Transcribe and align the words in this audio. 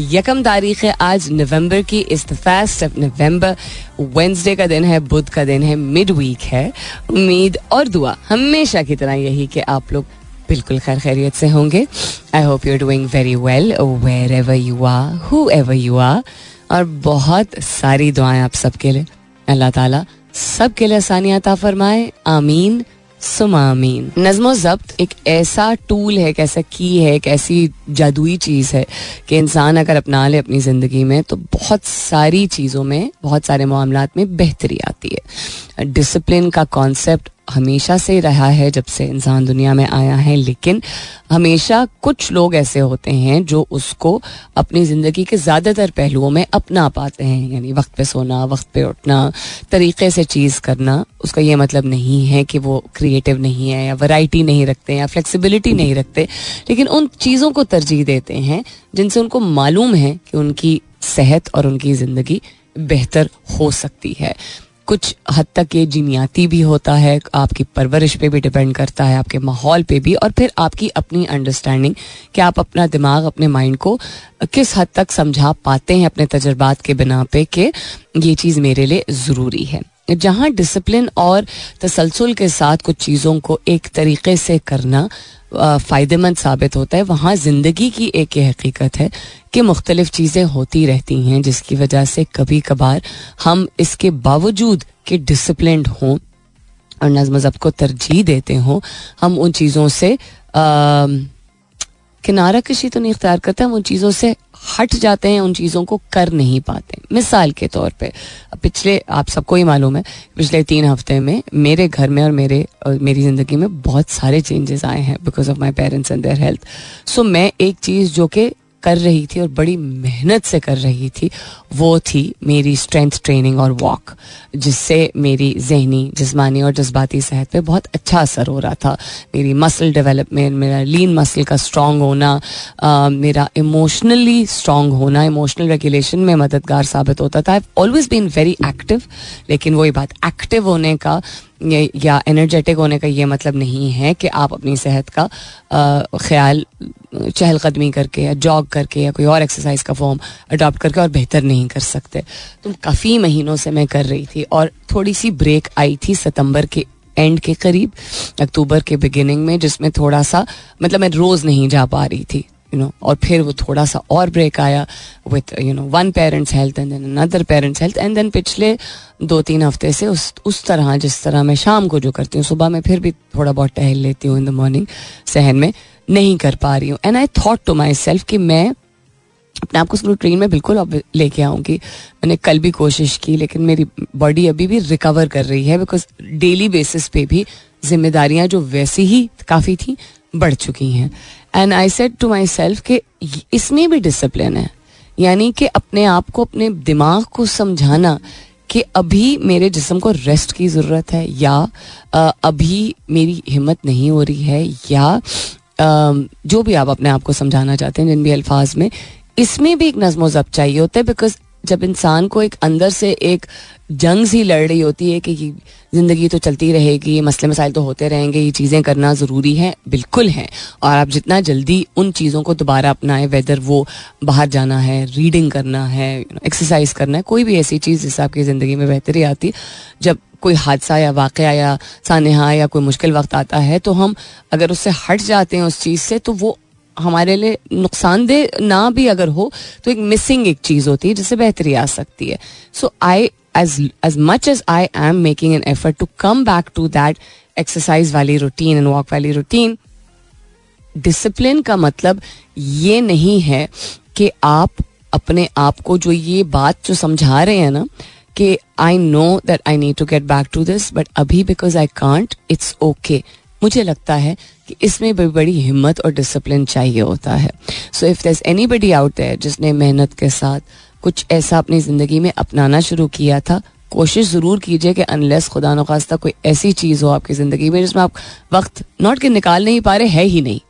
यकम 0.00 0.42
तारीख 0.42 0.82
है 0.84 0.90
आज 1.00 1.28
नवंबर 1.32 1.82
की 1.82 2.00
इस 2.00 2.26
the 2.28 2.34
first 2.36 2.84
of 2.84 2.98
November 3.00 3.56
Wednesday 4.00 4.54
का 4.56 4.66
दिन 4.66 4.84
है, 4.84 5.00
बुध 5.00 5.28
का 5.28 5.44
दिन 5.44 5.62
है 5.62 5.74
मिड 5.76 6.10
वीक 6.10 6.42
है। 6.42 6.72
उम्मीद 7.10 7.58
और 7.72 7.88
दुआ 7.88 8.16
हमेशा 8.28 8.82
की 8.82 8.96
तरह 8.96 9.12
यही 9.14 9.46
कि 9.46 9.60
आप 9.60 9.92
लोग 9.92 10.04
बिल्कुल 10.48 10.78
खैर 10.78 10.98
खैरियत 10.98 11.34
से 11.34 11.48
होंगे। 11.48 11.86
I 12.34 12.42
hope 12.42 12.66
you 12.66 12.72
are 12.72 12.78
doing 12.78 13.06
very 13.06 13.34
well 13.36 13.74
wherever 14.32 14.54
you 14.54 14.84
are 14.84 15.14
whoever 15.50 15.74
you 15.74 15.96
are 15.98 16.22
और 16.70 16.84
बहुत 17.04 17.60
सारी 17.62 18.10
दुआएँ 18.12 18.40
आप 18.40 18.54
सबके 18.54 18.90
लिए। 18.90 19.06
अल्लाह 19.48 19.70
ताला 19.70 20.04
सबके 20.34 20.86
लिए 20.86 20.96
आसानियात 20.96 21.48
फरमाए। 21.48 22.10
आमीन। 22.26 22.84
सुमामीन। 23.20 24.10
नज्म 24.18 24.52
जब्त 24.54 24.94
एक 25.00 25.10
ऐसा 25.26 25.72
टूल 25.88 26.18
है 26.18 26.28
एक 26.28 26.38
ऐसा 26.40 26.60
की 26.72 26.96
है 26.98 27.14
एक 27.14 27.26
ऐसी 27.26 27.70
जादुई 27.90 28.36
चीज़ 28.36 28.74
है 28.76 28.84
कि 29.28 29.38
इंसान 29.38 29.76
अगर 29.76 29.96
अपना 29.96 30.26
ले 30.28 30.38
अपनी 30.38 30.60
ज़िंदगी 30.60 31.04
में 31.04 31.22
तो 31.22 31.36
बहुत 31.36 31.84
सारी 31.84 32.46
चीज़ों 32.46 32.84
में, 32.84 33.10
बहुत 33.22 33.44
सारे 33.44 33.64
मामला 33.64 34.06
में 34.16 34.36
बेहतरी 34.36 34.78
आती 34.88 35.08
है। 35.08 35.84
डिसिप्लिन 35.84 36.50
का 36.50 36.64
कॉन्सेप्ट 36.64 37.28
हमेशा 37.50 37.96
से 37.98 38.18
रहा 38.20 38.48
है 38.48 38.70
जब 38.70 38.84
से 38.86 39.04
इंसान 39.06 39.44
दुनिया 39.46 39.74
में 39.74 39.86
आया 39.86 40.16
है, 40.16 40.36
लेकिन 40.36 40.82
हमेशा 41.30 41.84
कुछ 42.02 42.30
लोग 42.32 42.54
ऐसे 42.54 42.80
होते 42.80 43.10
हैं 43.12 43.44
जो 43.44 43.66
उसको 43.70 44.20
अपनी 44.56 44.84
ज़िंदगी 44.84 45.24
के 45.24 45.36
ज़्यादातर 45.38 45.90
पहलुओं 45.96 46.30
में 46.30 46.44
अपना 46.54 46.88
पाते 46.90 47.24
हैं, 47.24 47.50
यानी 47.50 47.72
वक्त 47.72 47.94
पे 47.96 48.04
सोना, 48.04 48.44
वक्त 48.44 48.68
पे 48.74 48.82
उठना, 48.84 49.32
तरीके 49.70 50.10
से 50.10 50.24
चीज़ 50.26 50.60
करना। 50.60 51.04
उसका 51.24 51.42
ये 51.42 51.56
मतलब 51.56 51.84
नहीं 51.86 52.26
है 52.26 52.44
कि 52.44 52.58
वो 52.60 52.82
क्रिएटिव 52.96 53.40
नहीं 53.40 53.70
है 53.70 53.84
या 53.86 53.94
वैरायटी 53.96 54.42
नहीं 54.42 54.66
रखते 54.66 54.94
या 54.94 55.06
फ्लेक्सिबिलिटी 55.06 55.72
नहीं 55.72 55.94
रखते, 55.94 56.28
लेकिन 56.70 56.88
उन 56.88 57.08
चीज़ों 57.20 57.50
को 57.50 57.64
तरजीह 57.66 58.04
देते 58.04 58.38
हैं 58.40 58.64
जिनसे 58.94 59.20
उनको 59.20 59.40
मालूम 59.40 59.94
है 59.94 60.14
कि 60.16 60.36
उनकी 60.38 60.80
सेहत 61.04 61.54
और 61.54 61.66
उनकी 61.66 61.92
ज़िंदगी 61.94 62.40
बेहतर 62.78 63.28
हो 63.50 63.70
सकती 63.72 64.16
है। 64.18 64.34
कुछ 64.90 65.14
हद 65.30 65.46
तक 65.54 65.74
ये 65.74 65.84
जीनियाती 65.86 66.46
भी 66.46 66.60
होता 66.60 66.94
है, 66.94 67.18
आपकी 67.34 67.64
परवरिश 67.76 68.16
पे 68.16 68.28
भी 68.28 68.40
डिपेंड 68.40 68.74
करता 68.74 69.04
है, 69.04 69.16
आपके 69.16 69.38
माहौल 69.38 69.82
पे 69.82 69.98
भी, 70.00 70.14
और 70.14 70.30
फिर 70.30 70.52
आपकी 70.58 70.88
अपनी 70.88 71.24
अंडरस्टैंडिंग 71.26 71.94
कि 72.34 72.40
आप 72.40 72.58
अपना 72.60 72.86
दिमाग, 72.86 73.24
अपने 73.24 73.46
माइंड 73.48 73.76
को 73.76 73.98
किस 74.52 74.76
हद 74.76 74.88
तक 74.94 75.10
समझा 75.10 75.52
पाते 75.64 75.98
हैं 75.98 76.06
अपने 76.06 76.26
तजर्बात 76.26 76.80
के 76.80 76.94
बिना 76.94 77.22
पे 77.24 77.44
कि 77.44 77.70
ये 78.16 78.34
चीज़ 78.34 78.60
मेरे 78.60 78.86
लिए 78.86 79.04
ज़रूरी 79.10 79.64
है। 79.64 79.82
जहाँ 80.12 80.50
डिसिप्लिन 80.52 81.08
और 81.16 81.46
तसलसल 81.80 82.34
के 82.34 82.48
साथ 82.48 82.76
कुछ 82.84 82.96
चीज़ों 82.96 83.38
को 83.40 83.58
एक 83.68 83.88
तरीके 83.94 84.36
से 84.36 84.58
करना 84.66 85.08
फ़ायदेमंद 85.54 86.36
साबित 86.36 86.76
होता 86.76 86.96
है। 86.96 87.02
वहाँ 87.02 87.34
ज़िंदगी 87.36 87.88
की 87.90 88.06
एक 88.14 88.36
ये 88.36 88.44
हकीकत 88.44 88.96
है 88.98 89.10
कि 89.52 89.60
मुख्तलिफ़ 89.60 90.10
चीज़ें 90.10 90.44
होती 90.44 90.84
रहती 90.86 91.20
हैं, 91.22 91.40
जिसकी 91.42 91.76
वजह 91.76 92.04
से 92.04 92.24
कभी 92.36 92.60
कभार 92.62 93.02
हम 93.44 93.66
इसके 93.80 94.10
बावजूद 94.10 94.84
कि 95.06 95.18
डिसिप्लिन 95.20 95.84
हों 95.92 96.16
और 97.02 97.10
नज्म 97.10 97.38
ज़ब्त 97.38 97.56
को 97.56 97.70
तरजीह 97.72 98.22
देते 98.24 98.54
हों, 98.56 98.80
हम 99.20 99.38
उन 99.38 99.52
चीज़ों 99.52 99.88
से 99.90 100.16
किनारा 102.24 102.60
कशी 102.60 102.88
तो 102.88 103.00
नहीं 103.00 103.10
इख्तियार 103.12 103.38
करते 103.38 103.64
हम 103.64 103.72
उन 103.74 103.82
चीज़ों 103.82 104.10
से 104.10 104.34
हट 104.70 104.94
जाते 104.94 105.28
हैं, 105.28 105.40
उन 105.40 105.52
चीज़ों 105.54 105.84
को 105.84 106.00
कर 106.12 106.32
नहीं 106.32 106.60
पाते। 106.60 106.98
मिसाल 107.12 107.50
के 107.52 107.66
तौर 107.68 107.92
पे 108.00 108.12
पिछले, 108.62 108.98
आप 109.10 109.28
सबको 109.28 109.56
ही 109.56 109.64
मालूम 109.64 109.96
है, 109.96 110.02
पिछले 110.36 110.62
तीन 110.62 110.84
हफ़्ते 110.84 111.18
में 111.20 111.42
मेरे 111.54 111.88
घर 111.88 112.10
में 112.10 112.22
और 112.24 112.30
मेरे, 112.32 112.66
और 112.86 112.98
मेरी 112.98 113.22
ज़िंदगी 113.22 113.56
में 113.56 113.80
बहुत 113.82 114.10
सारे 114.10 114.40
चेंजेस 114.40 114.84
आए 114.84 115.00
हैं 115.00 115.16
because 115.24 115.50
of 115.50 115.58
my 115.58 115.72
parents 115.72 116.12
and 116.12 116.22
their 116.22 116.40
health 116.40 116.66
so 117.06 117.22
मैं 117.24 117.50
एक 117.60 117.76
चीज़ 117.82 118.12
जो 118.14 118.26
कि 118.26 118.50
कर 118.82 118.98
रही 118.98 119.26
थी 119.26 119.40
और 119.40 119.48
बड़ी 119.48 119.76
मेहनत 119.76 120.44
से 120.44 120.60
कर 120.60 120.76
रही 120.78 121.10
थी 121.10 121.30
वो 121.74 121.98
थी 122.00 122.22
मेरी 122.46 122.74
स्ट्रेंथ 122.76 123.20
ट्रेनिंग 123.24 123.58
और 123.60 123.72
वॉक 123.72 124.14
जिससे 124.56 124.98
मेरी 125.16 125.52
जहनी 125.58 126.12
जिसमानी 126.16 126.62
और 126.62 126.72
जज्बाती 126.72 127.20
सेहत 127.20 127.48
पे 127.48 127.60
बहुत 127.60 127.86
अच्छा 127.94 128.20
असर 128.20 128.46
हो 128.46 128.58
रहा 128.58 128.74
था। 128.74 128.96
मेरी 129.34 129.52
मसल 129.54 129.92
डेवलपमेंट 129.92 130.56
मेरा 130.56 130.82
लीन 130.82 131.14
मसल 131.14 131.44
का 131.44 131.56
स्ट्रॉन्ग 131.56 132.02
होना 132.02 132.40
आ, 132.82 133.08
मेरा 133.08 133.48
इमोशनली 133.56 134.46
स्ट्रॉन्ग 134.46 134.92
होना 134.92 135.24
इमोशनल 135.24 135.68
रेगुलेशन 135.68 136.18
में 136.18 136.34
मददगार 136.34 136.84
साबित 136.84 137.20
होता 137.20 137.42
था। 137.42 137.52
I 137.52 137.60
always 137.78 138.08
been 138.08 138.28
very 138.36 138.56
active 138.66 139.02
लेकिन 139.50 139.74
वही 139.74 139.90
बात 139.90 140.12
एक्टिव 140.26 140.68
होने 140.68 140.96
का 140.96 141.20
या 141.62 142.20
एनर्जेटिक 142.28 142.76
होने 142.76 142.98
का 142.98 143.08
ये 143.08 143.24
मतलब 143.24 143.56
नहीं 143.56 143.90
है 143.92 144.12
कि 144.14 144.28
आप 144.28 144.52
अपनी 144.52 144.76
सेहत 144.76 145.08
का 145.08 145.28
ख्याल, 146.18 146.64
चहलकदमी 147.14 147.90
करके 147.90 148.22
या 148.22 148.34
जॉग 148.34 148.68
करके 148.68 149.00
या 149.00 149.10
कोई 149.10 149.24
और 149.24 149.42
एक्सरसाइज 149.42 149.82
का 149.82 149.94
फॉर्म 149.94 150.20
अडॉप्ट 150.52 150.78
करके 150.78 151.00
और 151.00 151.08
बेहतर 151.08 151.42
नहीं 151.42 151.66
कर 151.68 151.80
सकते। 151.80 152.22
तो 152.64 152.72
काफ़ी 152.84 153.16
महीनों 153.18 153.56
से 153.56 153.70
मैं 153.70 153.86
कर 153.86 154.04
रही 154.04 154.26
थी 154.26 154.42
और 154.42 154.70
थोड़ी 154.94 155.14
सी 155.14 155.30
ब्रेक 155.30 155.68
आई 155.78 155.98
थी 156.08 156.14
सितंबर 156.14 156.66
के 156.66 156.86
एंड 157.16 157.40
के 157.40 157.54
करीब, 157.54 157.90
अक्टूबर 158.40 158.80
के 158.80 158.96
बिगिनिंग 158.96 159.44
में, 159.46 159.58
जिसमें 159.58 159.90
थोड़ा 159.90 160.22
सा 160.22 160.46
मतलब 160.82 161.00
मैं 161.00 161.08
रोज़ 161.10 161.46
नहीं 161.46 161.68
जा 161.68 161.84
पा 161.86 162.04
रही 162.06 162.24
थी। 162.24 162.44
यू 162.74 162.80
नो 162.80 162.90
और 163.02 163.16
फिर 163.24 163.42
वो 163.42 163.52
थोड़ा 163.52 163.84
सा 163.84 164.02
और 164.10 164.30
ब्रेक 164.30 164.60
आया 164.60 164.86
with 165.32 165.54
you 165.60 165.72
know 165.74 165.82
one 165.90 166.10
parents 166.12 166.54
health 166.54 166.78
and 166.78 166.90
then 166.90 167.04
another 167.04 167.42
parents 167.42 167.82
health 167.82 167.98
and 167.98 168.14
then 168.14 168.30
पिछले 168.30 168.76
दो 169.22 169.40
तीन 169.42 169.62
हफ़्ते 169.62 169.92
से 169.92 170.06
उस 170.06 170.32
उस 170.46 170.64
तरह, 170.64 170.96
जिस 170.96 171.22
तरह 171.22 171.42
मैं 171.42 171.54
शाम 171.54 171.88
को 171.88 172.00
जो 172.00 172.10
करती 172.12 172.38
हूँ, 172.38 172.44
सुबह 172.44 172.68
में 172.68 172.80
फिर 172.80 173.00
भी 173.00 173.12
थोड़ा 173.12 173.52
बहुत 173.52 173.70
टहल 173.76 173.96
लेती 173.98 174.28
हूँ 174.28 174.38
इन 174.38 174.44
द 174.44 174.48
मॉर्निंग 174.50 174.86
सहन 175.26 175.56
में 175.56 175.72
नहीं 176.10 176.36
कर 176.38 176.56
पा 176.56 176.76
रही 176.76 176.88
हूँ. 176.88 176.98
And 177.04 177.16
I 177.16 177.26
thought 177.38 177.60
to 177.66 177.74
myself 177.94 178.24
कि 178.24 178.38
मैं 178.38 178.68
अपने 179.56 179.78
आप 179.78 179.88
को 179.88 179.94
उस 179.94 180.04
ट्रेन 180.20 180.38
में 180.38 180.48
बिल्कुल 180.50 180.76
अब 180.76 181.00
लेके 181.14 181.42
आऊँगी. 181.42 181.74
मैंने 181.74 182.36
कल 182.36 182.58
भी 182.58 182.70
कोशिश 182.70 183.16
की, 183.16 183.36
लेकिन 183.36 183.62
मेरी 183.62 183.86
बॉडी 184.16 184.46
अभी 184.46 184.66
भी 184.66 184.78
रिकवर 184.78 185.28
कर 185.28 185.44
रही 185.44 185.64
है 185.66 185.78
बिकॉज़ 185.78 186.06
डेली 186.22 186.68
बेसिस 186.68 187.08
पे 187.08 187.24
भी 187.26 187.44
जिम्मेदारियाँ 187.84 188.46
जो 188.46 188.60
वैसी 188.60 189.04
ही 189.06 189.28
काफ़ी 189.48 189.76
थी 189.76 189.96
बढ़ 190.34 190.54
चुकी 190.54 190.90
हैं। 190.92 191.10
And 191.56 191.72
I 191.72 191.88
set 191.90 192.16
to 192.20 192.28
myself 192.46 192.80
कि 192.80 193.00
इसमें 193.54 193.88
भी 193.90 194.00
डिसिप्लिन 194.00 194.56
है। 194.56 194.68
यानी 195.18 195.50
कि 195.52 195.66
अपने 195.66 196.04
आप 196.04 196.30
को, 196.30 196.44
अपने 196.44 196.70
दिमाग 196.70 197.24
को 197.24 197.46
समझाना 197.46 198.18
कि 198.70 198.80
अभी 198.96 199.36
मेरे 199.36 199.70
जिसम 199.70 199.98
को 199.98 200.10
रेस्ट 200.10 200.52
की 200.52 200.68
ज़रूरत 200.68 201.12
है, 201.12 201.26
या 201.32 201.68
अभी 202.44 202.94
मेरी 203.10 203.42
हिम्मत 203.48 203.78
नहीं 203.86 204.10
हो 204.10 204.22
रही 204.22 204.42
है, 204.42 204.64
या 204.90 205.20
जो 205.80 206.62
भी 206.62 206.74
आप 206.74 206.88
अपने 206.88 207.08
आप 207.08 207.22
को 207.22 207.32
समझाना 207.32 207.76
चाहते 207.76 208.02
हैं, 208.02 208.08
जिन 208.08 208.22
भी 208.22 208.30
अल्फाज 208.30 208.74
में, 208.76 208.90
इसमें 209.38 209.76
भी 209.78 209.88
एक 209.88 209.98
नज्म 209.98 210.28
जब्त 210.28 210.52
चाहिए 210.52 210.78
होता 210.78 211.00
है 211.00 211.04
बिकॉज़ 211.06 211.36
जब 211.64 211.82
इंसान 211.84 212.28
को 212.28 212.42
एक 212.42 212.54
अंदर 212.62 212.90
से 212.90 213.10
एक 213.12 213.46
जंग 213.92 214.26
सी 214.26 214.42
लड़ 214.44 214.66
रही 214.68 214.80
होती 214.80 215.10
है 215.12 215.20
कि 215.20 215.34
ज़िंदगी 215.94 216.28
तो 216.28 216.38
चलती 216.38 216.70
रहेगी 216.72 217.12
ये 217.12 217.20
मसले 217.20 217.48
मसाइल 217.50 217.72
तो 217.72 217.82
होते 217.82 218.08
रहेंगे, 218.08 218.40
ये 218.40 218.50
चीज़ें 218.50 218.82
करना 218.82 219.12
ज़रूरी 219.14 219.54
है, 219.56 219.74
बिल्कुल 219.88 220.28
हैं। 220.28 220.48
और 220.82 220.90
आप 220.90 221.08
जितना 221.08 221.40
जल्दी 221.42 221.86
उन 221.96 222.12
चीज़ों 222.12 222.42
को 222.42 222.54
दोबारा 222.54 222.90
अपनाएँ 222.90 223.26
वेदर 223.26 223.60
वो 223.60 223.86
बाहर 224.24 224.48
जाना 224.48 224.78
है 224.78 225.04
रीडिंग 225.06 225.50
करना 225.50 225.84
है 225.86 226.10
एक्सरसाइज 226.20 226.92
करना 226.92 227.18
है, 227.18 227.22
कोई 227.22 227.44
भी 227.44 227.58
ऐसी 227.60 227.78
चीज़ 227.78 228.02
जिससे 228.02 228.22
आपकी 228.22 228.42
ज़िंदगी 228.42 228.76
में 228.76 228.86
बेहतरी 228.88 229.22
आती 229.24 229.52
जब 230.02 230.18
कोई 230.42 230.54
हादसा 230.56 230.96
या 230.98 231.10
वाक़ 231.12 231.40
या 231.42 231.76
सानहा 232.04 232.52
या 232.52 232.66
कोई 232.66 232.82
मुश्किल 232.82 233.12
वक्त 233.12 233.34
आता 233.34 233.58
है 233.60 233.78
तो 233.78 233.92
हम 233.92 234.14
अगर 234.52 234.70
उससे 234.70 234.90
हट 234.98 235.20
जाते 235.22 235.56
हैं 235.56 235.64
उस 235.64 235.80
चीज़ 235.80 236.00
से 236.00 236.18
तो 236.18 236.32
वो 236.32 236.56
हमारे 237.00 237.36
लिए 237.36 237.58
नुकसानदेह 237.72 238.50
ना 238.60 238.88
भी 238.90 239.06
अगर 239.06 239.28
हो 239.28 239.50
तो 239.84 239.90
एक 239.90 239.98
मिसिंग 239.98 240.46
एक 240.46 240.58
चीज़ 240.64 240.88
होती 240.88 241.08
है, 241.08 241.14
जिससे 241.14 241.36
बेहतरी 241.36 241.74
आ 241.74 241.84
सकती 241.88 242.28
है। 242.28 242.38
So 242.74 242.92
I 243.02 243.30
as 243.56 243.80
as 244.04 244.18
much 244.18 244.48
as 244.48 244.62
I 244.68 244.88
am 244.96 245.16
making 245.16 245.54
an 245.54 245.62
effort 245.68 245.96
to 245.98 246.08
come 246.18 246.44
back 246.44 246.70
to 246.74 246.86
that 246.88 247.18
exercise 247.58 248.14
वाली 248.14 248.36
रूटीन 248.36 248.76
एंड 248.78 248.88
वॉक 248.88 249.12
वाली 249.12 249.32
रूटीन 249.32 249.76
डिसिप्लिन 250.94 251.62
का 251.62 251.76
मतलब 251.76 252.20
ये 252.58 253.00
नहीं 253.00 253.40
है 253.40 253.68
कि 254.16 254.30
आप 254.44 254.70
अपने 255.12 255.48
आप 255.58 255.80
को 255.80 255.98
जो 255.98 256.12
ये 256.12 256.42
बात 256.44 256.86
जो 256.86 256.94
समझा 256.94 257.42
रहे 257.44 257.56
हैं 257.56 257.70
ना, 257.70 257.86
कि 258.36 258.58
I 258.78 258.98
know 258.98 259.40
that 259.46 259.60
I 259.68 259.76
need 259.76 259.96
to 259.96 260.04
get 260.04 260.22
back 260.22 260.48
to 260.52 260.64
this 260.64 260.92
but 260.94 261.08
अभी 261.16 261.42
because 261.44 261.78
I 261.78 261.86
can't 261.96 262.34
it's 262.50 262.76
okay 262.82 263.22
मुझे 263.62 263.82
लगता 263.82 264.14
है 264.16 264.36
कि 264.68 264.76
इसमें 264.82 265.14
भी 265.16 265.26
बड़ी 265.28 265.60
हिम्मत 265.60 266.00
और 266.00 266.12
डिसिप्लिन 266.12 266.64
चाहिए 266.66 267.00
होता 267.00 267.34
है। 267.34 267.50
So 267.92 268.06
if 268.06 268.28
this 268.28 268.42
anybody 268.66 268.92
out 268.92 269.20
है 269.20 269.36
जिसने 269.36 269.72
मेहनत 269.74 270.12
के 270.14 270.30
साथ 270.30 270.60
कुछ 271.02 271.24
ऐसा 271.30 271.58
अपनी 271.58 271.80
ज़िंदगी 271.80 272.20
में 272.20 272.32
अपनाना 272.32 272.80
शुरू 272.80 273.06
किया 273.08 273.40
था, 273.40 273.60
कोशिश 273.90 274.28
ज़रूर 274.28 274.58
कीजिए 274.58 274.94
कि 274.94 275.02
अनलेस 275.04 275.48
खुदा 275.48 275.74
नखास्ता 275.74 276.16
कोई 276.16 276.32
ऐसी 276.46 276.72
चीज़ 276.74 277.04
हो 277.04 277.10
आपकी 277.10 277.34
ज़िंदगी 277.34 277.70
में 277.70 277.80
जिसमें 277.80 278.02
आप 278.02 278.12
वक्त 278.52 278.84
नॉट 279.02 279.18
के 279.18 279.28
निकाल 279.28 279.64
नहीं 279.64 279.80
पा 279.80 279.96
रहे, 279.96 280.08
है 280.08 280.24
ही 280.24 280.40
नहीं। 280.42 280.60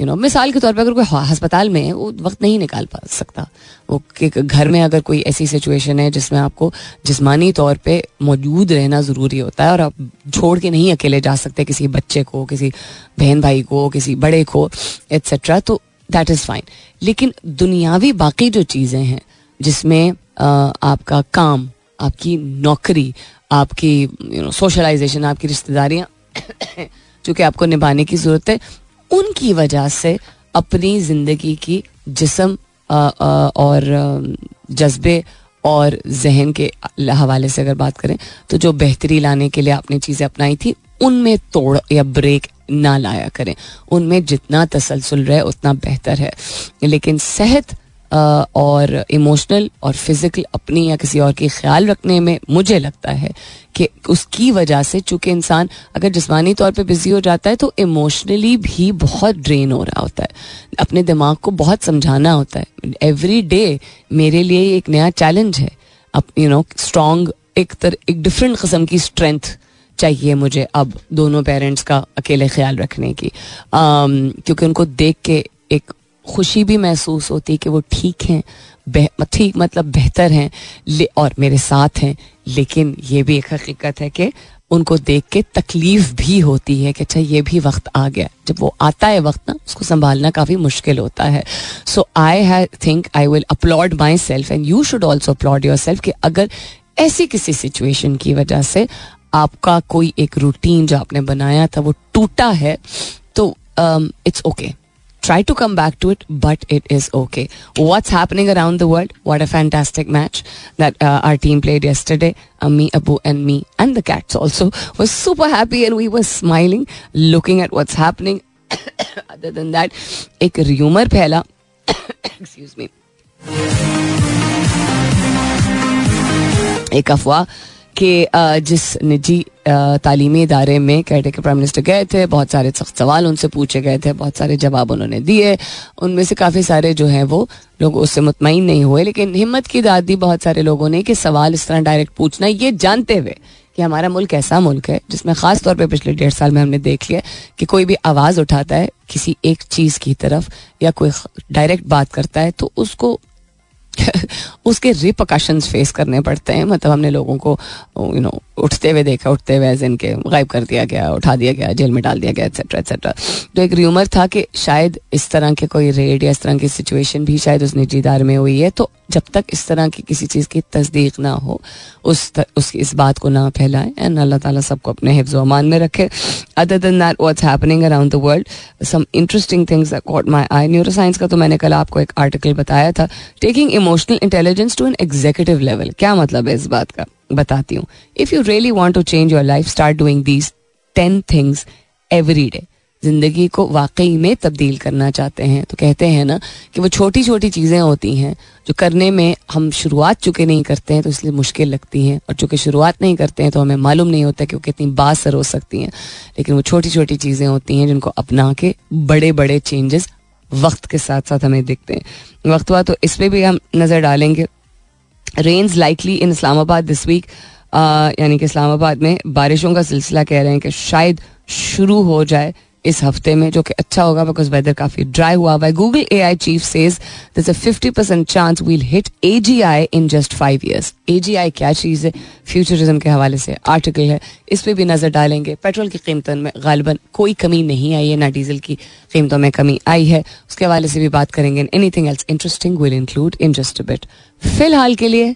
यू 0.00 0.06
नो 0.06 0.14
मिसाल 0.16 0.52
के 0.52 0.60
तौर 0.60 0.72
पे 0.74 0.80
अगर 0.80 0.92
कोई 0.92 1.04
अस्पताल 1.30 1.70
में 1.70 1.80
है 1.82 1.92
वो 1.92 2.10
वक्त 2.20 2.42
नहीं 2.42 2.58
निकाल 2.58 2.86
पा 2.92 3.00
सकता, 3.08 3.46
वो 3.90 4.02
कि 4.16 4.28
घर 4.28 4.68
में 4.68 4.80
अगर 4.82 5.00
कोई 5.00 5.20
ऐसी 5.22 5.46
सिचुएशन 5.46 6.00
है 6.00 6.10
जिसमें 6.10 6.38
आपको 6.40 6.72
जिस्मानी 7.06 7.52
तौर 7.52 7.76
पे 7.84 8.02
मौजूद 8.22 8.72
रहना 8.72 9.00
ज़रूरी 9.02 9.38
होता 9.38 9.64
है 9.64 9.72
और 9.72 9.80
आप 9.80 9.94
छोड़ 10.34 10.58
के 10.58 10.70
नहीं 10.70 10.92
अकेले 10.92 11.20
जा 11.20 11.34
सकते 11.36 11.64
किसी 11.64 11.88
बच्चे 11.88 12.22
को, 12.24 12.44
किसी 12.44 12.72
बहन 13.18 13.40
भाई 13.40 13.62
को, 13.62 13.88
किसी 13.88 14.14
बड़े 14.16 14.42
को 14.44 14.68
एट्सट्रा 15.12 15.60
तो 15.60 15.80
दैट 16.08 16.30
इज़ 16.30 16.46
फाइन 16.46 16.62
लेकिन 17.02 17.32
दुनियावी 17.46 18.12
बाकी 18.12 18.50
जो 18.50 18.62
चीज़ें 18.64 19.02
हैं, 19.04 19.20
जिसमें 19.60 20.10
आपका 20.40 21.22
काम, 21.34 21.68
आपकी 22.00 22.36
नौकरी, 22.36 23.12
आपकी 23.52 24.02
यू 24.02 24.42
नो 24.42 24.50
सोशलाइजेशन 24.50 25.24
आपकी 25.24 25.48
रिश्तेदारियाँ 25.48 26.06
चूँकि 27.24 27.42
आपको 27.48 27.66
निभाने 27.66 28.04
की 28.04 28.16
ज़रूरत 28.16 28.48
है 28.48 28.58
उनकी 29.12 29.52
वजह 29.52 29.88
से 29.88 30.18
अपनी 30.54 31.00
ज़िंदगी 31.00 31.54
की 31.56 31.82
जिसम 32.08 32.56
और 32.90 33.84
जज्बे 34.70 35.22
और 35.64 35.98
जहन 36.06 36.52
के 36.52 36.70
हवाले 37.00 37.48
से 37.48 37.62
अगर 37.62 37.74
बात 37.74 37.98
करें 37.98 38.16
तो 38.50 38.56
जो 38.58 38.72
बेहतरी 38.74 39.18
लाने 39.20 39.48
के 39.48 39.60
लिए 39.60 39.72
आपने 39.72 39.98
चीज़ें 39.98 40.24
अपनाई 40.26 40.56
थी, 40.56 40.74
उनमें 41.02 41.36
तोड़ 41.52 41.78
या 41.92 42.02
ब्रेक 42.02 42.46
ना 42.70 42.96
लाया 42.98 43.28
करें। 43.28 43.54
उनमें 43.92 44.24
जितना 44.24 44.64
तसलसल 44.66 45.24
रहे, 45.24 45.40
उतना 45.40 45.72
बेहतर 45.74 46.18
है। 46.18 46.32
लेकिन 46.82 47.18
सेहत 47.18 47.74
और 48.12 49.04
इमोशनल 49.10 49.70
और 49.82 49.92
फ़िज़िकल 49.94 50.44
अपनी 50.54 50.86
या 50.88 50.96
किसी 50.96 51.20
और 51.20 51.32
की 51.32 51.48
ख्याल 51.48 51.86
रखने 51.86 52.18
में 52.20 52.38
मुझे 52.50 52.78
लगता 52.78 53.12
है 53.12 53.32
कि 53.74 53.88
उसकी 54.10 54.50
वजह 54.50 54.82
से 54.82 55.00
चूँकि 55.00 55.30
इंसान 55.30 55.68
अगर 55.96 56.08
जिसमानी 56.08 56.54
तौर 56.54 56.72
पे 56.72 56.84
बिज़ी 56.84 57.10
हो 57.10 57.20
जाता 57.20 57.50
है 57.50 57.56
तो 57.56 57.72
इमोशनली 57.78 58.56
भी 58.58 58.90
बहुत 58.98 59.36
ड्रेन 59.38 59.72
हो 59.72 59.82
रहा 59.82 60.00
होता 60.00 60.22
है। 60.22 60.28
अपने 60.80 61.02
दिमाग 61.02 61.36
को 61.36 61.50
बहुत 61.52 61.82
समझाना 61.82 62.32
होता 62.32 62.60
है। 62.60 62.92
एवरी 63.02 63.40
डे 63.44 63.78
मेरे 64.12 64.42
लिए 64.42 64.76
एक 64.76 64.88
नया 64.88 65.08
चैलेंज 65.12 65.58
है। 65.58 65.70
अब 66.14 66.22
यू 66.38 66.48
नो 66.48 66.64
स्ट्रॉन्ग 66.76 67.32
एक 67.58 67.72
तर, 67.72 67.96
एक 68.10 68.22
डिफरेंट 68.22 68.56
कस्म 68.58 68.86
की 68.86 68.98
स्ट्रेंथ 68.98 69.56
चाहिए 69.98 70.34
मुझे 70.34 70.66
अब 70.74 70.92
दोनों 71.12 71.42
पेरेंट्स 71.42 71.82
का 71.82 72.04
अकेले 72.18 72.48
ख्याल 72.48 72.76
रखने 72.76 73.12
की। 73.14 73.32
क्योंकि 73.74 74.64
उनको 74.66 74.84
देख 74.84 75.16
के 75.24 75.44
एक 75.72 75.92
खुशी 76.28 76.64
भी 76.64 76.76
महसूस 76.76 77.30
होती 77.30 77.52
है 77.52 77.56
कि 77.56 77.68
वो 77.68 77.80
ठीक 77.80 78.22
हैं 78.22 78.42
ठीक 79.32 79.56
मतलब 79.56 79.84
बेहतर 79.84 80.32
हैं 80.32 80.50
और 81.16 81.34
मेरे 81.38 81.58
साथ 81.58 81.98
हैं। 81.98 82.16
लेकिन 82.46 82.96
ये 83.10 83.22
भी 83.22 83.36
एक 83.36 83.52
हकीकत 83.52 84.00
है 84.00 84.10
कि 84.10 84.32
उनको 84.70 84.96
देख 84.98 85.24
के 85.32 85.42
तकलीफ़ 85.42 86.14
भी 86.14 86.38
होती 86.40 86.84
है 86.84 86.92
कि 86.92 87.04
अच्छा 87.04 87.20
ये 87.20 87.42
भी 87.42 87.58
वक्त 87.58 87.88
आ 87.96 88.08
गया। 88.08 88.28
जब 88.46 88.56
वो 88.58 88.74
आता 88.80 89.06
है 89.06 89.20
वक्त 89.20 89.40
ना 89.48 89.54
उसको 89.66 89.84
संभालना 89.84 90.30
काफ़ी 90.30 90.56
मुश्किल 90.56 90.98
होता 90.98 91.24
है। 91.24 91.44
सो 91.86 92.08
आई 92.16 92.42
है 92.42 92.66
think 92.86 93.08
I 93.14 93.26
will 93.26 93.44
upload 93.50 93.94
myself 94.18 94.52
and 94.52 94.66
you 94.66 94.82
should 94.84 95.04
also 95.04 95.32
upload 95.32 95.64
yourself 95.76 96.00
कि 96.00 96.10
अगर 96.22 96.50
ऐसी 96.98 97.26
किसी 97.26 97.52
सिचुएशन 97.52 98.16
की 98.16 98.34
वजह 98.34 98.62
से 98.62 98.88
आपका 99.34 99.80
कोई 99.80 100.12
एक 100.18 100.38
रूटीन 100.38 100.86
जो 100.86 100.98
आपने 100.98 101.20
बनाया 101.20 101.66
था 101.66 101.80
वो 101.80 101.94
टूटा 102.14 102.48
है 102.50 102.78
तो 103.36 103.56
it's 103.78 104.38
um, 104.38 104.46
okay 104.46 104.81
try 105.21 105.41
to 105.41 105.53
come 105.53 105.75
back 105.75 105.99
to 105.99 106.09
it, 106.09 106.23
but 106.29 106.65
it 106.69 106.85
is 106.89 107.09
okay. 107.13 107.49
What's 107.75 108.09
happening 108.09 108.49
around 108.49 108.79
the 108.79 108.87
world? 108.87 109.13
What 109.23 109.41
a 109.41 109.47
fantastic 109.47 110.07
match 110.07 110.43
that 110.77 110.95
uh, 111.01 111.21
our 111.23 111.37
team 111.37 111.61
played 111.61 111.83
yesterday. 111.83 112.33
Ami, 112.61 112.89
Abu, 112.93 113.17
and 113.25 113.45
me, 113.45 113.65
and 113.77 113.95
the 113.95 114.01
cats 114.01 114.35
also 114.35 114.71
was 114.97 115.11
super 115.11 115.49
happy, 115.49 115.85
and 115.85 115.95
we 115.95 116.07
were 116.07 116.23
smiling, 116.23 116.87
looking 117.13 117.61
at 117.61 117.71
what's 117.71 117.93
happening. 117.93 118.41
Other 119.29 119.51
than 119.51 119.71
that, 119.71 119.91
एक 120.41 120.65
rumor 120.67 121.05
फैला. 121.05 121.43
Excuse 122.39 122.77
me. 122.77 122.89
एक 126.93 127.11
अफवाह 127.11 127.43
कि 127.96 128.26
जिस 128.62 128.96
निजी 129.02 129.44
तालीमी 129.68 130.42
इदारे 130.42 130.78
में 130.78 131.02
कहते 131.04 131.30
के 131.30 131.42
प्राइम 131.42 131.56
मिनिस्टर 131.56 131.82
गए 131.82 132.04
थे, 132.04 132.24
बहुत 132.26 132.50
सारे 132.50 132.70
सख्त 132.70 132.96
सवाल 132.98 133.26
उनसे 133.26 133.48
पूछे 133.48 133.80
गए 133.80 133.98
थे, 133.98 134.12
बहुत 134.14 134.36
सारे 134.36 134.56
जवाब 134.56 134.90
उन्होंने 134.90 135.20
दिए। 135.20 135.56
उनमें 136.02 136.22
से 136.24 136.34
काफ़ी 136.34 136.62
सारे 136.62 136.92
जो 136.94 137.06
हैं 137.06 137.24
वो 137.24 137.48
लोग 137.82 137.96
उससे 137.96 138.20
मुतमिन 138.20 138.64
नहीं 138.64 138.84
हुए, 138.84 139.02
लेकिन 139.04 139.34
हिम्मत 139.34 139.66
की 139.66 139.82
दाद 139.82 140.04
दी 140.04 140.16
बहुत 140.18 140.42
सारे 140.42 140.62
लोगों 140.62 140.88
ने 140.88 141.02
कि 141.02 141.14
सवाल 141.14 141.54
इस 141.54 141.66
तरह 141.68 141.80
डायरेक्ट 141.82 142.12
पूछना, 142.16 142.46
ये 142.46 142.72
जानते 142.74 143.16
हुए 143.16 143.36
कि 143.76 143.82
हमारा 143.82 144.08
मुल्क 144.08 144.34
ऐसा 144.34 144.60
मुल्क 144.60 144.88
है, 144.90 145.00
जिसमें 145.10 145.34
ख़ास 145.34 145.62
तौर 145.62 145.74
पे 145.74 145.86
पिछले 145.86 146.12
डेढ़ 146.12 146.32
साल 146.32 146.50
में 146.50 146.60
हमने 146.62 146.78
देख 146.80 147.10
लिया 147.10 147.20
कि 147.58 147.66
कोई 147.66 147.84
भी 147.84 147.96
आवाज़ 148.04 148.40
उठाता 148.40 148.76
है 148.76 148.88
किसी 149.08 149.36
एक 149.44 149.62
चीज़ 149.62 149.98
की 149.98 150.14
तरफ़ 150.14 150.50
या 150.82 150.90
कोई 150.90 151.10
डायरेक्ट 151.52 151.86
बात 151.86 152.12
करता 152.12 152.40
है 152.40 152.50
तो 152.50 152.70
उसको 152.76 153.18
उसके 154.64 154.92
रिप्रकाशंस 154.92 155.68
फेस 155.68 155.90
करने 155.92 156.20
पड़ते 156.20 156.52
हैं। 156.52 156.64
मतलब 156.64 156.92
हमने 156.92 157.10
लोगों 157.10 157.36
को 157.38 157.58
यू 158.00 158.20
नो 158.20 158.42
उठते 158.58 158.90
हुए 158.90 159.02
देखा 159.02 159.30
उठते 159.30 159.56
हुए 159.56 159.68
एज 159.68 159.82
इनके 159.82 160.14
गायब 160.30 160.46
कर 160.46 160.64
दिया 160.64 160.84
गया 160.84 161.10
उठा 161.12 161.36
दिया 161.36 161.52
गया 161.52 161.72
जेल 161.72 161.90
में 161.90 162.02
डाल 162.02 162.20
दिया 162.20 162.32
गया 162.32 162.46
एक्सेट्रा 162.46 162.80
एक्सेट्रा 162.80 163.14
तो 163.56 163.62
एक 163.62 163.74
र्यूमर 163.74 164.06
था 164.06 164.26
कि 164.26 164.46
शायद 164.54 164.98
इस 165.12 165.30
तरह 165.30 165.54
के 165.54 165.66
कोई 165.66 165.90
रेड 165.90 166.22
या 166.22 166.30
इस 166.30 166.40
तरह 166.42 166.58
की 166.58 166.68
सिचुएशन 166.68 167.24
भी 167.24 167.38
शायद 167.38 167.62
उस 167.62 167.76
निजी 167.76 167.98
इदारे 167.98 168.24
में 168.24 168.36
हुई 168.36 168.58
है 168.60 168.70
तो 168.70 168.90
जब 169.10 169.22
तक 169.34 169.44
इस 169.52 169.66
तरह 169.68 169.88
की 169.88 170.02
किसी 170.02 170.26
चीज़ 170.26 170.48
की 170.48 170.60
तस्दीक 170.72 171.18
ना 171.20 171.30
हो 171.32 171.60
उस 172.04 172.32
तर, 172.32 172.44
उस 172.56 172.76
इस 172.76 172.94
बात 172.94 173.18
को 173.18 173.28
ना 173.28 173.48
फैलाएँ 173.50 173.92
एंड 173.98 174.18
अल्लाह 174.18 174.38
ताला 174.38 174.60
सबको 174.60 174.92
अपने 174.92 175.12
हिफ्ज़ 175.12 175.36
अमान 175.36 175.66
में 175.66 175.78
रखे. 175.78 176.08
Other 176.56 176.78
than 176.78 176.98
that 176.98 177.16
what's 177.20 177.44
happening 177.44 177.82
around 177.82 178.12
the 178.12 178.14
world 178.14 178.48
some 178.84 179.04
interesting 179.14 179.66
things 179.70 179.94
caught 179.94 180.28
my 180.28 180.48
eye 180.52 180.68
neuroscience 180.92 181.18
का 181.18 181.26
तो 181.26 181.36
मैंने 181.36 181.56
कल 181.56 181.72
आपको 181.72 182.00
एक 182.00 182.12
आर्टिकल 182.18 182.54
बताया 182.54 182.92
था 182.92 183.08
taking 183.40 183.72
emotional 183.72 184.18
intelligence 184.22 184.76
to 184.76 184.86
an 184.86 184.96
executive 185.00 185.58
level 185.58 185.90
क्या 185.98 186.14
मतलब 186.14 186.48
है 186.48 186.54
इस 186.54 186.66
बात 186.66 186.90
का? 186.90 187.06
बताती 187.34 187.74
हूँ। 187.74 187.86
If 188.16 188.34
you 188.34 188.42
really 188.42 188.70
want 188.72 188.94
to 188.94 189.02
change 189.04 189.32
your 189.32 189.42
life 189.44 189.68
start 189.68 189.96
doing 189.96 190.24
these 190.24 190.52
ten 190.96 191.20
things 191.32 191.66
every 192.10 192.48
day 192.50 192.66
ज़िंदगी 193.02 193.46
को 193.48 193.66
वाकई 193.68 194.16
में 194.16 194.34
तब्दील 194.36 194.76
करना 194.78 195.10
चाहते 195.10 195.44
हैं 195.44 195.64
तो 195.70 195.76
कहते 195.76 196.06
हैं 196.06 196.24
ना 196.24 196.38
कि 196.74 196.80
वो 196.80 196.88
छोटी 196.88 197.22
छोटी 197.24 197.48
चीज़ें 197.50 197.78
होती 197.78 198.14
हैं, 198.16 198.34
जो 198.66 198.74
करने 198.78 199.10
में 199.10 199.34
हम 199.52 199.70
शुरुआत 199.72 200.20
चुके 200.22 200.46
नहीं 200.46 200.62
करते 200.62 200.94
हैं 200.94 201.02
तो 201.02 201.10
इसलिए 201.10 201.32
मुश्किल 201.32 201.68
लगती 201.68 202.06
हैं, 202.06 202.20
और 202.28 202.34
चूँकि 202.34 202.56
शुरुआत 202.56 203.02
नहीं 203.02 203.16
करते 203.16 203.42
हैं 203.42 203.52
तो 203.52 203.60
हमें 203.60 203.76
मालूम 203.78 204.08
नहीं 204.08 204.24
होता 204.24 204.44
कि 204.44 204.56
वो 204.56 204.60
कितनी 204.60 204.86
बासर 204.92 205.34
हो 205.34 205.42
सकती 205.44 205.80
हैं। 205.80 205.90
लेकिन 206.38 206.54
वो 206.54 206.62
छोटी 206.62 206.90
छोटी 206.90 207.16
चीज़ें 207.16 207.46
होती 207.46 207.78
हैं, 207.78 207.86
जिनको 207.86 208.10
अपना 208.12 208.52
के 208.52 208.74
बड़े 208.94 209.32
बड़े 209.32 209.58
चेंजेस 209.60 210.08
वक्त 210.50 210.86
के 210.86 210.98
साथ 211.00 211.22
साथ 211.22 211.44
हमें 211.44 211.64
दिखते 211.64 211.94
हैं। 211.94 212.50
वक्त 212.50 212.70
हुआ 212.70 212.82
तो 212.82 212.96
इस 213.04 213.16
पर 213.16 213.28
भी 213.28 213.42
हम 213.42 213.58
नज़र 213.76 214.00
डालेंगे। 214.00 214.46
Rains 215.38 215.76
likely 215.76 216.14
in 216.16 216.30
Islamabad 216.30 216.84
this 216.84 217.06
week 217.06 217.26
यानी 218.20 218.38
कि 218.38 218.44
इस्लामाबाद 218.44 219.02
में 219.02 219.16
बारिशों 219.26 219.74
का 219.74 219.82
सिलसिला 219.82 220.24
कह 220.24 220.42
रहे 220.42 220.50
हैं 220.52 220.60
कि 220.60 220.70
शायद 220.70 221.20
शुरू 221.48 222.02
हो 222.02 222.24
जाए 222.24 222.54
इस 222.84 223.02
हफ़्ते 223.02 223.34
में, 223.34 223.50
जो 223.50 223.62
कि 223.62 223.74
अच्छा 223.74 224.02
होगा 224.02 224.24
बिकॉज़ 224.24 224.50
वेदर 224.50 224.72
काफ़ी 224.72 225.04
ड्राई 225.04 225.34
हुआ 225.34 225.52
हुआ 225.52 225.66
है। 225.66 225.72
Google 225.72 226.06
A 226.12 226.20
I 226.20 226.36
chief 226.36 226.62
says 226.62 226.98
fifty 227.40 227.90
percent 227.90 228.26
chance 228.28 228.62
we'll 228.62 228.82
hit 228.82 229.08
A 229.24 229.38
G 229.40 229.60
I 229.62 229.82
in 229.84 230.08
just 230.08 230.34
five 230.34 230.60
years 230.64 230.92
A 231.08 231.18
G 231.20 231.34
I 231.34 231.50
क्या 231.52 231.72
चीज़ 231.72 232.06
है? 232.06 232.12
फ्यूचरिज्म 232.46 232.98
के 232.98 233.08
हवाले 233.08 233.38
से 233.38 233.56
आर्टिकल 233.68 234.02
है। 234.02 234.20
इस 234.52 234.62
पर 234.62 234.74
भी 234.74 234.84
नज़र 234.84 235.10
डालेंगे। 235.10 235.54
पेट्रोल 235.62 235.88
की 235.88 235.98
कीमतों 235.98 236.34
में 236.36 236.52
गालिबा 236.64 236.94
कोई 237.12 237.34
कमी 237.34 237.62
नहीं 237.62 237.94
आई 237.94 238.08
है। 238.08 238.16
ना 238.16 238.28
डीजल 238.30 238.58
की 238.58 238.74
कीमतों 239.12 239.38
में 239.38 239.50
कमी 239.52 239.78
आई 239.88 240.06
है। 240.06 240.20
उसके 240.50 240.64
हवाले 240.64 240.88
से 240.88 241.00
भी 241.00 241.08
बात 241.10 241.30
करेंगे। 241.30 241.68
Anything 241.90 242.08
else 242.08 242.26
interesting 242.30 242.78
will 242.78 242.92
include 242.92 243.36
in 243.40 243.52
just 243.52 243.82
bit 243.82 244.06
फ़िलहाल 244.42 244.94
के 244.94 245.08
लिए 245.08 245.34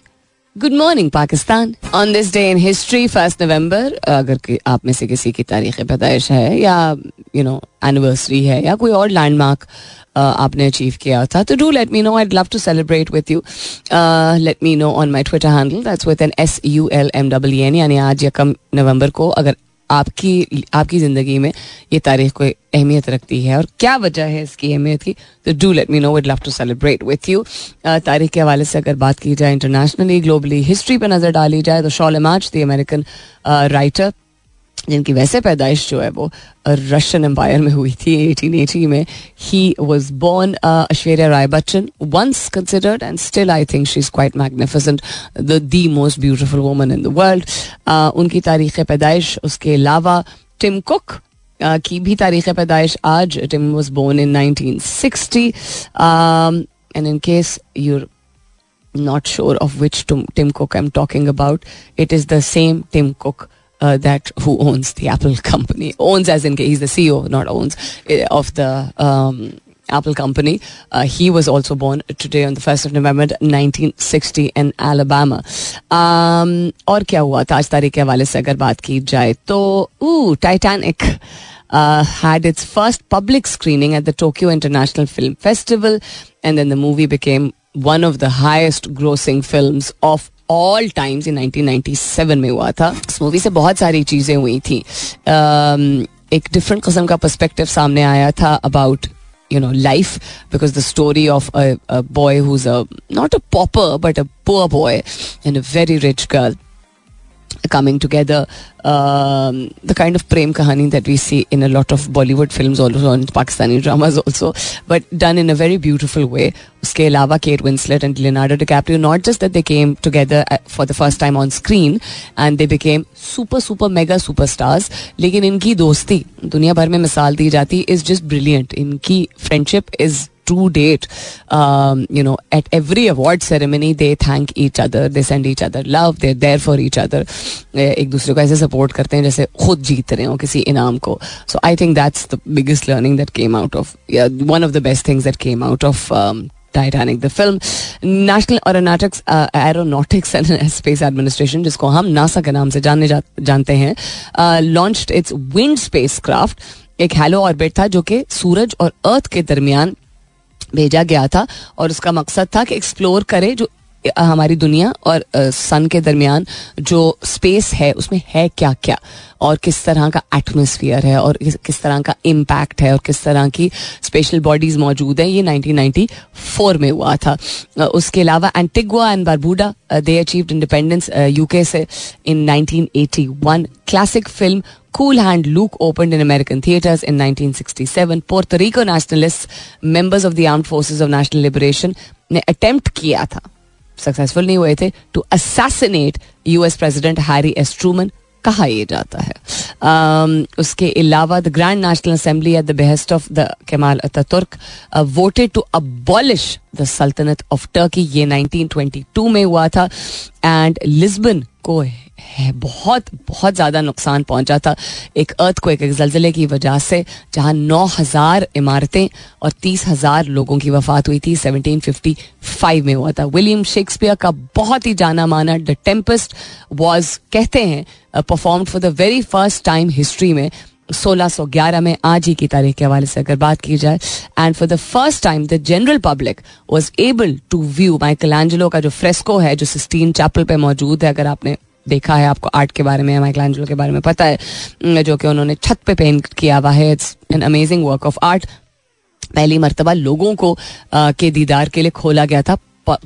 good 0.57 0.73
morning 0.73 1.09
Pakistan 1.11 1.73
on 1.95 2.11
this 2.13 2.31
day 2.33 2.49
in 2.51 2.57
history 2.57 3.07
first 3.07 3.41
November 3.41 3.93
अगर 4.09 4.57
आप 4.67 4.85
में 4.85 4.91
से 4.93 5.07
किसी 5.07 5.31
की 5.31 5.43
तारीख 5.43 5.81
पैदाइश 5.81 6.31
है 6.31 6.59
या 6.59 6.77
यू 7.35 7.43
नो 7.43 7.59
एनिवर्सरी 7.85 8.43
है 8.45 8.63
या 8.65 8.75
कोई 8.75 8.91
और 8.91 9.09
लैंडमार्क 9.09 9.63
uh, 9.63 9.67
आपने 10.17 10.67
अचीव 10.67 10.93
किया 11.01 11.25
था 11.25 11.43
तो 11.43 11.55
do 11.55 11.69
let 11.71 11.91
me 11.91 12.01
know 12.01 12.15
I 12.17 12.25
love 12.33 12.47
to 12.51 12.59
celebrate 12.59 13.11
with 13.11 13.31
you 13.31 13.43
let 14.39 14.63
me 14.63 14.75
know 14.75 14.91
on 14.93 15.11
my 15.11 15.23
Twitter 15.23 15.49
handle 15.49 15.83
that's 15.83 16.07
with 16.07 16.21
an 16.21 16.33
S 16.39 16.59
U 16.65 16.89
L 16.93 17.11
M 17.15 17.29
W 17.29 17.63
N 17.65 17.75
यानी 17.75 17.97
आज 18.07 18.23
या 18.23 18.29
कम 18.35 18.55
नवंबर 18.75 19.09
को 19.09 19.29
अगर 19.29 19.55
आपकी 19.89 20.65
आपकी 20.73 20.99
ज़िंदगी 20.99 21.37
में 21.39 21.51
ये 21.93 21.99
तारीख 21.99 22.31
को 22.31 22.43
अहमियत 22.43 23.09
रखती 23.09 23.41
है? 23.43 23.57
और 23.57 23.67
क्या 23.79 23.95
वजह 23.97 24.25
है 24.25 24.41
इसकी 24.43 24.71
अहमियत 24.73 25.03
की? 25.03 25.15
तो 25.45 25.53
do 25.61 25.71
let 25.71 25.89
me 25.91 25.99
know 25.99 26.11
would 26.11 26.27
love 26.27 26.39
to 26.45 26.51
celebrate 26.51 27.03
with 27.03 27.29
you 27.29 27.43
तारीख 27.85 28.31
के 28.31 28.39
हवाले 28.39 28.65
से 28.65 28.77
अगर 28.77 28.95
बात 29.05 29.19
की 29.19 29.35
जाए 29.35 29.53
इंटरनेशनली 29.53 30.19
ग्लोबली 30.21 30.61
हिस्ट्री 30.63 30.97
पर 30.97 31.07
नज़र 31.07 31.31
डाली 31.31 31.61
जाए 31.61 31.81
तो 31.81 31.89
शॉल 31.97 32.19
मार्च 32.19 32.51
द 32.55 32.61
अमेरिकन 32.63 33.05
राइटर 33.47 34.13
जिनकी 34.89 35.13
वैसे 35.13 35.41
पैदाइश 35.41 35.89
जो 35.89 35.99
है 35.99 36.09
वो 36.09 36.29
रशियन 36.67 37.25
एम्पायर 37.25 37.61
में 37.61 37.71
हुई 37.71 37.91
थी 38.05 38.15
1880 38.33 38.85
में 38.87 39.05
he 39.41 39.61
was 39.79 40.11
born 40.23 40.55
Aishwarya 40.65 41.27
Rai 41.29 41.47
Bachchan 41.47 41.89
once 42.15 42.47
considered 42.53 43.03
and 43.03 43.19
still 43.19 43.51
I 43.51 43.65
think 43.73 43.87
she 43.87 43.99
is 43.99 44.11
quite 44.13 44.37
magnificent 44.37 45.01
the 45.41 45.61
the 45.75 45.87
most 45.93 46.19
beautiful 46.19 46.59
woman 46.59 46.91
in 46.91 47.01
the 47.03 47.13
world 47.17 47.45
उनकी 48.15 48.41
तारीख 48.41 48.79
पैदाइश 48.81 49.37
उसके 49.43 49.73
अलावा 49.73 50.23
टिम 50.59 50.79
कुक 50.91 51.19
की 51.59 51.99
भी 51.99 52.15
तारीख 52.15 52.49
पैदाइश 52.49 52.97
आज 53.05 53.39
Tim 53.51 53.71
was 53.73 53.91
born 53.91 54.19
in 54.19 54.35
1960 54.37 55.47
and 56.95 57.07
in 57.07 57.17
case 57.19 57.59
you're 57.77 58.07
not 58.95 59.27
sure 59.27 59.55
of 59.57 59.79
which 59.79 60.05
Tim, 60.05 60.25
Tim 60.33 60.51
I'm 60.71 60.89
talking 60.91 61.27
about. 61.27 61.63
It 61.97 62.11
is 62.11 62.25
the 62.27 62.41
same 62.41 62.83
Tim 62.91 63.13
Cook 63.15 63.49
uh, 63.80 63.96
that 63.98 64.30
who 64.40 64.58
owns 64.58 64.94
the 64.94 65.08
Apple 65.08 65.36
company. 65.36 65.94
Owns 65.98 66.28
as 66.28 66.44
in 66.44 66.56
he's 66.56 66.80
the 66.80 66.86
CEO, 66.86 67.28
not 67.28 67.48
owns 67.48 67.76
uh, 68.08 68.26
of 68.30 68.54
the 68.54 68.92
um, 68.96 69.58
Apple 69.88 70.14
company. 70.14 70.60
Uh, 70.90 71.02
he 71.02 71.30
was 71.30 71.48
also 71.48 71.74
born 71.74 72.02
today 72.18 72.44
on 72.44 72.54
the 72.54 72.60
1st 72.60 72.86
of 72.86 72.92
November 72.92 73.26
1960 73.40 74.46
in 74.54 74.72
Alabama. 74.78 75.42
Um, 75.90 76.72
और 76.88 77.04
क्या 77.04 77.20
हुआ 77.20 77.44
था 77.44 77.56
आज 77.56 77.68
तारीख 77.70 77.92
के 77.92 78.00
हवाले 78.00 78.24
से 78.24 78.38
अगर 78.38 78.56
बात 78.56 78.80
की 78.80 79.00
जाए 79.00 79.34
तो 79.46 80.36
Titanic 80.42 81.02
uh, 81.72 82.04
had 82.04 82.44
its 82.44 82.64
first 82.64 83.08
public 83.08 83.46
screening 83.46 83.94
at 83.94 84.04
the 84.04 84.12
Tokyo 84.12 84.50
International 84.50 85.06
Film 85.06 85.34
Festival, 85.36 85.98
and 86.44 86.58
then 86.58 86.68
the 86.68 86.76
movie 86.76 87.06
became 87.06 87.52
one 87.72 88.04
of 88.04 88.18
the 88.18 88.28
highest 88.28 88.92
grossing 88.94 89.44
films 89.44 89.92
of 90.02 90.30
all 90.49 90.89
times 90.89 91.27
in 91.27 91.49
1997 91.49 92.35
में 92.35 92.49
हुआ 92.49 92.71
था 92.71 92.89
इस 93.09 93.21
मूवी 93.21 93.39
से 93.39 93.49
बहुत 93.49 93.77
सारी 93.77 94.03
चीज़ें 94.03 94.35
हुई 94.35 94.59
थी 94.59 94.79
um, 94.79 96.07
एक 96.33 96.49
डिफरेंट 96.53 96.83
कस्म 96.83 97.05
का 97.05 97.15
पर्सपेक्टिव 97.15 97.65
सामने 97.65 98.03
आया 98.03 98.31
था 98.41 98.53
about 98.71 99.07
you 99.51 99.59
know 99.59 99.71
life 99.83 100.09
because 100.51 100.73
the 100.73 100.81
story 100.81 101.29
of 101.29 101.49
a, 101.55 101.79
a 101.89 102.03
boy 102.03 102.41
who's 102.41 102.65
a 102.65 102.85
not 103.09 103.33
a 103.33 103.39
pauper 103.55 103.97
but 103.97 104.17
a 104.17 104.25
poor 104.45 104.67
boy 104.67 105.01
and 105.45 105.57
a 105.57 105.61
very 105.61 105.97
rich 105.99 106.27
girl 106.27 106.57
coming 107.69 107.99
together 107.99 108.45
um, 108.83 109.69
the 109.83 109.93
kind 109.93 110.15
of 110.15 110.27
prem 110.29 110.53
kahani 110.53 110.89
that 110.91 111.07
we 111.07 111.17
see 111.17 111.45
in 111.51 111.63
a 111.63 111.69
lot 111.69 111.91
of 111.91 112.07
bollywood 112.17 112.51
films 112.51 112.79
also 112.79 113.11
in 113.11 113.25
pakistani 113.37 113.81
dramas 113.81 114.17
also 114.17 114.53
but 114.87 115.03
done 115.17 115.37
in 115.37 115.49
a 115.49 115.55
very 115.55 115.77
beautiful 115.77 116.25
way. 116.25 116.53
Uske 116.83 117.03
alawa 117.09 117.41
kate 117.41 117.61
winslet 117.63 118.03
and 118.03 118.19
leonardo 118.19 118.55
dicaprio 118.55 118.99
not 118.99 119.23
just 119.23 119.39
that 119.39 119.53
they 119.53 119.61
came 119.61 119.95
together 119.97 120.43
uh, 120.51 120.57
for 120.65 120.85
the 120.85 120.93
first 120.93 121.19
time 121.19 121.35
on 121.35 121.49
screen 121.49 121.99
and 122.37 122.57
they 122.57 122.65
became 122.65 123.05
super 123.13 123.59
super 123.59 123.89
mega 123.89 124.15
superstars 124.15 124.89
lekin 125.17 125.51
inki 125.51 125.75
dosti 125.83 126.25
duniya 126.55 126.75
bhar 126.81 126.87
mein 126.95 127.05
misal 127.09 127.35
di 127.35 127.49
jati 127.49 127.83
is 127.87 128.03
just 128.03 128.27
brilliant. 128.27 128.69
Inki 128.69 129.27
friendship 129.37 129.89
is 129.99 130.29
date, 130.55 131.07
um, 131.49 132.05
you 132.09 132.23
know, 132.23 132.37
at 132.51 132.67
every 132.71 133.07
award 133.07 133.43
ceremony, 133.43 133.93
they 133.93 134.15
thank 134.15 134.51
each 134.55 134.79
other, 134.79 135.09
they 135.09 135.21
send 135.21 135.45
each 135.45 135.61
other 135.61 135.83
love, 135.83 136.19
they're 136.19 136.33
there 136.33 136.59
for 136.59 136.77
each 136.79 136.97
other. 136.97 137.25
एक 137.75 138.09
दूसरे 138.09 138.33
को 138.33 138.41
ऐसे 138.41 138.55
support 138.55 138.91
करते 138.91 139.17
हैं 139.17 139.23
जैसे 139.23 139.47
खुद 139.59 139.81
जीत 139.83 140.13
रहे 140.13 140.25
हो 140.25 140.35
किसी 140.37 140.59
इनाम 140.59 140.97
को 140.97 141.19
so 141.47 141.59
I 141.65 141.75
think 141.75 141.95
that's 141.95 142.27
the 142.33 142.39
biggest 142.47 142.89
learning 142.89 143.17
that 143.17 143.29
came 143.29 143.55
out 143.57 143.75
of 143.75 143.95
one 144.43 144.63
of 144.63 144.71
the 144.71 144.81
best 144.83 145.07
things 145.07 145.23
that 145.23 145.35
came 145.35 145.63
out 145.63 145.85
of 145.85 146.07
Titanic 146.73 147.19
the 147.19 147.27
film 147.27 147.59
National 148.25 148.59
Aeronautics 148.67 149.23
Aeronautics 149.55 150.35
and 150.35 150.67
Space 150.69 151.01
Administration 151.01 151.63
जिसको 151.63 151.87
हम 151.87 152.05
नासा 152.17 152.41
के 152.41 152.51
नाम 152.51 152.69
से 152.69 152.81
जानने 152.81 153.07
जा, 153.07 153.21
जानते 153.39 153.73
हैं 153.73 153.95
launch 154.61 155.05
it's 155.11 155.33
Wind 155.33 155.77
space 155.77 156.19
craft 156.25 156.61
एक 156.99 157.13
हेलो 157.15 157.41
ऑर्बिट 157.43 157.77
था 157.79 157.87
जो 157.87 158.01
कि 158.01 158.23
सूरज 158.31 158.75
और 158.81 158.91
अर्थ 159.05 159.27
के 159.33 159.41
दरमियान 159.43 159.95
भेजा 160.75 161.03
गया 161.03 161.27
था 161.27 161.47
और 161.77 161.91
उसका 161.91 162.11
मकसद 162.11 162.47
था 162.55 162.63
कि 162.63 162.75
एक्सप्लोर 162.75 163.23
करे 163.23 163.55
जो 163.55 163.69
हमारी 164.17 164.55
दुनिया 164.55 164.93
और 165.03 165.23
सन 165.35 165.87
के 165.91 165.99
दरमियान 166.01 166.45
जो 166.79 167.17
स्पेस 167.25 167.73
है, 167.73 167.91
उसमें 167.91 168.21
है 168.27 168.47
क्या 168.57 168.71
क्या 168.83 168.97
और 169.41 169.57
किस 169.57 169.83
तरह 169.85 170.09
का 170.09 170.21
एटमोसफियर 170.35 171.05
है 171.05 171.17
और 171.21 171.37
किस 171.43 171.81
तरह 171.81 172.01
का 172.01 172.15
इम्पैक्ट 172.25 172.81
है 172.81 172.91
और 172.93 172.99
किस 173.05 173.23
तरह 173.23 173.49
की 173.49 173.69
स्पेशल 174.01 174.39
बॉडीज 174.39 174.77
मौजूद 174.77 175.19
है, 175.19 175.29
ये 175.29 175.43
1994 175.43 176.77
में 176.77 176.89
हुआ 176.91 177.15
था। 177.15 177.37
उसके 177.85 178.21
अलावा 178.21 178.51
Antigua 178.57 179.11
and 179.11 179.25
Barbuda 179.25 179.73
they 179.93 180.17
achieved 180.19 180.51
independence 180.51 181.09
UK 181.09 181.63
से 181.63 181.85
in 182.25 182.49
1981 182.49 183.65
classic 183.87 184.27
film 184.29 184.61
Cool 184.97 185.19
Hand 185.19 185.45
Luke 185.47 185.75
opened 185.79 186.13
in 186.13 186.21
American 186.21 186.59
theaters 186.59 187.03
in 187.03 187.17
1967. 187.17 188.21
Puerto 188.23 188.57
Rico 188.57 188.83
nationalists, 188.83 189.47
members 189.83 190.25
of 190.25 190.33
the 190.33 190.47
Armed 190.47 190.65
Forces 190.65 191.01
of 191.01 191.09
National 191.09 191.43
Liberation, 191.43 191.93
ने 192.31 192.39
अटेम्प्ट 192.49 192.89
किया 192.95 193.25
था 193.25 193.41
सक्सेसफुल 193.97 194.45
नहीं 194.45 194.57
हुए 194.57 194.73
थे 194.75 194.89
to 195.13 195.23
assassinate 195.31 196.17
US 196.47 196.75
president 196.77 197.19
Harry 197.27 197.53
S 197.57 197.75
Truman 197.79 198.09
कहा 198.43 198.65
यह 198.65 198.85
जाता 198.89 199.21
है 199.21 199.33
um, 199.33 200.59
उसके 200.59 200.89
अलावा 200.99 201.39
the 201.39 201.53
Grand 201.57 201.85
National 201.85 202.13
Assembly 202.13 202.55
at 202.55 202.65
the 202.65 202.75
best 202.75 203.13
of 203.13 203.27
the 203.33 203.47
Kemal 203.69 203.99
Ataturk 204.05 204.57
voted 205.15 205.51
to 205.53 205.61
abolish 205.75 206.47
the 206.75 206.85
sultanate 206.95 207.43
of 207.51 207.67
Turkey 207.73 208.01
ये 208.17 208.25
1922 208.25 209.29
में 209.31 209.43
हुआ 209.43 209.67
था 209.77 209.89
एंड 210.45 210.79
लिस्बन 210.85 211.43
को 211.63 211.81
है, 212.19 212.51
बहुत 212.53 213.05
बहुत 213.27 213.55
ज़्यादा 213.55 213.81
नुकसान 213.81 214.23
पहुँचा 214.23 214.57
था 214.59 214.75
एक 215.17 215.31
अर्थ 215.31 215.59
को 215.59 215.69
एक 215.69 215.91
जलजिले 215.91 216.31
की 216.31 216.45
वजह 216.45 216.77
से, 216.79 217.03
जहाँ 217.33 217.53
नौ 217.53 217.85
हज़ार 217.89 218.47
इमारतें 218.55 219.07
और 219.41 219.51
तीस 219.61 219.87
हज़ार 219.87 220.25
लोगों 220.27 220.57
की 220.59 220.69
वफात 220.69 221.07
हुई 221.07 221.19
थी 221.27 221.35
सेवनटीन 221.37 221.79
फिफ्टी 221.79 222.15
फाइव 222.43 222.85
में 222.85 222.93
हुआ 222.93 223.11
था। 223.11 223.25
विलियम 223.27 223.63
शेक्सपियर 223.65 224.15
का 224.15 224.31
बहुत 224.55 224.85
ही 224.87 224.93
जाना 224.95 225.25
माना 225.27 225.57
द 225.59 225.75
टेम्पस्ट 225.85 226.33
वॉज़ 226.73 227.17
कहते 227.33 227.65
हैं 227.65 227.85
perform 228.21 228.63
for 228.65 228.81
the 228.81 228.95
very 228.97 229.21
first 229.23 229.63
time 229.65 229.89
history 229.89 230.33
में 230.33 230.49
1611 230.89 231.79
में, 231.79 231.95
आज 232.05 232.27
ही 232.27 232.33
की 232.35 232.47
तारीख 232.47 232.75
के 232.75 232.85
हवाले 232.85 233.05
से 233.05 233.19
अगर 233.19 233.35
बात 233.35 233.61
की 233.61 233.77
जाए। 233.77 233.99
And 234.39 234.55
for 234.55 234.67
the 234.67 234.75
first 234.75 235.23
time 235.23 235.45
the 235.47 235.57
general 235.63 235.97
public 235.99 236.41
was 236.69 236.91
able 236.99 237.37
to 237.51 237.61
view 237.63 237.97
Michelangelo 238.33 238.69
का 238.69 238.79
जो 238.79 238.89
फ्रेस्को 238.91 239.37
है, 239.37 239.55
जो 239.55 239.65
सिस्टीन 239.65 240.11
चैपल 240.11 240.43
पे 240.43 240.57
मौजूद 240.57 241.03
है, 241.03 241.09
अगर 241.09 241.27
आपने 241.27 241.55
देखा 241.87 242.15
है 242.15 242.27
आपको 242.27 242.49
आर्ट 242.55 242.71
के 242.71 242.83
बारे 242.83 243.03
में 243.03 243.17
माइकल 243.19 243.41
एंजलो 243.41 243.65
के 243.65 243.75
बारे 243.75 243.91
में 243.91 244.01
पता 244.01 244.25
है 244.25 245.03
जो 245.03 245.17
कि 245.17 245.27
उन्होंने 245.27 245.55
छत 245.55 245.79
पे 245.85 245.95
पेंट 245.95 246.33
किया 246.33 246.57
हुआ 246.57 246.71
है। 246.71 246.91
It's 246.91 247.17
an 247.33 247.41
amazing 247.41 247.85
work 247.85 248.05
of 248.05 248.17
art 248.23 248.45
पहली 249.35 249.57
मरतबा 249.57 249.93
लोगों 249.93 250.35
को 250.35 250.57
आ, 250.93 251.11
के 251.11 251.31
दीदार 251.31 251.69
के 251.69 251.81
लिए 251.81 251.91
खोला 251.91 252.25
गया 252.25 252.41
था। 252.41 252.57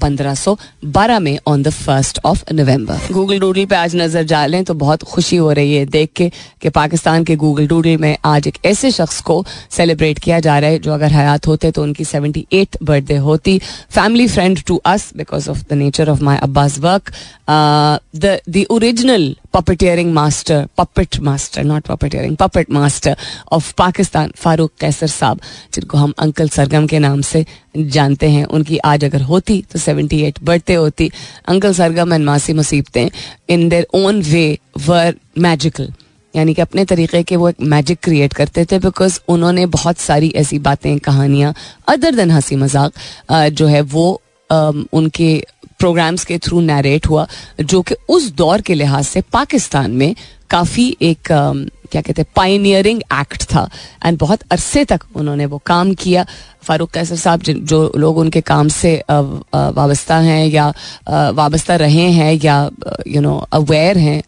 पंद्रह 0.01 0.35
सौ 0.35 0.57
बारह 0.85 1.19
में 1.19 1.37
on 1.47 1.63
the 1.63 1.69
first 1.69 2.19
of 2.25 2.43
November 2.53 3.13
Google 3.13 3.39
doodle 3.39 3.65
पे 3.65 3.75
आज 3.75 3.95
नज़र 3.95 4.23
डालें 4.25 4.63
तो 4.63 4.73
बहुत 4.75 5.03
खुशी 5.03 5.37
हो 5.37 5.51
रही 5.51 5.73
है 5.73 5.85
देख 5.87 6.11
के 6.15 6.29
कि 6.61 6.69
पाकिस्तान 6.69 7.23
के 7.23 7.35
गूगल 7.35 7.67
डूडल 7.67 7.97
में 7.97 8.15
आज 8.25 8.47
एक 8.47 8.57
ऐसे 8.65 8.91
शख्स 8.91 9.19
को 9.21 9.43
सेलिब्रेट 9.71 10.19
किया 10.19 10.39
जा 10.39 10.57
रहा 10.59 10.69
है 10.69 10.79
जो 10.79 10.93
अगर 10.93 11.11
हयात 11.11 11.47
होते 11.47 11.71
तो 11.71 11.83
उनकी 11.83 12.05
सेवेंटी 12.05 12.45
एट 12.53 12.77
बर्थडे 12.83 13.15
होती 13.27 13.59
family 13.91 14.27
friend 14.27 14.63
to 14.67 14.81
us 14.85 15.11
because 15.17 15.49
of 15.49 15.63
the 15.69 15.73
nature 15.73 16.09
of 16.09 16.23
my 16.23 16.37
Abbas 16.39 16.79
work 16.79 17.11
the 17.49 18.65
original 18.71 19.35
puppeteering 19.53 20.13
master 20.13 20.67
puppet 20.77 21.19
master 21.19 21.63
not 21.63 21.87
puppeteering 21.87 22.35
puppet 22.37 22.71
master 22.71 23.17
of 23.51 23.73
Pakistan 23.77 24.31
Farooq 24.37 24.71
Qaiser 24.79 25.07
sahab 25.07 25.39
जिनको 25.73 25.97
हम 25.97 26.13
अंकल 26.19 26.49
सरगम 26.49 26.87
के 26.87 26.99
नाम 26.99 27.21
से 27.21 27.45
जानते 27.77 28.29
हैं। 28.29 28.45
उनकी 28.45 28.77
आज 28.85 29.05
अगर 29.05 29.21
होती 29.21 29.63
तो 29.71 29.79
सेवेंटी 29.79 30.21
एट 30.23 30.39
बर्थडे 30.43 30.75
होती 30.75 31.09
uncle 31.47 31.73
Sargam 31.73 32.13
and 32.13 32.25
Masi 32.25 32.53
Museebatein 32.53 33.09
in 33.49 33.67
their 33.69 33.87
own 33.95 34.21
way 34.21 34.57
were 34.87 35.15
magical 35.37 35.93
यानी 36.33 36.53
कि 36.53 36.61
अपने 36.61 36.83
तरीके 36.85 37.21
के 37.23 37.35
वो 37.35 37.49
एक 37.49 37.61
मैजिक 37.61 37.99
क्रिएट 38.03 38.33
करते 38.33 38.65
थे 38.65 38.79
बिकॉज़ 38.79 39.19
उन्होंने 39.27 39.65
बहुत 39.67 39.97
सारी 39.99 40.29
ऐसी 40.35 40.59
बातें, 40.59 40.99
कहानियाँ 40.99 41.53
अदर 41.87 42.15
देन 42.15 42.31
हँसी 42.31 42.55
मज़ाक 42.55 42.91
जो 43.51 43.67
है 43.67 43.81
वो 43.81 44.21
उनके 44.49 45.43
प्रोग्राम्स 45.81 46.25
के 46.25 46.37
थ्रू 46.37 46.61
नरेट 46.61 47.07
हुआ, 47.07 47.27
जो 47.61 47.81
कि 47.81 47.95
उस 48.09 48.31
दौर 48.35 48.61
के 48.61 48.73
लिहाज 48.73 49.05
से 49.05 49.21
पाकिस्तान 49.33 49.91
में 49.93 50.15
काफ़ी 50.49 50.95
एक 51.01 51.27
क्या 51.91 52.01
कहते 52.01 52.21
हैं 52.21 52.31
पाइनियरिंग 52.35 53.01
एक्ट 53.13 53.43
था। 53.43 53.67
एंड 54.05 54.17
बहुत 54.17 54.41
अरसे 54.51 54.83
तक 54.85 55.01
उन्होंने 55.15 55.45
वो 55.45 55.57
काम 55.65 55.93
किया। 55.93 56.25
फारूक 56.63 56.91
कैसर 56.91 57.15
साहब 57.15 57.41
जिन, 57.41 57.59
जो 57.65 57.91
लोग 57.97 58.17
उनके 58.17 58.41
काम 58.41 58.67
से 58.67 58.93
वाबस्ता 59.09 60.17
हैं 60.19 60.45
या 60.47 60.67
वाबस्ता 61.33 61.75
रहे 61.75 62.09
हैं 62.11 62.33
या 62.43 62.69
यू 63.07 63.21
नो 63.21 63.37
अवेयर 63.53 63.97
हैं 63.97 64.21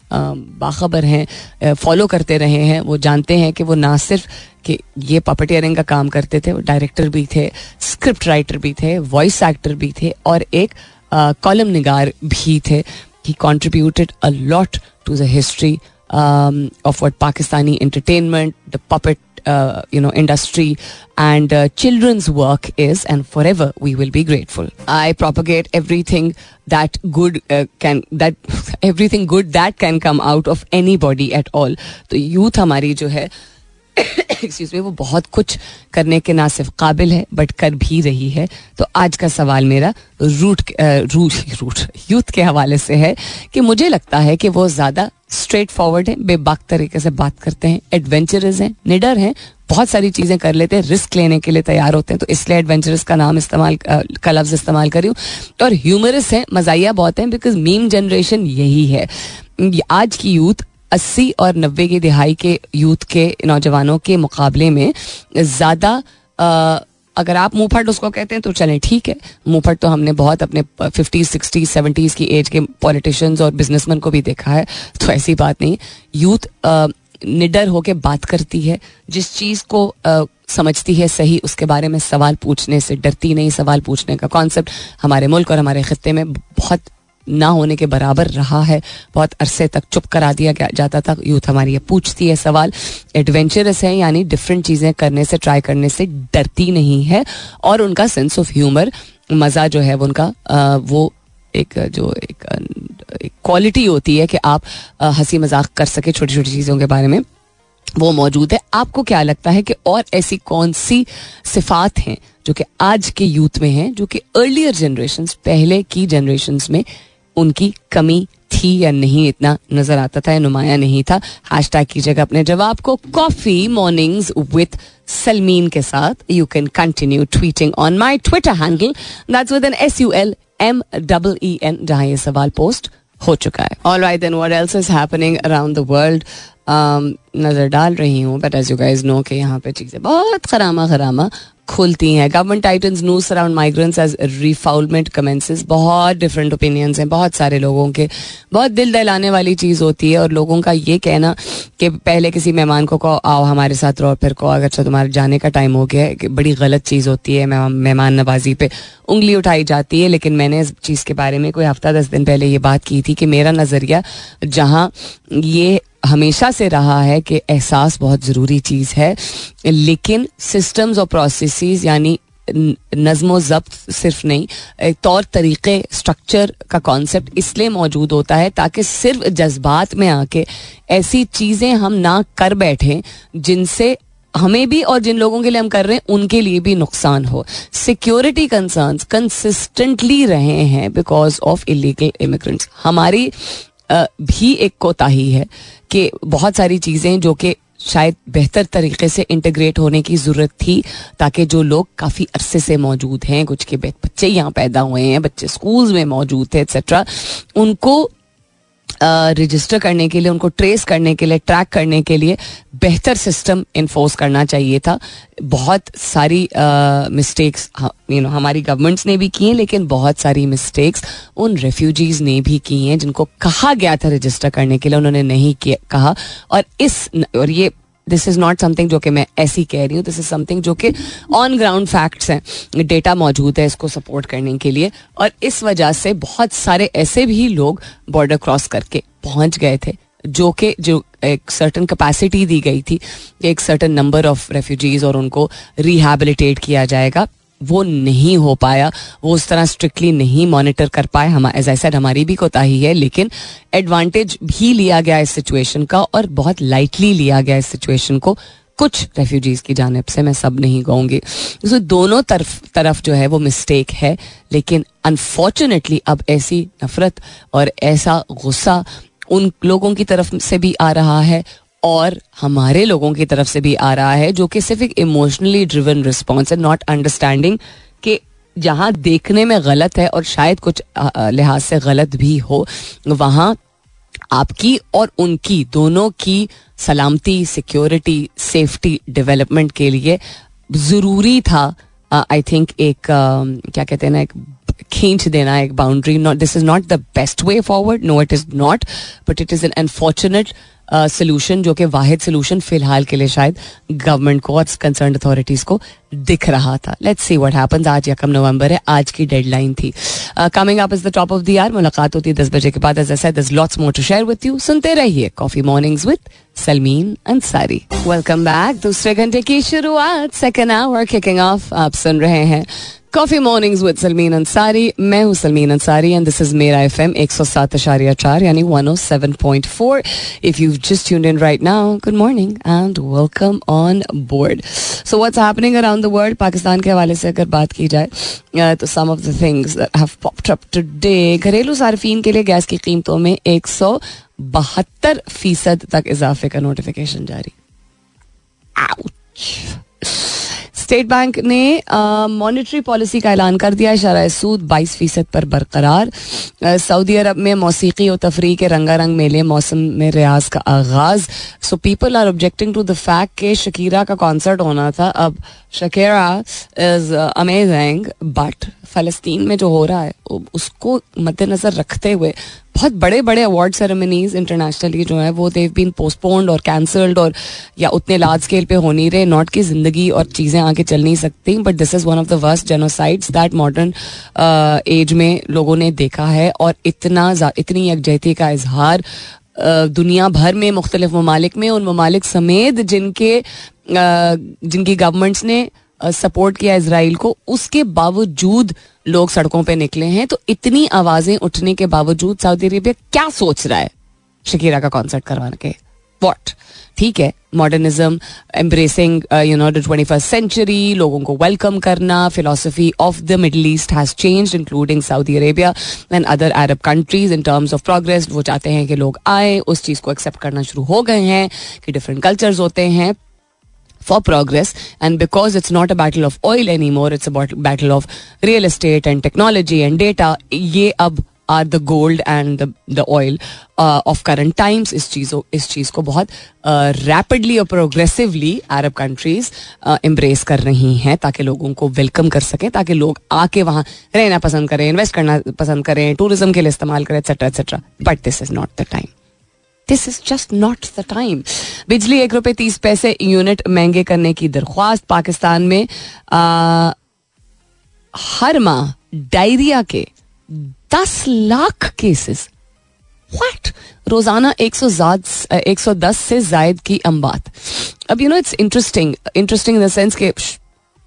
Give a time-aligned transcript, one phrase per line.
[0.58, 4.26] बाखबर हैं फॉलो करते रहे हैं, वो जानते हैं कि वो ना सिर्फ़
[4.64, 7.50] कि ये पपटियरिंग का काम करते थे, वो डायरेक्टर भी थे
[7.82, 10.74] स्क्रिप्ट राइटर भी थे वॉइस एक्टर भी थे और एक
[11.13, 12.83] कॉलम निगार भी थे
[13.27, 15.77] he contributed a lot to the history
[16.13, 20.75] of what Pakistani entertainment the puppet uh, you know industry
[21.17, 26.35] and uh, children's work is and forever we will be grateful i propagate everything
[26.67, 28.35] that good uh, can that
[28.81, 31.75] everything good that can come out of anybody at all
[32.09, 33.29] तो youth हमारी जो है
[34.44, 35.58] excuse me वो बहुत कुछ
[35.92, 38.48] करने के ना सिर्फ़ काबिल है बट कर भी रही है।
[38.78, 41.78] तो आज का सवाल मेरा रूट रूट रूट,
[42.10, 43.14] यूथ के हवाले से है
[43.54, 47.68] कि मुझे लगता है कि वो ज़्यादा स्ट्रेट फॉरवर्ड है, बेबाक तरीके से बात करते
[47.68, 49.34] हैं एडवेंचरस हैं, निडर हैं,
[49.68, 52.58] बहुत सारी चीज़ें कर लेते हैं रिस्क लेने के लिए तैयार होते हैं। तो इसलिए
[52.58, 53.76] एडवेंचरस का नाम इस्तेमाल
[54.22, 55.16] का लफ्ज़ इस्तेमाल करी हूँ।
[55.62, 59.08] और ह्यूमरस हैं मजाया बहुत हैं बिकॉज़ मीम जनरेशन यही है।
[59.92, 64.92] आज की यूथ अस्सी और नब्बे की दिहाई के यूथ के नौजवानों के मुकाबले में
[65.36, 66.02] ज़्यादा
[67.16, 69.16] अगर आप मुंहफट उसको कहते हैं तो चलें ठीक है।
[69.48, 74.10] मुंहफट तो हमने बहुत अपने फिफ्टीज सिक्सटीज सेवेंटीज़ की एज के पॉलिटिशियंस और बिजनेसमैन को
[74.10, 74.66] भी देखा है
[75.00, 75.76] तो ऐसी बात नहीं।
[76.16, 76.48] यूथ
[77.22, 78.78] निडर होके बात करती है
[79.10, 83.50] जिस चीज़ को आ, समझती है सही उसके बारे में सवाल पूछने से डरती नहीं
[83.50, 84.70] सवाल पूछने का। कॉन्सेप्ट
[85.02, 86.80] हमारे मुल्क और हमारे खत्े में बहुत
[87.26, 88.80] ना होने के बराबर रहा है।
[89.14, 92.72] बहुत अरसे तक चुप करा दिया जाता था। यूथ हमारी ये पूछती है सवाल।
[93.16, 97.24] एडवेंचरस है यानी डिफरेंट चीज़ें करने से ट्राई करने से डरती नहीं है।
[97.64, 98.92] और उनका सेंस ऑफ़ ह्यूमर
[99.32, 101.12] मज़ा जो है उनका आ, वो
[101.54, 102.44] एक जो एक
[103.44, 104.62] क्वालिटी होती है कि आप
[105.02, 107.20] हँसी मज़ाक कर सके छोटी छोटी चीज़ों के बारे में।
[107.98, 111.04] वो मौजूद है। आपको क्या लगता है कि और ऐसी कौन सी
[111.44, 112.16] सिफात हैं
[112.46, 116.84] जो कि आज के यूथ में हैं जो कि अर्लियर जनरेशन पहले की जनरेशन में
[117.36, 121.20] उनकी कमी थी या नहीं, इतना नज़र आता था या नुमाया नहीं था।
[121.52, 124.78] हैश टैग कीजिएगा अपने जवाब को। कॉफ़ी मॉर्निंग्स विथ
[125.14, 128.94] सलमीन के साथ। You can continue tweeting on my Twitter handle
[129.30, 133.34] that's with N S U L M double E N जहाँ ये सवाल पोस्ट हो
[133.36, 136.24] चुका है। All right then what else is happening around the world
[136.66, 140.86] नज़र डाल रही हूँ but as you guys know के यहाँ पे चीज़ें बहुत खरामा
[140.88, 141.30] खरामा
[141.68, 147.34] खुलती हैं। Government tightens news around migrants as refoulement commences बहुत डिफरेंट ओपिनियंस हैं, बहुत
[147.34, 148.08] सारे लोगों के।
[148.52, 151.34] बहुत दिल दहलाने वाली चीज़ होती है और लोगों का ये कहना
[151.80, 155.10] कि पहले किसी मेहमान को कहो, आओ हमारे साथ रहो फिर कहो, अगर अच्छा तुम्हारे
[155.10, 158.70] जाने का टाइम हो गया है। कि बड़ी गलत चीज़ होती है मेहमान नवाजी पे
[159.08, 162.24] उंगली उठाई जाती है। लेकिन मैंने इस चीज़ के बारे में कोई हफ़्ता दस दिन
[162.24, 164.02] पहले ये बात की थी कि मेरा नज़रिया
[164.44, 164.90] जहाँ
[165.32, 169.16] ये हमेशा से रहा है कि एहसास बहुत ज़रूरी चीज़ है,
[169.66, 174.46] लेकिन सिस्टम्स और प्रोसेस यानी नज्म ज़ब्त सिर्फ़ नहीं
[174.82, 180.46] एक तौर तरीक़े स्ट्रक्चर का कॉन्सेप्ट इसलिए मौजूद होता है ताकि सिर्फ़ जज्बात में आके
[180.92, 183.00] ऐसी चीज़ें हम ना कर बैठें
[183.38, 183.96] जिनसे
[184.34, 187.24] हमें भी और जिन लोगों के लिए हम कर रहे हैं, उनके लिए भी नुकसान
[187.24, 193.30] हो। सिक्योरिटी कंसर्न कंसिस्टेंटली रहे हैं बिकॉज़ ऑफ़ इलीगल इमिग्रेंट्स हमारी
[193.90, 195.46] भी एक कोताही है
[195.90, 200.82] कि बहुत सारी चीज़ें जो कि शायद बेहतर तरीके से इंटीग्रेट होने की ज़रूरत थी,
[201.18, 205.22] ताकि जो लोग काफ़ी अरसे से मौजूद हैं, कुछ के बच्चे यहाँ पैदा हुए हैं,
[205.22, 207.04] बच्चे स्कूल्स में मौजूद थे एक्सेट्रा
[207.56, 208.10] उनको
[209.02, 212.36] रजिस्टर करने के लिए, उनको ट्रेस करने के लिए ट्रैक करने के लिए
[212.74, 214.98] बेहतर सिस्टम इन्फोर्स करना चाहिए था।
[215.42, 216.48] बहुत सारी
[217.12, 217.70] मिस्टेक्स
[218.10, 221.04] यू नो हमारी गवर्नमेंट्स ने भी की हैं लेकिन बहुत सारी मिस्टेक्स
[221.36, 225.22] उन रेफ्यूजीज ने भी की हैं, जिनको कहा गया था रजिस्टर करने के लिए, उन्होंने
[225.22, 226.14] नहीं किया, कहा।
[226.50, 227.70] और इस, और ये
[228.06, 230.74] दिस इज़ नॉट समथिंग जो कि मैं ऐसी कह रही हूँ दिस इज़ समथिंग जो
[230.74, 230.92] कि
[231.34, 235.92] ऑन ग्राउंड फैक्ट्स हैं। डेटा मौजूद है इसको सपोर्ट करने के लिए। और इस वजह
[235.92, 241.04] से बहुत सारे ऐसे भी लोग बॉर्डर क्रॉस करके पहुँच गए थे, जो कि जो
[241.24, 242.98] एक सर्टन कैपेसिटी दी गई थी
[243.44, 247.26] एक सर्टन नंबर ऑफ़ रेफ्यूजीज और उनको रिहेबिलिटेट किया जाएगा।
[247.64, 248.90] वो नहीं हो पाया,
[249.24, 252.82] वो उस तरह स्ट्रिक्टली नहीं मॉनिटर कर पाए। हम एज आई सेड हमारी भी कोताही
[252.82, 253.30] है, लेकिन
[253.74, 258.36] एडवांटेज भी लिया गया इस सिचुएशन का और बहुत लाइटली लिया गया इस सिचुएशन को।
[258.78, 261.18] कुछ रेफ्यूजीज की जानब से मैं सब नहीं कहूँगी।
[261.62, 264.16] तो दोनों तरफ़ तरफ़ जो है वो मिस्टेक है,
[264.52, 267.20] लेकिन अनफॉर्चुनेटली अब ऐसी नफरत
[267.54, 268.84] और ऐसा गुस्सा
[269.30, 271.42] उन लोगों की तरफ़ से भी आ रहा है
[271.84, 275.64] और हमारे लोगों की तरफ़ से भी आ रहा है, जो कि सिर्फ़ एक इमोशनली
[275.66, 277.58] ड्रिवन रिस्पॉन्स है नॉट अंडरस्टैंडिंग
[278.02, 278.18] कि
[278.56, 282.66] जहाँ देखने में गलत है और शायद कुछ लिहाज से गलत भी हो,
[283.08, 283.54] वहाँ
[284.32, 290.18] आपकी और उनकी दोनों की सलामती सिक्योरिटी सेफ्टी डेवलपमेंट के लिए
[290.70, 291.74] ज़रूरी था
[292.10, 294.32] आई थिंक एक क्या कहते हैं ना, एक
[294.92, 298.46] खींच देना एक boundary not this is not the best way forward no it is
[298.56, 298.84] not
[299.28, 300.52] but it is an unfortunate
[300.92, 303.58] solution जो कि वाहिद सोल्यूशन फ़िलहाल के लिए शायद
[303.92, 305.80] गवर्नमेंट को और कंसर्न अथॉरिटीज को
[306.14, 309.92] दिख रहा था लेट्स सी व्हाट हैपेंस आज यकम नवंबर है आज की डेडलाइन थी
[310.54, 313.02] coming up is the top of the year मुलाकात होती है दस बजे के बाद
[313.04, 316.18] said lots more to share with you सुनते रहिए coffee mornings with
[316.56, 322.44] Salmeen Ansari welcome back दूसरे घंटे की शुरुआत सेकेंड आवर किकिंग ऑफ़ आप सुन रहे
[322.44, 322.64] हैं
[323.14, 327.12] coffee mornings with Salmeen Ansari मैं हूँ Salmeen Ansari and this is मेरा एफ़ एम
[327.16, 330.02] एक सौ सात अशारिया चार यानी one O seven point four
[330.44, 335.38] if you just tuned in right now good morning and welcome on board so what's
[335.38, 339.20] happening around the world Pakistan के हवाले से अगर बात की जाए तो some of
[339.20, 343.36] the things that have popped up today घरेलू सार्फिन के लिए गैस की कीमतों में
[343.46, 343.98] एक सौ
[344.52, 347.52] बहत्तर फ़ीसद तक इजाफे का नोटिफिकेशन जारी
[348.76, 349.84] Ouch.
[350.84, 351.82] स्टेट बैंक ने
[352.30, 356.10] मॉनेटरी पॉलिसी का ऐलान कर दिया शराय सूद बाईस फ़ीसद पर बरकरार।
[356.78, 361.28] सऊदी अरब में मौसीकी और तफरी के रंगारंग मेले, मौसम में रियाज का आगाज़।
[361.62, 365.36] So people are objecting to the fact के शकीरा का कॉन्सर्ट होना था। अब
[365.72, 366.42] शकीरा
[366.78, 370.12] इज़ अमेजिंग बट फ़लस्तीन में जो हो रहा है,
[370.54, 372.34] उसको मद्देनज़र रखते हुए
[372.74, 377.32] बहुत बड़े बड़े अवार्ड सेरेमनीज इंटरनेशनली जो है वो देव बीन पोस्टपोन्ड और कैंसल्ड और
[377.78, 381.02] या उतने लार्ज स्केल पे हो नहीं रहे नॉट की ज़िंदगी और चीज़ें आगे चल
[381.02, 383.92] नहीं सकती but this is one of the worst genocides that modern
[384.88, 390.54] age में लोगों ने देखा है और इतना इतनी यकजहती का इजहार uh, दुनिया भर
[390.54, 395.68] में मुख्तलिफ़ ममालिक में उन ममालिक समेत जिनके uh, जिनकी गवर्नमेंट्स ने
[396.00, 398.74] सपोर्ट किया इसराइल को उसके बावजूद
[399.06, 403.66] लोग सड़कों पे निकले हैं तो इतनी आवाज़ें उठने के बावजूद सऊदी अरेबिया क्या सोच
[403.66, 403.90] रहा है
[404.46, 405.74] शकीरा का कॉन्सर्ट करवाने के?
[406.22, 406.50] वॉट
[406.96, 408.18] ठीक है modernism
[408.56, 413.66] embracing you know the twenty first century लोगों को वेलकम करना philosophy of the Middle
[413.66, 415.74] East has change including Saudi Arabia
[416.12, 419.82] and other Arab countries in terms of progress वो चाहते हैं कि लोग आए, उस
[419.82, 421.48] चीज़ को एक्सेप्ट करना शुरू हो गए हैं
[421.86, 423.14] कि डिफरेंट कल्चर्स होते हैं
[424.04, 424.74] for progress.
[425.00, 427.36] And because it's not a battle of oil anymore, it's a
[427.68, 428.06] battle of
[428.42, 430.34] real estate and technology and data.
[430.52, 433.38] ये अब are the gold and the oil
[433.78, 436.28] of current times इस चीज़ों इस चीज़ को बहुत
[436.66, 439.50] rapidly और progressively अरब countries
[440.04, 443.84] embrace कर रही हैं ताकि लोगों को वेलकम कर सकें ताकि लोग आके वहाँ
[444.16, 448.24] रहना पसंद करें इन्वेस्ट करना पसंद करें टूरिज़्म के लिए इस्तेमाल करें etcetera etcetera but
[448.24, 449.13] this is not the time
[449.88, 451.42] this is just not the time
[451.88, 455.86] बिजली एक रुपए तीस पैसे यूनिट महँगे करने की दरख्वास्त। पाकिस्तान में
[456.32, 456.92] आ,
[458.14, 458.92] हर माह
[459.32, 460.06] डायरिया के
[460.94, 462.48] दस लाख केसेस
[463.30, 463.72] व्हाट
[464.08, 464.88] रोज़ाना एक सौ
[465.56, 467.50] एक सौ दस से जायद की अम्बात
[468.10, 470.32] अब you know it's interesting interesting in the sense के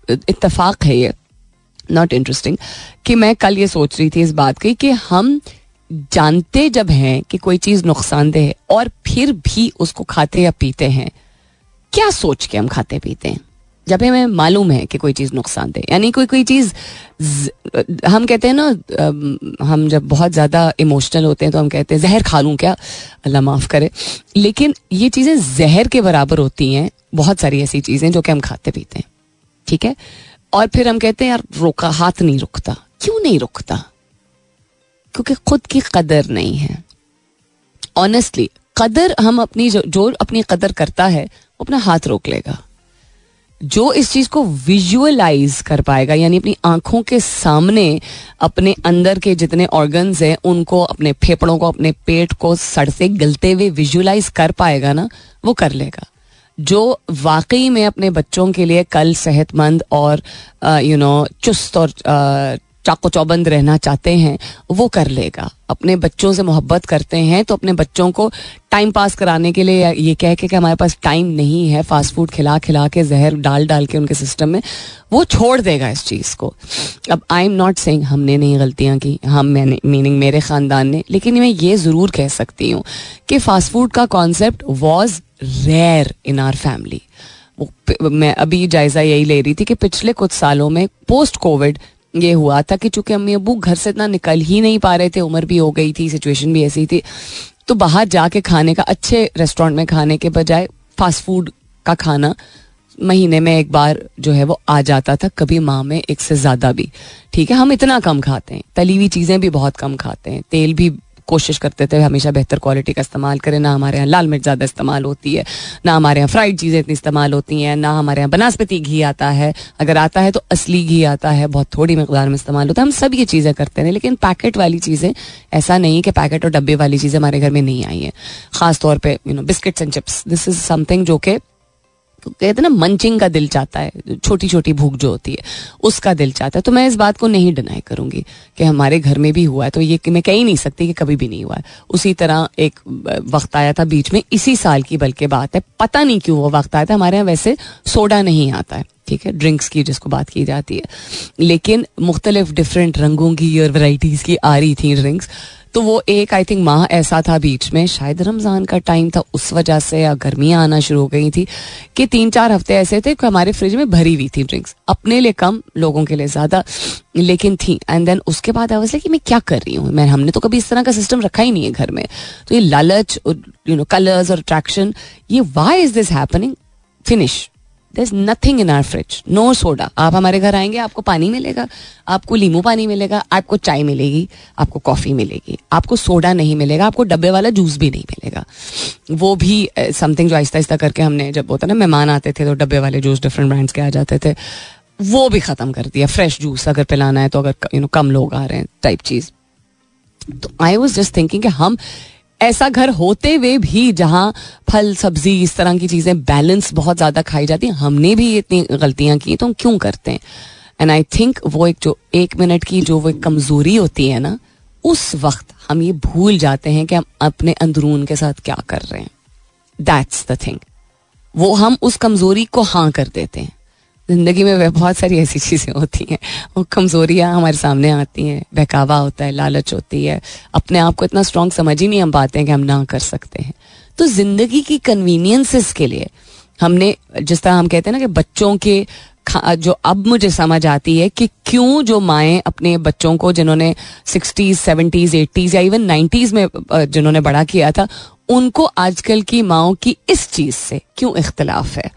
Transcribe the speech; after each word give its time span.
इतफाक 0.10 0.84
है 0.86 0.98
ये। 0.98 1.14
नॉट 1.92 2.14
इंटरेस्टिंग 2.14 2.58
कि 3.06 3.16
मैं 3.16 3.36
कल 3.36 3.58
ये 3.58 3.68
सोच 3.68 4.00
रही 4.00 4.10
थी 4.10 4.22
इस 4.22 4.32
बात 4.34 4.58
की 4.60 4.74
कि 4.76 4.90
हम 4.92 5.40
जानते 5.90 6.70
जब 6.70 6.90
हैं 6.92 7.22
कि 7.30 7.38
कोई 7.38 7.58
चीज़ 7.60 7.86
नुकसानदेह 7.86 8.44
है 8.44 8.56
और 8.70 8.90
फिर 9.08 9.32
भी 9.46 9.72
उसको 9.80 10.04
खाते 10.04 10.42
या 10.42 10.52
पीते 10.60 10.90
हैं, 10.90 11.10
क्या 11.94 12.10
सोच 12.12 12.46
के 12.46 12.58
हम 12.58 12.68
खाते 12.68 13.00
पीते 13.00 13.30
हैं? 13.30 13.40
जब 13.88 14.04
हमें 14.04 14.26
मालूम 14.28 14.72
है 14.72 14.86
कि 14.86 14.98
कोई 14.98 15.14
चीज़ 15.14 15.34
नुकसानदेह 15.34 15.84
यानी 15.92 16.12
कोई 16.12 16.26
कोई 16.26 16.44
चीज़ 16.44 16.74
हम 18.08 18.26
कहते 18.26 18.48
हैं 18.48 18.56
ना 18.56 18.66
हम 19.66 19.88
जब 19.90 20.08
बहुत 20.08 20.32
ज़्यादा 20.32 20.72
इमोशनल 20.80 21.26
होते 21.26 21.46
हैं 21.46 21.52
तो 21.52 21.60
हम 21.60 21.70
कहते 21.70 21.96
हैं, 21.96 22.02
जहर 22.02 22.24
खा 22.24 22.42
लूँ 22.42 22.56
क्या? 22.58 22.76
अल्लाह 23.26 23.42
माफ़ 23.42 23.68
करे। 23.68 23.90
लेकिन 24.38 24.74
ये 24.94 25.10
चीज़ें 25.10 25.36
जहर 25.56 25.88
के 25.88 26.02
बराबर 26.02 26.40
होती 26.40 26.74
हैं, 26.74 26.90
बहुत 27.16 27.40
सारी 27.40 27.62
ऐसी 27.62 27.82
चीज़ें 27.82 28.12
जो 28.12 28.22
कि 28.22 28.32
हम 28.32 28.40
खाते 28.40 28.72
पीते 28.72 29.00
हैं, 29.00 29.06
ठीक 29.68 29.86
है? 29.86 29.96
और 30.54 30.68
फिर 30.68 30.88
हम 30.88 31.00
कहते 31.00 31.26
हैं, 31.26 31.30
यार, 31.32 31.44
रोका, 31.58 31.90
हाथ 31.90 32.22
नहीं 32.22 32.40
रुकता। 32.40 32.76
क्यों 33.02 33.20
नहीं 33.20 33.40
रुकता? 33.40 33.84
क्योंकि 35.14 35.34
खुद 35.48 35.66
की 35.66 35.82
कदर 35.96 36.26
नहीं 36.26 36.56
है। 36.58 36.84
ऑनेस्टली 37.98 38.50
कदर 38.78 39.16
हम 39.20 39.42
अपनी 39.42 39.70
जो, 39.70 39.82
जो 39.88 40.12
अपनी 40.22 40.44
कदर 40.50 40.72
करता 40.72 41.06
है 41.06 41.26
वो 41.26 41.64
अपना 41.64 41.78
हाथ 41.78 42.08
रोक 42.08 42.28
लेगा। 42.28 42.58
जो 43.62 43.92
इस 43.94 44.12
चीज़ 44.12 44.28
को 44.30 44.44
विजुअलाइज 44.44 45.62
कर 45.62 45.82
पाएगा 45.82 46.14
यानी 46.14 46.38
अपनी 46.38 46.56
आँखों 46.66 47.02
के 47.04 47.20
सामने 47.20 48.02
अपने 48.42 48.76
अंदर 48.86 49.20
के 49.20 49.34
जितने 49.36 49.66
ऑर्गन्स 49.66 50.22
हैं 50.22 50.38
उनको 50.44 50.82
अपने 50.84 51.14
फेफड़ों 51.14 51.58
को 51.58 51.68
अपने 51.68 51.92
पेट 52.06 52.34
को 52.34 52.56
सड़ 52.56 52.90
से 52.90 53.08
गलते 53.10 53.52
हुए 53.52 53.70
विजुअलाइज 53.70 54.30
कर 54.30 54.52
पाएगा 54.52 54.94
ना 54.94 55.08
वो 55.46 55.54
कर 55.54 55.72
लेगा। 55.72 56.06
जो 56.58 57.00
वाकई 57.12 57.70
में 57.70 57.86
अपने 57.86 58.10
बच्चों 58.10 58.52
के 58.52 58.66
लिए 58.66 58.84
कल 58.84 59.14
सेहतमंद 59.16 59.84
और 59.92 60.22
यू 60.82 60.98
नो 60.98 61.28
चुस्त 61.42 61.78
और 61.78 61.90
चाको 62.88 63.10
चौबंद 63.10 63.48
रहना 63.50 63.78
चाहते 63.80 64.16
हैं, 64.18 64.38
वो 64.72 64.88
कर 64.90 65.08
लेगा। 65.10 65.50
अपने 65.70 65.96
बच्चों 65.98 66.32
से 66.34 66.44
मोहब्बत 66.44 66.86
करते 66.86 67.18
हैं 67.20 67.44
तो 67.46 67.54
अपने 67.54 67.74
बच्चों 67.76 68.12
को 68.12 68.30
टाइम 68.72 68.92
पास 68.92 69.16
कराने 69.16 69.52
के 69.52 69.64
लिए 69.64 69.92
ये 69.94 70.14
कह 70.16 70.36
के 70.36 70.48
कि 70.48 70.56
हमारे 70.56 70.76
पास 70.76 70.98
टाइम 71.04 71.28
नहीं 71.34 71.68
है 71.70 71.82
फास्ट 71.84 72.14
फ़ूड 72.16 72.30
खिला 72.32 72.58
खिला 72.60 72.88
के, 72.88 73.04
जहर 73.04 73.36
डाल 73.38 73.68
डाल 73.68 73.86
के 73.86 73.98
उनके 73.98 74.14
सिस्टम 74.16 74.50
में, 74.50 74.62
वो 75.12 75.24
छोड़ 75.26 75.60
देगा 75.62 75.90
इस 75.90 76.06
चीज़ 76.06 76.36
को। 76.36 76.54
अब 77.12 77.22
आई 77.32 77.46
एम 77.46 77.52
नॉट 77.54 77.78
सेइंग 77.78 78.04
हमने 78.06 78.38
नहीं 78.38 78.60
गलतियाँ 78.60 78.98
की, 78.98 79.20
हम 79.26 79.46
मैंने 79.48 79.80
मीनिंग 79.86 80.18
मेरे 80.20 80.40
ख़ानदान 80.42 80.88
ने, 80.88 81.04
लेकिन 81.10 81.40
मैं 81.40 81.48
ये 81.48 81.76
ज़रूर 81.78 82.12
कह 82.12 82.28
सकती 82.30 82.72
हूँ 82.72 82.84
कि 83.30 83.40
फास्ट 83.40 83.72
फ़ूड 83.72 83.92
का 83.92 84.06
concept 84.08 84.64
was 84.70 85.20
rare 85.44 86.14
in 86.26 86.40
our 86.40 86.56
family 86.58 87.02
मैं 88.04 88.34
अभी 88.36 88.66
जायजा 88.68 89.02
यही 89.02 89.24
ले 89.26 89.40
रही 89.42 89.54
थी 89.54 89.66
कि 89.66 89.74
पिछले 89.76 90.14
कुछ 90.14 90.32
सालों 90.32 90.70
में 90.70 90.88
पोस्ट 91.08 91.38
कोविड 91.38 91.78
ये 92.14 92.32
हुआ 92.32 92.62
था 92.62 92.76
कि 92.76 92.90
चूँकि 92.90 93.14
अम्मी 93.14 93.34
अबू 93.34 93.56
घर 93.56 93.76
से 93.76 93.90
इतना 93.90 94.08
निकल 94.08 94.40
ही 94.42 94.62
नहीं 94.62 94.80
पा 94.80 94.96
रहे 94.96 95.10
थे, 95.10 95.20
उम्र 95.22 95.46
भी 95.46 95.58
हो 95.58 95.72
गई 95.72 95.94
थी 95.94 96.10
सिचुएशन 96.10 96.54
भी 96.54 96.64
ऐसी 96.64 96.86
थी 96.86 97.02
तो 97.68 97.76
बाहर 97.76 98.08
जाके 98.08 98.42
खाने 98.42 98.74
का, 98.74 98.84
अच्छे 98.84 99.32
रेस्टोरेंट 99.38 99.76
में 99.78 99.86
खाने 99.86 100.18
के 100.18 100.30
बजाय 100.32 100.68
फास्ट 100.98 101.24
फ़ूड 101.24 101.52
का 101.86 101.94
खाना 101.96 102.34
महीने 102.98 103.40
में 103.40 103.58
एक 103.58 103.72
बार 103.72 104.00
जो 104.20 104.32
है 104.32 104.44
वो 104.44 104.60
आ 104.70 104.82
जाता 104.82 105.16
था, 105.16 105.28
कभी 105.30 105.58
माह 105.60 105.82
में, 105.84 106.02
एक 106.02 106.22
से 106.22 106.36
ज़्यादा 106.36 106.72
भी। 106.72 106.90
ठीक 107.34 107.52
है, 107.52 107.58
हम 107.58 107.72
इतना 107.72 108.00
कम 108.00 108.22
खाते 108.22 108.56
हैं, 108.56 108.64
तली 108.76 108.96
हुई 108.98 109.08
चीज़ें 109.10 109.40
भी 109.42 109.50
बहुत 109.50 109.78
कम 109.78 109.96
खाते 109.96 110.32
हैं, 110.32 110.42
तेल 110.52 110.74
भी 110.74 110.90
कोशिश 111.28 111.58
करते 111.58 111.88
थे 111.88 112.02
हमेशा 112.02 112.32
बेहतर 112.32 112.60
क्वालिटी 112.60 112.94
का 112.94 113.02
इस्तेमाल 113.02 113.40
करें। 113.40 113.60
ना 113.60 113.74
हमारे 113.74 113.98
यहाँ 113.98 114.08
लाल 114.08 114.28
मिर्च 114.28 114.44
ज़्यादा 114.44 114.66
इस्तेमाल 114.66 115.04
होती 115.04 115.34
है, 115.36 115.44
ना 115.86 115.96
हमारे 115.96 116.20
यहाँ 116.20 116.28
फ्राइड 116.28 116.58
चीज़ें 116.60 116.80
इतनी 116.80 116.94
इस्तेमाल 116.94 117.34
होती 117.34 117.62
हैं, 117.62 117.76
ना 117.78 117.92
हमारे 117.94 118.22
यहाँ 118.22 118.30
बनस्पति 118.30 118.80
घी 118.80 119.02
आता 119.04 119.30
है। 119.32 119.54
अगर 119.80 119.98
आता 119.98 120.22
है 120.22 120.32
तो 120.32 120.42
असली 120.52 120.84
घी 120.86 121.04
आता 121.06 121.32
है, 121.32 121.48
बहुत 121.48 121.68
थोड़ी 121.78 121.96
मकदार 121.96 122.30
में 122.30 122.36
इस्तेमाल 122.36 122.68
होता 122.68 122.82
है। 122.82 122.86
हम 122.86 122.92
सब 122.94 123.14
ये 123.14 123.26
चीज़ें 123.26 123.54
करते 123.54 123.82
हैं, 123.82 123.92
लेकिन 123.92 124.16
पैकेट 124.18 124.58
वाली 124.58 124.80
चीज़ें, 124.80 125.14
ऐसा 125.54 125.78
नहीं 125.78 126.02
कि 126.02 126.12
पैकेट 126.14 126.46
और 126.46 126.52
डब्बे 126.52 126.76
वाली 126.76 126.98
चीज़ें 126.98 127.20
हमारे 127.20 127.40
घर 127.40 127.52
में 127.52 127.62
नहीं 127.62 127.86
आई 127.86 128.00
हैं। 128.00 128.12
खास 128.54 128.80
तौर 128.80 128.98
पर 128.98 129.18
you 129.28 129.34
know 129.34 129.42
biscuits 129.44 129.82
and 129.82 129.92
chips 129.92 130.24
this 130.28 130.48
is 130.48 130.58
something 130.58 131.06
जो 131.06 131.18
कि 131.18 131.38
कहते 132.30 132.48
हैं 132.48 132.62
ना, 132.62 132.70
मंचिंग 132.70 133.20
का 133.20 133.28
दिल 133.28 133.48
चाहता 133.48 133.80
है 133.80 133.92
छोटी 134.24 134.48
छोटी 134.48 134.74
भूख 134.74 134.96
जो 134.96 135.10
होती 135.10 135.32
है, 135.32 135.38
उसका 135.84 136.14
दिल 136.14 136.32
चाहता 136.32 136.58
है। 136.58 136.62
तो 136.62 136.72
मैं 136.72 136.88
इस 136.88 136.96
बात 136.96 137.18
को 137.18 137.28
नहीं 137.28 137.54
डिनाई 137.54 137.84
करूँगी 137.88 138.24
कि 138.58 138.64
हमारे 138.64 139.00
घर 139.00 139.18
में 139.18 139.32
भी 139.34 139.44
हुआ 139.44 139.64
है। 139.64 139.70
तो 139.70 139.82
ये 139.82 140.00
मैं 140.10 140.22
कह 140.24 140.32
ही 140.32 140.44
नहीं 140.44 140.56
सकती 140.56 140.88
कि 140.88 140.94
कभी 140.94 141.16
भी 141.16 141.28
नहीं 141.28 141.44
हुआ 141.46 141.56
है। 141.56 141.64
उसी 141.90 142.14
तरह 142.14 142.48
एक 142.60 142.80
वक्त 143.30 143.56
आया 143.56 143.74
था 143.74 143.86
बीच 143.86 144.14
में, 144.14 144.22
इसी 144.34 144.56
साल 144.56 144.84
की 144.84 144.98
बल्कि 144.98 145.28
बात 145.28 145.56
है। 145.56 145.62
पता 145.80 146.04
नहीं 146.04 146.20
क्यों 146.20 146.38
वो 146.40 146.50
वक्त 146.50 146.76
आया 146.76 146.86
था। 146.86 146.94
हमारे 146.94 147.18
यहाँ 147.18 147.26
वैसे 147.26 147.58
सोडा 147.86 148.22
नहीं 148.22 148.52
आता 148.52 148.76
है, 148.76 148.86
ठीक 149.08 149.26
है? 149.26 149.32
ड्रिंक्स 149.32 149.70
की 149.70 149.84
जिसको 149.84 150.10
बात 150.10 150.30
की 150.30 150.46
जाती 150.46 150.76
है। 150.76 150.84
लेकिन 151.40 151.86
मुख्तलिफ़ 152.02 152.52
डिफरेंट 152.54 152.98
रंगों 152.98 153.34
की 153.36 153.60
और 153.60 153.72
वैरायटीज़ 153.72 154.24
की 154.24 154.36
आ 154.36 154.58
रही 154.58 154.76
थी 154.76 154.96
ड्रिंक्स। 154.96 155.30
तो 155.78 155.82
वो 155.82 156.02
एक 156.10 156.34
आई 156.34 156.44
थिंक 156.44 156.64
माह 156.66 156.86
ऐसा 156.92 157.22
था 157.22 157.38
बीच 157.40 157.70
में। 157.74 157.86
शायद 157.88 158.22
रमज़ान 158.22 158.64
का 158.66 158.78
टाइम 158.80 159.10
था, 159.10 159.22
उस 159.34 159.52
वजह 159.54 159.80
से 159.80 160.00
या 160.02 160.14
गर्मियाँ 160.16 160.62
आना 160.64 160.80
शुरू 160.80 161.00
हो 161.00 161.08
गई 161.08 161.30
थी 161.32 161.46
कि 161.96 162.06
तीन 162.08 162.30
चार 162.30 162.52
हफ़्ते 162.52 162.76
ऐसे 162.76 163.02
थे 163.02 163.14
कि 163.16 163.26
हमारे 163.28 163.52
फ्रिज 163.52 163.76
में 163.76 163.90
भरी 163.90 164.14
हुई 164.16 164.28
थी 164.38 164.44
ड्रिंक्स 164.44 164.76
अपने 164.90 165.20
लिए 165.20 165.32
कम, 165.32 165.62
लोगों 165.78 166.04
के 166.06 166.16
लिए 166.16 166.28
ज़्यादा, 166.28 166.64
लेकिन 167.16 167.56
थी। 167.58 167.80
एंड 167.90 168.06
देन 168.06 168.22
उसके 168.28 168.52
बाद 168.52 168.74
आवाज़ 168.74 168.96
कि 168.98 169.10
मैं 169.10 169.20
क्या 169.26 169.40
कर 169.42 169.58
रही 169.58 169.76
हूँ? 169.76 169.92
मैं, 169.92 170.08
हमने 170.08 170.32
तो 170.32 170.40
कभी 170.40 170.58
इस 170.58 170.70
तरह 170.70 170.84
का 170.84 170.92
सिस्टम 170.92 171.22
रखा 171.22 171.44
ही 171.44 171.52
नहीं 171.52 171.66
है 171.66 171.72
घर 171.72 171.92
में। 171.92 172.06
तो 172.48 172.56
ये 172.56 172.62
लालच 172.62 173.20
और 173.26 173.42
यू 173.70 173.76
नो 173.76 173.84
कलर्स 173.84 174.32
और 174.32 174.38
अट्रैक्शन 174.38 174.94
ये 175.32 175.42
why 175.54 175.82
is 175.82 175.94
this 175.94 176.12
happening 176.12 176.56
finish 177.06 177.50
there 177.98 178.04
is 178.04 178.14
nothing 178.16 178.60
in 178.60 178.70
our 178.70 178.84
fridge 178.84 179.22
no 179.30 179.54
soda 179.54 179.90
आप 179.98 180.16
हमारे 180.16 180.40
घर 180.40 180.56
आएँगे, 180.56 180.78
आपको 180.78 181.02
पानी 181.02 181.30
मिलेगा, 181.30 181.68
आपको 182.08 182.36
लींबू 182.36 182.62
पानी 182.62 182.88
मिलेगा, 182.88 183.24
आपको 183.32 183.58
चाय 183.60 183.84
मिलेगी, 183.84 184.28
आपको 184.60 184.80
कॉफ़ी 184.80 185.14
मिलेगी। 185.14 185.58
आपको 185.72 185.96
सोडा 185.96 186.34
नहीं 186.34 186.56
मिलेगा, 186.56 186.86
आपको 186.88 187.04
डब्बे 187.04 187.32
वाला 187.32 187.50
जूस 187.50 187.78
भी 187.78 187.90
नहीं 187.92 188.04
मिलेगा। 188.12 188.46
वो 189.12 189.36
भी 189.36 189.70
समथिंग 189.78 190.30
जो 190.30 190.36
आहिस्ता 190.36 190.58
आहिस्ता 190.58 190.78
करके 190.78 191.02
हमने 191.02 191.32
जब 191.32 191.52
होता 191.52 191.68
ना, 191.68 191.74
मेहमान 191.74 192.10
आते 192.10 192.32
थे 192.32 192.46
तो 192.46 192.54
डब्बे 192.54 192.80
वाले 192.80 193.02
जूस 193.02 193.22
डिफरेंट 193.22 193.50
ब्रांड्स 193.50 193.74
के 193.74 193.82
आ 193.82 193.90
जाते 193.90 194.20
थे। 194.26 194.36
वो 195.02 195.28
भी 195.30 195.40
खत्म 195.40 195.72
कर 195.72 195.86
दिया। 195.86 196.08
फ्रेश 196.08 196.40
जूस 196.42 196.68
अगर 196.70 196.84
पिलाना 196.84 197.22
है 197.22 197.30
तो 197.30 197.40
अगर 197.40 197.56
यू 197.74 197.80
नो 197.82 197.88
कम 197.88 198.12
लोग 198.12 198.34
आ 198.34 198.46
रहे 198.46 198.58
हैं 198.58 198.68
टाइप 198.84 199.02
चीज़। 199.02 199.32
तो 200.34 200.50
आई 200.62 200.78
वॉज़ 200.78 200.96
जस्ट 200.96 201.16
थिंकिंग 201.18 201.46
हम 201.46 201.78
ऐसा 202.42 202.68
घर 202.70 202.90
होते 202.90 203.34
हुए 203.36 203.58
भी 203.58 203.92
जहाँ 203.94 204.34
फल, 204.70 204.94
सब्ज़ी 204.96 205.42
इस 205.44 205.56
तरह 205.56 205.78
की 205.78 205.88
चीज़ें 205.88 206.20
बैलेंस 206.20 206.74
बहुत 206.74 206.98
ज़्यादा 206.98 207.22
खाई 207.22 207.46
जाती 207.46 207.68
हैं, 207.68 207.74
हमने 207.74 208.16
भी 208.16 208.38
इतनी 208.38 208.62
गलतियाँ 208.72 209.18
की 209.18 209.36
तो 209.36 209.46
हम 209.46 209.54
क्यों 209.54 209.78
करते 209.78 210.12
हैं? 210.12 210.20
एंड 210.82 210.92
आई 210.92 211.04
थिंक 211.20 211.40
वो 211.46 211.68
एक 211.68 211.78
जो 211.82 211.98
एक 212.16 212.36
मिनट 212.38 212.64
की 212.64 212.82
जो 212.82 213.00
वो 213.00 213.14
कमज़ोरी 213.24 213.76
होती 213.76 214.08
है 214.10 214.20
ना, 214.20 214.38
उस 214.84 215.16
वक्त 215.16 215.54
हम 215.70 215.82
ये 215.82 215.92
भूल 216.06 216.38
जाते 216.38 216.70
हैं 216.70 216.86
कि 216.88 216.96
हम 216.96 217.04
अपने 217.22 217.54
अंदरून 217.54 218.06
के 218.06 218.16
साथ 218.16 218.34
क्या 218.46 218.56
कर 218.70 218.82
रहे 218.82 219.02
हैं। 219.02 219.10
दैट्स 219.80 220.26
द 220.32 220.38
थिंग 220.48 220.60
वो 221.36 221.54
हम 221.56 221.78
उस 221.82 221.96
कमज़ोरी 221.98 222.46
को 222.46 222.62
हाँ 222.64 222.90
कर 222.92 223.08
देते 223.08 223.40
हैं। 223.40 223.52
ज़िंदगी 224.10 224.44
में 224.44 224.54
वह 224.56 224.70
बहुत 224.70 224.98
सारी 224.98 225.18
ऐसी 225.20 225.40
चीज़ें 225.40 225.74
होती 225.74 226.06
हैं। 226.12 226.18
वो 226.58 226.64
कमजोरियाँ 226.72 227.34
हमारे 227.36 227.58
सामने 227.58 227.90
आती 227.92 228.28
हैं, 228.28 228.44
बहकावा 228.56 228.96
होता 228.98 229.26
है, 229.26 229.32
लालच 229.32 229.74
होती 229.74 230.04
है। 230.06 230.22
अपने 230.56 230.80
आप 230.80 230.96
को 230.96 231.06
इतना 231.06 231.24
स्ट्रांग 231.24 231.52
समझ 231.52 231.82
ही 231.82 231.88
नहीं 231.88 232.02
हम 232.02 232.12
पाते 232.12 232.40
हैं 232.40 232.46
कि 232.46 232.52
हम 232.52 232.60
ना 232.62 232.84
कर 232.86 233.00
सकते 233.02 233.44
हैं। 233.44 233.54
तो 233.98 234.08
ज़िंदगी 234.08 234.62
की 234.62 234.78
कन्वीनियंसेस 234.80 235.72
के 235.74 235.88
लिए 235.88 236.08
हमने, 236.60 236.96
जिस 237.22 237.42
तरह 237.42 237.54
हम 237.54 237.68
कहते 237.68 237.90
हैं 237.90 237.94
ना 237.94 238.00
कि 238.00 238.14
बच्चों 238.14 238.56
के 238.58 238.86
जो 239.30 239.72
अब 239.86 240.06
मुझे 240.08 240.30
समझ 240.30 240.66
आती 240.66 240.98
है 240.98 241.08
कि 241.10 241.28
क्यों 241.46 241.82
जो 241.84 242.00
माएँ 242.00 242.42
अपने 242.48 242.78
बच्चों 242.80 243.16
को, 243.18 243.32
जिन्होंने 243.32 243.74
सिक्सटीज 244.06 244.58
सेवेंटीज 244.60 245.16
एटीज 245.16 245.56
या 245.56 245.62
इवन 245.62 245.82
नाइन्टीज 245.84 246.34
में 246.34 246.48
जिन्होंने 246.72 247.22
बड़ा 247.22 247.44
किया 247.44 247.72
था, 247.72 247.88
उनको 248.30 248.66
आजकल 248.78 249.22
की 249.22 249.42
माओ 249.44 249.74
की 249.74 249.98
इस 250.10 250.32
चीज़ 250.32 250.56
से 250.56 250.82
क्यों 250.98 251.16
इख्तलाफ 251.18 251.76
है? 251.76 251.92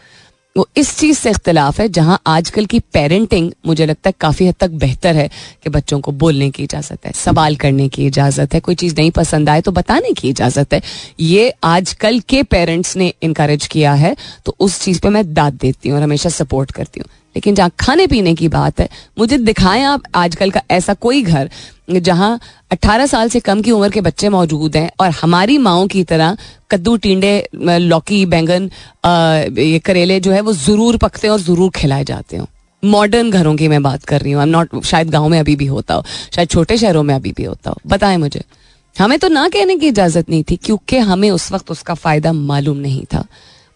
वो 0.56 0.66
इस 0.76 0.96
चीज़ 0.98 1.18
से 1.18 1.30
इख्तलाफ 1.30 1.78
है 1.80 1.88
जहाँ 1.88 2.18
आजकल 2.26 2.64
की 2.66 2.78
पेरेंटिंग 2.94 3.50
मुझे 3.66 3.86
लगता 3.86 4.08
है 4.08 4.14
काफ़ी 4.20 4.46
हद 4.46 4.54
तक 4.60 4.70
बेहतर 4.80 5.16
है 5.16 5.28
कि 5.62 5.70
बच्चों 5.70 6.00
को 6.00 6.12
बोलने 6.12 6.50
की 6.50 6.62
इजाज़त 6.62 7.06
है, 7.06 7.12
सवाल 7.12 7.56
करने 7.56 7.88
की 7.88 8.06
इजाज़त 8.06 8.54
है, 8.54 8.60
कोई 8.60 8.74
चीज़ 8.74 8.94
नहीं 8.98 9.10
पसंद 9.10 9.48
आए 9.48 9.60
तो 9.60 9.72
बताने 9.72 10.12
की 10.12 10.28
इजाज़त 10.28 10.74
है। 10.74 10.82
ये 11.20 11.52
आजकल 11.64 12.18
के 12.28 12.42
पेरेंट्स 12.44 12.96
ने 12.96 13.12
इनकरेज 13.22 13.66
किया 13.66 13.92
है 13.94 14.14
तो 14.46 14.56
उस 14.60 14.80
चीज़ 14.80 15.00
पे 15.00 15.08
मैं 15.08 15.32
दाद 15.34 15.54
देती 15.54 15.88
हूँ 15.88 15.98
और 15.98 16.02
हमेशा 16.02 16.28
सपोर्ट 16.30 16.72
करती 16.72 17.00
हूँ। 17.00 17.08
लेकिन 17.36 17.54
जहाँ 17.54 17.70
खाने 17.80 18.06
पीने 18.06 18.34
की 18.34 18.48
बात 18.48 18.80
है, 18.80 18.88
मुझे 19.18 19.38
दिखाएँ 19.38 19.82
आप 19.84 20.02
आजकल 20.14 20.50
का 20.50 20.62
ऐसा 20.70 20.94
कोई 20.96 21.22
घर 21.22 21.50
जहाँ 21.90 22.38
18 22.70 23.06
साल 23.06 23.28
से 23.28 23.40
कम 23.40 23.60
की 23.62 23.70
उम्र 23.70 23.88
के 23.90 24.00
बच्चे 24.00 24.28
मौजूद 24.28 24.76
हैं 24.76 24.90
और 25.00 25.10
हमारी 25.12 25.58
माओ 25.58 25.86
की 25.86 26.04
तरह 26.04 26.36
कद्दू, 26.70 26.96
टींडे 26.96 27.48
लौकी, 27.54 28.24
बैंगन 28.26 28.70
ये 29.58 29.78
करेले 29.78 30.20
जो 30.20 30.32
है, 30.32 30.40
वो 30.40 30.52
ज़रूर 30.54 30.96
पकते 30.96 31.26
हैं 31.26 31.32
और 31.32 31.40
ज़रूर 31.40 31.70
खिलाए 31.76 32.04
जाते 32.04 32.36
हैं। 32.36 32.46
मॉडर्न 32.82 33.30
घरों 33.30 33.54
की 33.56 33.68
मैं 33.68 33.82
बात 33.82 34.04
कर 34.04 34.20
रही 34.20 34.32
हूँ। 34.32 34.46
नॉट 34.46 34.82
शायद 34.84 35.10
गाँव 35.10 35.28
में 35.28 35.38
अभी 35.40 35.56
भी 35.56 35.66
होता 35.66 35.94
हो, 35.94 36.04
शायद 36.34 36.48
छोटे 36.48 36.76
शहरों 36.78 37.02
में 37.02 37.14
अभी 37.14 37.32
भी 37.32 37.44
होता 37.44 37.70
हो। 37.70 37.80
बताएँ 37.86 38.16
मुझे। 38.16 38.42
हमें 38.96 39.18
तो 39.18 39.28
ना 39.28 39.48
कहने 39.48 39.76
की 39.76 39.88
इजाज़त 39.88 40.30
नहीं 40.30 40.44
थी, 40.50 40.56
क्योंकि 40.56 40.98
हमें 41.00 41.30
उस 41.30 41.50
वक्त 41.52 41.70
उसका 41.70 41.94
फ़ायदा 41.94 42.32
मालूम 42.32 42.76
नहीं 42.78 43.04
था। 43.04 43.24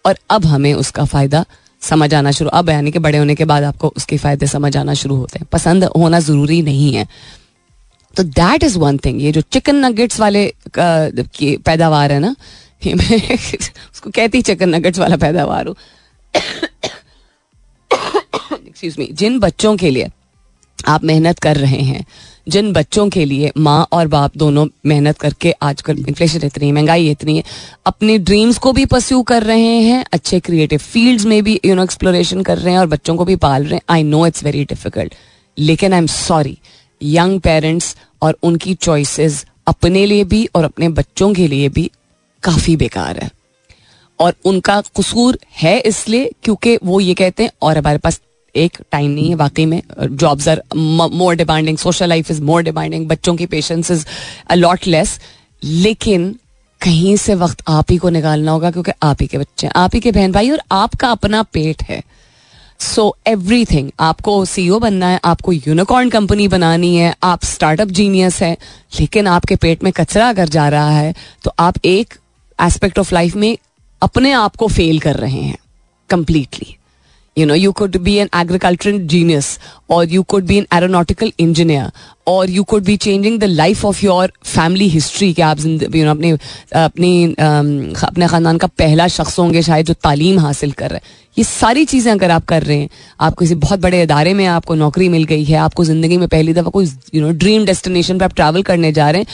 और 0.05 0.17
अब 0.29 0.45
हमें 0.45 0.73
उसका 0.73 1.05
फ़ायदा 1.05 1.45
समझ 1.81 2.13
आना 2.13 2.31
शुरू 2.31 2.49
अब 2.49 2.69
यानी 2.69 2.91
कि 2.91 2.99
बड़े 2.99 3.17
होने 3.17 3.35
के 3.35 3.45
बाद 3.45 3.63
आपको 3.63 3.93
उसके 3.97 4.17
फ़ायदे 4.17 4.47
समझ 4.47 4.77
आना 4.77 4.93
शुरू 4.93 5.15
होते 5.15 5.39
हैं। 5.39 5.47
पसंद 5.51 5.83
होना 5.83 6.19
ज़रूरी 6.19 6.61
नहीं 6.61 6.95
है। 6.95 7.07
तो 8.17 8.23
दैट 8.23 8.63
इज़ 8.63 8.79
वन 8.79 8.97
थिंग 8.97 9.21
ये 9.21 9.31
जो 9.31 9.41
चिकन 9.41 9.85
नगेट्स 9.85 10.19
वाले 10.19 10.53
की 10.79 11.57
पैदावार 11.57 12.11
है 12.11 12.19
ना 12.19 12.35
मैं 12.85 13.35
उसको 13.93 14.09
कहती 14.09 14.41
चिकन 14.41 14.75
नगेट्स 14.75 14.99
वाला 14.99 15.17
पैदावार 15.17 15.67
हूँ। 15.67 15.75
एक्सक्यूज 18.53 18.95
मी 18.99 19.09
जिन 19.13 19.39
बच्चों 19.39 19.77
के 19.77 19.89
लिए 19.89 20.09
आप 20.87 21.03
मेहनत 21.03 21.39
कर 21.39 21.57
रहे 21.57 21.77
हैं 21.77 22.05
जिन 22.47 22.71
बच्चों 22.73 23.07
के 23.09 23.23
लिए 23.25 23.51
माँ 23.57 23.87
और 23.91 24.07
बाप 24.07 24.37
दोनों 24.37 24.65
मेहनत 24.85 25.17
करके 25.19 25.51
आजकल 25.61 25.97
इन्फ्लेशन 25.99 26.45
इतनी 26.45 26.67
है, 26.67 26.73
महँगाई 26.73 27.09
इतनी 27.11 27.37
है, 27.37 27.43
अपने 27.85 28.17
ड्रीम्स 28.19 28.57
को 28.57 28.71
भी 28.73 28.85
परस्यू 28.85 29.21
कर 29.23 29.43
रहे 29.43 29.79
हैं, 29.81 30.03
अच्छे 30.13 30.39
क्रिएटिव 30.39 30.79
फील्ड्स 30.79 31.25
में 31.25 31.43
भी 31.43 31.59
यू 31.65 31.75
नो 31.75 31.83
एक्सप्लोरेशन 31.83 32.41
कर 32.41 32.57
रहे 32.57 32.73
हैं 32.73 32.79
और 32.79 32.87
बच्चों 32.87 33.15
को 33.15 33.25
भी 33.25 33.35
पाल 33.37 33.63
रहे 33.63 33.73
हैं। 33.73 33.81
I 33.89 34.03
know 34.03 34.25
it's 34.27 34.43
very 34.43 34.63
difficult 34.65 35.15
लेकिन 35.57 35.93
I 35.93 35.99
am 35.99 36.07
sorry 36.07 36.57
young 37.01 37.39
parents 37.41 37.95
और 38.21 38.37
उनकी 38.43 38.73
चॉइसेस 38.75 39.45
अपने 39.67 40.05
लिए 40.05 40.23
भी 40.23 40.47
और 40.55 40.63
अपने 40.63 40.89
बच्चों 40.91 41.33
के 41.33 41.47
लिए 41.47 41.69
भी 41.69 41.89
काफ़ी 42.43 42.75
बेकार 42.75 43.19
है। 43.19 43.29
और 44.19 44.33
उनका 44.45 44.79
कसूर 44.97 45.37
है 45.53 45.79
इसलिए 45.79 46.31
क्योंकि 46.43 46.77
वो 46.83 46.99
ये 46.99 47.13
कहते 47.13 47.43
हैं, 47.43 47.51
और 47.61 47.77
हमारे 47.77 47.97
पास 47.97 48.19
एक 48.55 48.77
टाइम 48.91 49.11
नहीं 49.11 49.29
है, 49.29 49.35
वाकई 49.35 49.65
में 49.65 49.81
jobs 50.01 50.47
are 50.47 50.61
more 50.75 51.35
demanding 51.35 51.77
social 51.77 52.09
life 52.09 52.31
is 52.31 52.41
more 52.43 52.63
demanding 52.63 53.07
बच्चों 53.07 53.35
की 53.35 53.45
पेशेंस 53.47 53.91
इज़ 53.91 54.05
अलॉट 54.49 54.87
लेस 54.87 55.19
लेकिन 55.61 56.35
कहीं 56.81 57.15
से 57.17 57.35
वक्त 57.35 57.63
आप 57.67 57.91
ही 57.91 57.97
को 57.97 58.09
निकालना 58.09 58.51
होगा, 58.51 58.71
क्योंकि 58.71 58.91
आप 59.03 59.21
ही 59.21 59.27
के 59.27 59.37
बच्चे 59.37 59.67
आप 59.75 59.95
ही 59.95 59.99
के 59.99 60.11
बहन 60.11 60.31
भाई, 60.31 60.49
और 60.49 60.61
आपका 60.73 61.09
अपना 61.09 61.43
पेट 61.43 61.81
है। 61.83 62.01
सो 62.79 63.15
एवरी 63.27 63.63
थिंग 63.65 63.89
आपको 63.99 64.43
सीईओ 64.45 64.79
बनना 64.79 65.07
है, 65.07 65.19
आपको 65.25 65.51
यूनिकॉर्न 65.51 66.09
कंपनी 66.09 66.47
बनानी 66.47 66.95
है, 66.95 67.13
आप 67.23 67.43
स्टार्टअप 67.45 67.87
जीनियस 67.89 68.41
है, 68.41 68.51
लेकिन 68.99 69.27
आपके 69.27 69.55
पेट 69.55 69.83
में 69.83 69.91
कचरा 69.93 70.29
अगर 70.29 70.49
जा 70.49 70.67
रहा 70.69 70.89
है 70.89 71.13
तो 71.43 71.53
आप 71.59 71.85
एक 71.85 72.13
एस्पेक्ट 72.59 72.99
ऑफ़ 72.99 73.13
लाइफ 73.13 73.35
में 73.35 73.57
अपने 74.01 74.31
आप 74.33 74.55
को 74.55 74.67
फेल 74.69 74.99
कर 74.99 75.15
रहे 75.15 75.41
हैं 75.41 75.57
completely 76.09 76.75
you 77.35 77.45
know, 77.45 77.53
you 77.53 77.73
could 77.73 78.03
be 78.03 78.19
an 78.19 78.29
agricultural 78.31 78.99
genius 79.13 79.59
or 79.89 80.03
you 80.05 80.23
could 80.23 80.45
be 80.47 80.59
an 80.59 80.67
aeronautical 80.73 81.31
engineer 81.39 81.89
और 82.27 82.49
you 82.49 82.63
could 82.63 82.83
be 82.83 82.95
changing 82.97 83.39
the 83.39 83.43
life 83.43 83.83
of 83.85 84.03
your 84.05 84.31
family 84.45 84.87
history 84.89 85.33
कि 85.33 85.41
आप 85.41 85.59
यू 85.95 86.05
नो 86.05 86.11
अपनी 86.11 86.31
अपनी 86.75 87.25
अपने 88.03 88.27
ख़ानदान 88.27 88.57
का 88.57 88.67
पहला 88.67 89.07
शख्स 89.07 89.37
होंगे 89.39 89.61
शायद 89.61 89.85
जो 89.85 89.93
तालीम 89.93 90.39
हासिल 90.39 90.71
कर 90.71 90.89
रहे 90.89 90.97
हैं। 90.97 91.33
ये 91.37 91.43
सारी 91.43 91.85
चीज़ें 91.85 92.11
अगर 92.11 92.31
आप 92.31 92.45
कर 92.45 92.63
रहे 92.63 92.77
हैं 92.77 92.89
आप 93.19 93.37
किसी 93.39 93.55
बहुत 93.65 93.79
बड़े 93.79 94.01
इदारे 94.03 94.33
में 94.33 94.45
आपको 94.45 94.75
नौकरी 94.75 95.09
मिल 95.09 95.23
गई 95.23 95.43
है, 95.43 95.57
आपको 95.57 95.83
ज़िंदगी 95.85 96.17
में 96.17 96.27
पहली 96.27 96.53
दफ़ा 96.53 96.69
कोई 96.69 96.89
यू 97.15 97.21
नो 97.21 97.31
ड्रीम 97.33 97.65
डेस्टिनेशन 97.65 98.17
पर 98.17 98.25
आप 98.25 98.35
ट्रैवल 98.35 98.63
करने 98.63 98.91
जा 98.91 99.09
रहे 99.09 99.21
हैं, 99.21 99.27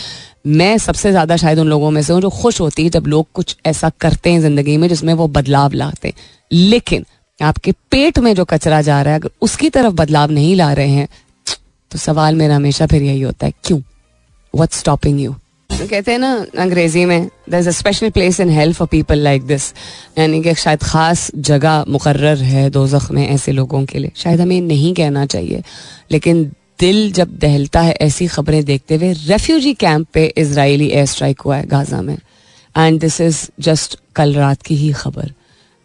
मैं 0.47 0.77
सबसे 0.79 1.11
ज़्यादा 1.11 1.37
शायद 1.37 1.59
उन 1.59 1.67
लोगों 1.67 1.91
में 1.91 2.01
से 2.01 2.13
हूँ 2.13 2.21
जो 2.21 2.29
खुश 2.41 2.61
होती 2.61 2.83
है 2.83 2.89
जब 2.89 3.07
लोग 3.07 3.27
कुछ 3.33 3.55
ऐसा 3.65 3.91
करते 4.01 4.31
हैं 4.31 4.41
ज़िंदगी 4.41 4.77
में 4.77 4.87
जिसमें 4.89 5.13
वो 5.13 5.27
बदलाव 5.29 5.73
लाते 5.73 6.07
हैं। 6.07 6.15
लेकिन 6.51 7.05
आपके 7.41 7.71
पेट 7.91 8.19
में 8.19 8.33
जो 8.35 8.45
कचरा 8.45 8.81
जा 8.81 9.01
रहा 9.01 9.13
है, 9.13 9.19
अगर 9.19 9.29
उसकी 9.41 9.69
तरफ़ 9.69 9.93
बदलाव 9.95 10.31
नहीं 10.31 10.55
ला 10.55 10.71
रहे 10.73 10.89
हैं 10.89 11.07
तो 11.91 11.97
सवाल 11.99 12.35
मेरा 12.35 12.55
हमेशा 12.55 12.85
फिर 12.87 13.01
यही 13.03 13.21
होता 13.21 13.45
है, 13.45 13.53
क्यों? 13.63 13.81
वट 14.53 14.71
स्टॉपिंग 14.73 15.21
यू 15.21 15.35
कहते 15.71 16.11
हैं 16.11 16.19
ना, 16.19 16.45
अंग्रेज़ी 16.59 17.03
में 17.05 17.29
there 17.49 17.59
is 17.59 17.67
a 17.67 17.71
special 17.71 18.09
place 18.09 18.39
in 18.39 18.49
help 18.49 18.75
for 18.75 18.87
people 18.87 19.19
like 19.19 19.43
this 19.43 19.63
यानी 20.17 20.41
कि 20.43 20.53
शायद 20.55 20.83
ख़ास 20.83 21.29
जगह 21.35 21.85
मुकर्र 21.89 22.35
है 22.37 22.69
दो 22.69 22.87
में 23.11 23.27
ऐसे 23.27 23.51
लोगों 23.51 23.83
के 23.85 23.99
लिए। 23.99 24.11
शायद 24.15 24.41
हमें 24.41 24.59
नहीं 24.61 24.93
कहना 24.93 25.25
चाहिए। 25.25 25.63
लेकिन 26.11 26.43
दिल 26.79 27.11
जब 27.11 27.37
दहलता 27.37 27.81
है, 27.81 27.93
ऐसी 27.93 28.27
खबरें 28.27 28.63
देखते 28.65 28.95
हुए 28.95 29.11
रेफ्यूजी 29.13 29.73
कैंप 29.75 30.07
पे 30.13 30.25
इसराइली 30.37 30.87
एयर 30.89 31.05
स्ट्राइक 31.05 31.41
हुआ 31.41 31.57
है 31.57 31.65
गाजा 31.67 32.01
में। 32.01 32.17
एंड 32.75 32.99
दिस 33.01 33.19
इज़ 33.21 33.45
जस्ट 33.59 33.99
कल 34.15 34.33
रात 34.33 34.61
की 34.61 34.75
ही 34.75 34.91
खबर। 34.93 35.31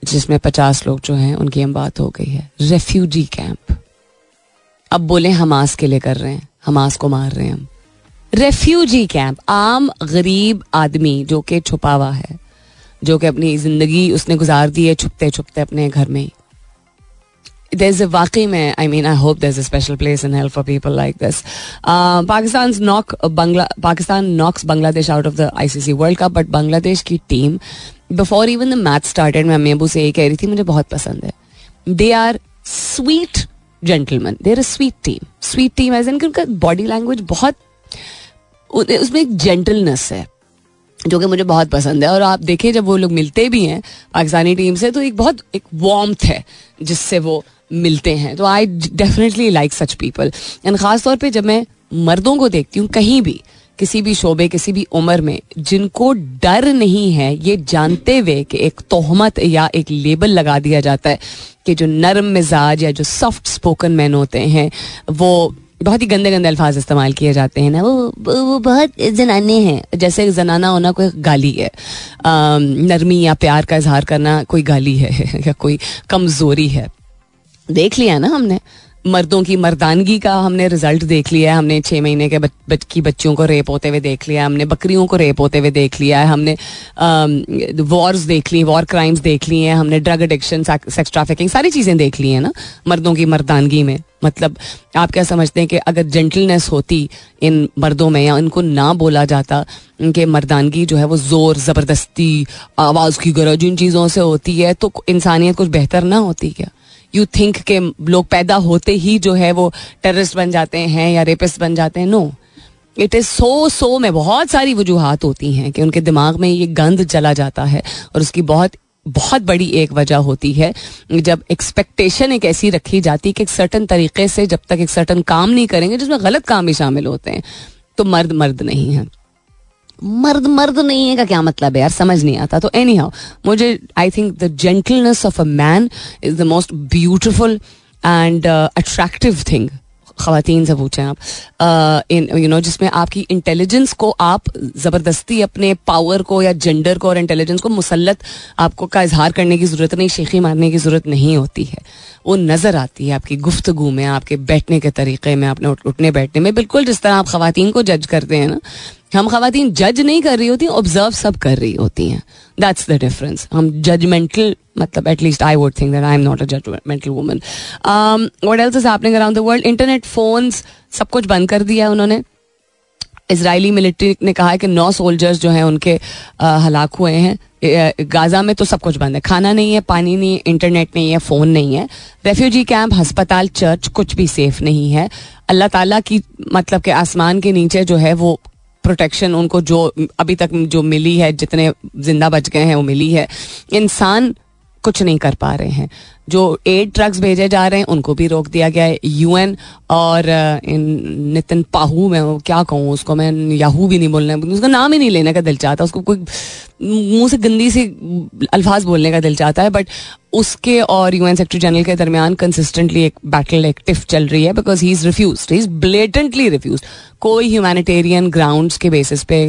जिसमें 0.07 0.38
पचास 0.38 0.87
लोग 0.87 1.01
जो 1.01 1.14
हैं 1.14 1.35
उनकी 1.35 1.61
हम 1.61 1.75
बात 1.75 2.01
हो 2.01 2.09
गई 2.09 2.31
है। 2.31 2.51
रेफ्यूजी 2.61 3.25
कैंप 3.25 3.79
अब 4.92 5.01
बोले 5.01 5.31
हमास 5.31 5.75
के 5.75 5.87
लिए 5.87 5.99
कर 5.99 6.16
रहे 6.16 6.33
हैं। 6.33 6.49
हमास 6.66 6.97
को 6.97 7.09
मार 7.09 7.33
रहे 7.33 7.47
हैं 7.47 7.53
हम। 7.53 7.66
रेफ्यूजी 8.35 9.07
कैंप 9.07 9.38
आम 9.49 9.90
गरीब 10.03 10.64
आदमी 10.75 11.25
जो 11.25 11.40
कि 11.40 11.61
छुपा 11.61 12.11
है 12.11 12.38
जो 13.05 13.19
कि 13.19 13.27
अपनी 13.27 13.57
ज़िंदगी 13.57 14.12
उसने 14.12 14.37
गुजार 14.37 14.71
दी 14.71 14.87
है 14.87 14.95
छुपते 14.95 15.31
छुपते 15.31 15.61
अपने 15.61 15.88
घर 15.88 16.09
में। 16.09 16.31
There's 17.77 18.03
a 18.03 18.07
वाकई 18.07 18.47
में 18.47 18.75
I 18.79 18.87
mean 18.87 19.07
I 19.07 19.16
hope 19.16 19.38
in 19.38 20.35
hell 20.35 20.51
for 20.51 20.62
people 20.69 20.97
like 20.99 21.19
this. 21.19 21.42
Uh, 21.85 22.23
Pakistan's 22.23 22.81
knock 22.81 23.14
Bangla 23.25 23.66
Pakistan 23.83 24.38
knocks 24.40 24.64
Bangladesh 24.64 25.11
out 25.11 25.27
of 25.27 25.37
the 25.37 25.51
ICC 25.64 25.92
World 25.95 26.19
Cup 26.19 26.35
but 26.35 26.47
Bangladesh 26.47 27.03
की 27.03 27.21
team 27.29 27.59
before 28.11 28.49
even 28.49 28.71
the 28.71 28.75
match 28.81 29.05
started 29.07 29.47
मैं 29.47 29.55
अम्मी 29.55 29.71
अबू 29.71 29.87
से 29.88 30.05
ये 30.05 30.12
कह 30.12 30.27
रही 30.27 30.37
थी, 30.37 30.47
मुझे 30.47 30.62
बहुत 30.64 30.87
पसंद 30.88 31.25
है। 31.25 31.33
They 31.88 32.11
are 32.14 32.38
sweet 32.66 33.47
gentleman 33.83 34.37
there 34.42 34.59
a 34.59 34.62
sweet 34.64 34.95
team 35.05 35.27
sweet 35.45 35.73
team 35.77 35.95
as 35.95 36.09
in 36.09 36.21
उनका 36.25 36.45
बॉडी 36.61 36.87
लैंग्वेज 36.87 37.21
बहुत 37.29 37.55
उसमें 38.71 39.21
एक 39.21 39.37
जेंटलनेस 39.37 40.11
है, 40.12 40.27
जो 41.01 41.19
कि 41.21 41.27
मुझे 41.27 41.45
बहुत 41.45 41.69
पसंद 41.71 42.05
है। 42.05 42.11
और 42.11 42.23
आप 42.23 42.40
देखें 42.42 42.73
जब 42.73 42.85
वो 42.85 42.97
लोग 42.97 43.12
मिलते 43.12 43.49
भी 43.49 43.64
हैं 43.64 43.83
पाकिस्तानी 44.14 44.55
टीम 44.57 44.75
से 44.75 44.90
तो 44.90 45.01
एक 45.03 45.16
बहुत, 45.16 45.38
एक 45.55 45.62
वार्मथ 45.75 46.25
है, 46.25 46.45
जिससे 46.83 47.19
वो 47.19 47.42
मिलते 47.75 48.14
हैं। 48.16 48.35
तो 48.37 48.45
I 48.45 48.66
definitely 48.66 49.49
like 49.51 49.73
such 49.73 49.95
people 49.95 50.33
and 50.66 50.77
ख़ास 50.77 51.05
तौर 51.05 51.16
पे 51.16 51.31
जब 51.31 51.45
मैं 51.45 51.64
मर्दों 52.05 52.37
को 52.37 52.49
देखती 52.49 52.81
हूँ, 52.81 52.88
कहीं 52.88 53.21
भी 53.23 53.40
किसी 53.79 54.03
भी 54.03 54.15
शोबे, 54.15 54.49
किसी 54.49 54.73
भी 54.73 54.87
उम्र 54.93 55.21
में 55.21 55.41
जिनको 55.59 56.12
डर 56.12 56.65
नहीं 56.65 57.12
है, 57.12 57.49
ये 57.49 57.57
जानते 57.57 58.19
हुए 58.19 58.45
कि 58.45 58.59
एक 58.59 58.81
तोहमत 58.91 59.39
या 59.39 59.71
एक 59.75 59.91
लेबल 59.91 60.31
लगा 60.31 60.59
दिया 60.59 60.81
जाता 60.81 61.11
है 61.11 61.19
कि 61.67 61.75
जो 61.75 61.87
नरम 61.87 62.25
मिजाज 62.25 62.83
या 62.83 62.91
जो 62.91 63.05
सॉफ्ट 63.05 63.47
स्पोकन 63.47 63.93
मैन 63.93 64.15
होते 64.15 64.39
हैं, 64.39 64.71
वो 65.11 65.57
बहुत 65.83 66.03
ही 66.03 66.07
गंदे 66.07 66.31
गंदे 66.31 66.49
अल्फाज 66.49 66.79
इस्तेमाल 66.79 67.12
किए 67.12 67.33
जाते 67.33 67.61
हैं 67.61 67.71
ना। 67.71 67.83
वो 67.83 68.15
वो 68.19 68.59
बहुत 68.59 68.93
जनाने 69.12 69.59
हैं। 69.61 69.99
जैसे 69.99 70.33
जनाना 70.33 70.69
होना 70.69 70.93
कोई 70.93 71.11
गाली 71.17 71.53
है। 71.53 71.71
नरमी 72.87 73.21
या 73.21 73.35
प्यार 73.35 73.65
का 73.65 73.77
इजहार 73.77 74.05
करना 74.05 74.45
कोई 74.45 74.62
गाली 74.62 74.99
है 74.99 75.41
या 75.47 75.53
कोई 75.53 75.79
कमज़ोरी 76.11 76.69
है। 76.69 76.89
देख 77.71 77.99
लिया 77.99 78.19
ना 78.19 78.29
हमने। 78.29 78.61
मर्दों 79.07 79.42
की 79.45 79.57
मर्दानगी 79.57 80.19
का 80.19 80.35
हमने 80.35 80.66
रिज़ल्ट 80.69 81.05
देख 81.05 81.33
लिया 81.33 81.53
है। 81.53 81.59
हमने 81.59 81.81
छः 81.81 82.01
महीने 82.03 82.29
के 82.29 82.38
बच, 82.38 82.85
की 82.90 83.01
बच्चियों 83.01 83.35
को 83.35 83.45
रेप 83.45 83.71
होते 83.71 83.88
हुए 83.88 84.01
देख 84.01 84.29
लिया 84.29 84.40
है। 84.40 84.47
हमने 84.47 84.64
बकरियों 84.64 85.07
को 85.07 85.16
रेप 85.16 85.40
होते 85.40 85.59
हुए 85.59 85.71
देख 85.71 86.01
लिया 86.01 86.21
है। 86.21 86.27
हमने 86.27 86.57
वॉर्स 87.83 88.21
देख 88.27 88.53
ली 88.53 88.62
वॉर 88.64 88.85
क्राइम्स 88.85 89.21
देख 89.21 89.49
लिए 89.49 89.69
हैं। 89.69 89.75
हमने 89.77 90.01
ड्रग 90.01 90.23
एडिक्शन 90.23 90.62
सेक्स 90.62 91.12
ट्रैफिकिंग 91.12 91.51
सारी 91.51 91.71
चीज़ें 91.71 91.97
देख 91.97 92.21
ली 92.21 92.31
हैं 92.31 92.40
ना 92.40 92.53
मर्दों 92.88 93.14
की 93.14 93.25
मर्दानगी 93.27 93.83
में। 93.83 93.99
मतलब 94.25 94.57
आप 94.97 95.11
क्या 95.12 95.23
समझते 95.25 95.61
हैं 95.61 95.69
कि 95.69 95.77
अगर 95.79 96.03
जेंटलनेस 96.05 96.69
होती 96.73 97.09
इन 97.42 97.69
मर्दों 97.79 98.09
में 98.11 98.21
या 98.23 98.37
इनको 98.38 98.61
ना 98.61 98.92
बोला 98.95 99.25
जाता 99.25 99.64
कि 100.03 100.25
मर्दानगी 100.27 100.85
जो 100.87 100.97
है 100.97 101.05
वो 101.05 101.16
ज़ोर 101.16 101.57
ज़बरदस्ती 101.59 102.47
आवाज़ 102.79 103.21
की 103.21 103.33
गरज 103.33 103.64
इन 103.64 103.77
चीज़ों 103.77 104.07
से 104.09 104.21
होती 104.21 104.59
है 104.61 104.73
तो 104.75 104.92
इंसानियत 105.09 105.57
कुछ 105.57 105.69
बेहतर 105.69 106.05
ना 106.05 106.16
होती 106.19 106.51
क्या? 106.51 106.69
यू 107.16 107.26
थिंक 107.26 107.57
के 107.70 107.79
लोग 108.11 108.26
पैदा 108.26 108.55
होते 108.62 108.92
ही 108.94 109.18
जो 109.18 109.33
है 109.33 109.52
वो 109.52 109.72
टेररिस्ट 110.02 110.37
बन 110.37 110.50
जाते 110.50 110.79
हैं 110.79 111.11
या 111.12 111.22
रेपिस्ट 111.22 111.61
बन 111.61 111.74
जाते 111.74 112.00
हैं? 112.00 112.07
No 112.07 112.33
it 112.98 113.14
is 113.14 113.26
so 113.26 113.68
so 113.68 113.98
में 113.98 114.12
बहुत 114.14 114.50
सारी 114.50 114.74
वजूहत 114.74 115.24
होती 115.24 115.52
हैं 115.55 115.72
कि 115.72 115.83
उनके 115.83 116.00
दिमाग 116.00 116.37
में 116.37 116.48
ये 116.48 116.66
गंद 116.66 117.07
चला 117.07 117.33
जाता 117.33 117.64
है 117.64 117.83
और 118.14 118.20
उसकी 118.20 118.42
बहुत 118.42 118.76
बहुत 119.07 119.42
बड़ी 119.42 119.66
एक 119.81 119.92
वजह 119.92 120.16
होती 120.16 120.52
है 120.52 120.72
जब 121.12 121.42
एक्सपेक्टेशन 121.50 122.33
एक 122.33 122.44
ऐसी 122.44 122.70
रखी 122.70 123.00
जाती 123.00 123.29
है 123.29 123.33
कि 123.33 123.42
एक 123.42 123.48
सर्टन 123.48 123.87
तरीके 123.87 124.26
से 124.29 124.46
जब 124.46 124.59
तक 124.68 124.79
एक 124.81 124.90
सर्टन 124.90 125.20
काम 125.22 125.50
नहीं 125.50 125.66
करेंगे 125.66 125.96
जिसमें 125.96 126.18
गलत 126.22 126.46
काम 126.46 126.66
भी 126.66 126.74
शामिल 126.74 127.07
होते 127.07 127.31
हैं 127.31 127.42
तो 127.98 128.05
मर्द 128.05 128.33
मर्द 128.33 128.62
नहीं 128.62 128.92
है। 128.94 129.07
मर्द 130.02 130.46
मर्द 130.46 130.78
नहीं 130.78 131.09
है 131.09 131.16
का 131.16 131.24
क्या 131.24 131.40
मतलब 131.42 131.76
है 131.76 131.80
यार? 131.80 131.90
समझ 131.90 132.22
नहीं 132.24 132.37
आता। 132.38 132.59
तो 132.59 132.70
एनी 132.74 132.96
हाउ 132.96 133.11
मुझे 133.46 133.78
I 133.96 134.11
think 134.11 134.38
the 134.38 134.56
gentleness 134.56 135.24
of 135.26 135.40
a 135.40 135.44
man 135.44 135.90
is 136.24 136.37
the 136.37 136.46
most 136.46 136.72
beautiful 136.94 137.61
and 138.04 138.46
attractive 138.46 139.42
thing 139.52 139.68
खातन 140.18 140.64
से 140.64 140.74
पूछें 140.74 141.02
आप। 141.02 141.16
इन 142.11 142.29
यू 142.35 142.48
नो 142.48 142.61
जिसमें 142.61 142.88
आपकी 142.90 143.26
इंटेलिजेंस 143.31 143.92
को 143.94 144.11
आप 144.20 144.50
ज़बरदस्ती 144.76 145.40
अपने 145.42 145.72
पावर 145.87 146.22
को 146.22 146.40
या 146.42 146.52
जेंडर 146.55 146.98
को 146.98 147.09
और 147.09 147.18
इंटेलिजेंस 147.18 147.61
को 147.61 147.68
मुसलत 147.68 148.24
आपको 148.59 148.87
का 148.87 149.02
इजहार 149.02 149.33
करने 149.33 149.59
की 149.59 149.66
ज़रूरत 149.66 149.94
नहीं, 149.94 150.09
शेखी 150.09 150.40
मारने 150.40 150.70
की 150.70 150.79
ज़रूरत 150.79 151.07
नहीं 151.07 151.37
होती 151.37 151.64
है। 151.64 151.79
वो 152.26 152.37
नज़र 152.37 152.76
आती 152.76 153.09
है 153.09 153.14
आपकी 153.14 153.37
गुफ्तगु 153.38 153.90
में, 153.90 154.05
आपके 154.07 154.37
बैठने 154.37 154.81
के 154.81 154.90
तरीके 154.92 155.35
में 155.37 155.48
अपने 155.48 155.68
उठने 155.68 156.11
बैठने 156.11 156.40
में। 156.40 156.55
बिल्कुल 156.55 156.85
जिस 156.85 157.00
तरह 157.02 157.14
आप 157.14 157.29
खातन 157.29 157.70
को 157.70 157.83
जज 157.85 158.07
करते 158.07 158.37
हैं 158.37 158.48
ना, 158.48 158.61
हम 159.14 159.29
खातन 159.29 159.70
जज 159.72 160.00
नहीं 160.00 160.22
कर 160.22 160.38
रही 160.38 160.48
होती 160.48 160.66
ऑब्ज़र्व 160.68 161.11
सब 161.14 161.37
कर 161.38 161.59
रही 161.59 161.74
होती 161.74 162.09
हैं। 162.11 162.22
दैट्स 162.59 162.90
द 162.90 162.98
डिफरेंस 163.00 163.48
हम 163.52 163.70
जजमेंटल 163.83 164.55
मतलब 164.79 165.09
at least 165.09 165.43
I 165.43 165.57
would 165.57 165.73
think 165.81 165.93
that 165.93 166.05
I 166.05 166.15
am 166.15 166.21
not 166.21 166.43
a 166.43 166.45
judgmental 166.47 167.11
woman 167.11 167.41
what 167.87 168.61
else 168.61 168.77
is 168.77 168.89
happening 168.89 169.15
around 169.15 169.37
the 169.37 169.41
world 169.49 169.67
internet 169.67 170.05
phones 170.07 170.65
सब 170.93 171.09
कुछ 171.09 171.27
बंद 171.27 171.49
कर 171.49 171.62
दिया 171.62 171.85
है 171.87 171.91
उन्होंने। 171.91 172.23
इसराइली 173.31 173.71
मिलिट्री 173.71 174.17
ने 174.23 174.33
कहा 174.33 174.51
है 174.51 174.59
कि 174.59 174.67
नौ 174.67 174.91
सोल्जर्स 174.93 175.41
जो 175.41 175.51
हैं 175.51 175.62
उनके 175.65 175.99
हलाक 176.43 176.95
हुए 176.95 177.12
हैं। 177.12 177.37
गाजा 178.09 178.43
में 178.43 178.55
तो 178.57 178.65
सब 178.65 178.81
कुछ 178.81 178.97
बंद 178.97 179.15
है। 179.15 179.21
खाना 179.21 179.53
नहीं 179.53 179.73
है, 179.75 179.81
पानी 179.83 180.15
नहीं 180.17 180.35
है 180.35 180.43
इंटरनेट 180.47 180.89
नहीं 180.97 181.11
है 181.11 181.19
फ़ोन 181.19 181.49
नहीं 181.49 181.75
है। 181.75 181.89
रेफ्यूजी 182.27 182.62
कैंप 182.65 182.95
हस्पताल 182.95 183.49
चर्च 183.51 183.89
कुछ 183.91 184.15
भी 184.17 184.27
सेफ़ 184.29 184.62
नहीं 184.65 184.91
है। 184.93 185.09
अल्लाह 185.49 185.69
ताला 185.69 186.01
की 186.01 186.23
मतलब 186.53 186.83
के 186.83 186.91
आसमान 186.93 187.41
के 187.41 187.53
नीचे 187.53 187.85
जो 187.85 187.97
है 187.97 188.12
वो 188.15 188.39
प्रोटेक्शन 188.85 189.35
उनको 189.35 189.61
जो 189.62 189.93
अभी 190.19 190.35
तक 190.37 190.51
जो 190.55 190.83
मिली 190.85 191.17
है, 191.19 191.33
जितने 191.35 191.71
ज़िंदा 191.99 192.29
बच 192.31 192.49
गए 192.49 192.61
हैं, 192.61 192.75
वो 192.75 192.83
मिली 192.83 193.12
है। 193.12 193.27
इंसान 193.73 194.35
कुछ 194.87 195.03
नहीं 195.03 195.18
कर 195.18 195.35
पा 195.35 195.55
रहे 195.55 195.68
हैं। 195.70 195.88
जो 196.29 196.42
एड 196.66 196.92
ट्रक्स 196.92 197.20
भेजे 197.20 197.49
जा 197.49 197.66
रहे 197.68 197.81
हैं, 197.81 197.87
उनको 197.87 198.14
भी 198.14 198.27
रोक 198.27 198.49
दिया 198.49 198.68
गया 198.68 198.85
है। 198.85 198.99
यूएन 199.05 199.57
और 199.90 200.25
नितिन 200.66 201.62
पाहू, 201.72 202.09
मैं 202.09 202.22
क्या 202.46 202.62
कहूँ, 202.62 202.90
उसको 202.92 203.14
मैं 203.14 203.31
याहू 203.53 203.87
भी 203.88 203.99
नहीं 203.99 204.09
बोलना, 204.09 204.35
उसका 204.55 204.68
नाम 204.68 204.92
ही 204.92 204.99
नहीं 204.99 205.11
लेने 205.11 205.33
का 205.33 205.40
दिल 205.40 205.57
चाहता। 205.57 205.85
उसको 205.85 206.01
कोई 206.01 206.25
मुँह 206.83 207.29
से 207.29 207.37
गंदी 207.38 207.70
सी 207.70 207.83
अल्फाज 208.53 208.85
बोलने 208.85 209.11
का 209.11 209.20
दिल 209.20 209.37
चाहता 209.37 209.62
है 209.62 209.70
बट 209.70 209.88
उसके 210.33 210.81
और 210.81 211.14
यूएन 211.14 211.35
सेक्रेटरी 211.35 211.61
जनरल 211.61 211.85
के 211.85 211.94
दरमियान 211.96 212.35
कंसिस्टेंटली 212.35 213.05
एक 213.05 213.14
बैटल 213.27 213.64
एक 213.64 213.81
टिफ 213.87 214.05
चल 214.07 214.27
रही 214.29 214.44
है 214.44 214.53
because 214.53 214.85
he 214.85 214.90
is 214.90 215.07
refuse 215.07 215.46
he 215.53 215.59
is 215.59 215.68
blatantly 215.85 216.49
refuse 216.49 216.83
कोई 217.20 217.49
ह्यूमैनिटेरियन 217.51 218.31
ग्राउंड्स 218.31 218.79
के 218.79 218.90
बेसिस 218.90 219.25
पे 219.25 219.40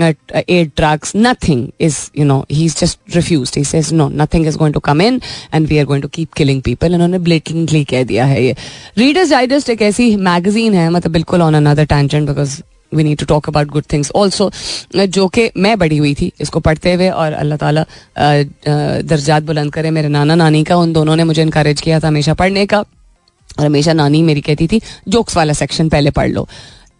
aid 0.00 0.70
trucks, 0.76 1.14
nothing 1.14 1.60
is, 1.78 1.96
you 2.14 2.24
know, 2.24 2.38
he's 2.48 2.74
just 2.74 2.98
refused. 3.14 3.54
He 3.54 3.64
says, 3.64 3.92
no, 3.92 4.08
nothing 4.08 4.44
is 4.44 4.56
going 4.56 4.74
to 4.74 4.80
come 4.80 5.00
in 5.00 5.20
and 5.52 5.68
we 5.68 5.78
are 5.80 5.84
going 5.84 6.02
to 6.02 6.08
keep 6.08 6.34
killing 6.34 6.62
people. 6.62 6.94
इन्होंने 6.94 7.18
blatantly 7.28 7.84
कह 7.90 8.02
दिया 8.04 8.24
है 8.26 8.42
ये। 8.44 8.56
Readers 8.98 9.30
digest 9.30 9.70
एक 9.70 9.82
ऐसी 9.82 10.14
magazine 10.16 10.74
है 10.74 10.88
मतलब 10.90 11.12
बिल्कुल 11.12 11.42
on 11.42 11.54
another 11.54 11.84
tangent 11.84 12.28
because 12.28 12.60
we 12.94 13.04
need 13.04 13.18
to 13.18 13.26
talk 13.26 13.48
about 13.48 13.68
good 13.70 13.84
things 13.92 14.10
also 14.16 14.50
जो 14.96 15.26
कि 15.28 15.50
मैं 15.56 15.78
बड़ी 15.78 15.96
हुई 15.96 16.14
थी 16.20 16.32
इसको 16.40 16.60
पढ़ते 16.60 16.92
हुए 16.94 17.08
और 17.08 17.32
अल्लाह 17.32 17.58
ताला 17.58 17.84
दर्जात 18.18 19.42
बुलंद 19.42 19.72
करे 19.72 19.90
मेरे 19.90 20.08
नाना 20.08 20.34
नानी 20.34 20.62
का। 20.64 20.76
उन 20.76 20.92
दोनों 20.92 21.16
ने 21.16 21.24
मुझे 21.24 21.42
इनक्रेज 21.42 21.80
किया 21.80 22.00
था 22.00 22.08
हमेशा 22.08 22.34
पढ़ने 22.34 22.66
का। 22.66 22.84
और 23.58 23.64
हमेशा 23.64 23.92
नानी 23.92 24.22
मेरी 24.22 24.40
कहती 24.40 24.66
थी 24.68 24.80
जोक्स 25.08 25.36
वाला 25.36 25.52
सेक्शन 25.52 25.88
पहले 25.88 26.10
पढ़ 26.16 26.28
लो। 26.30 26.46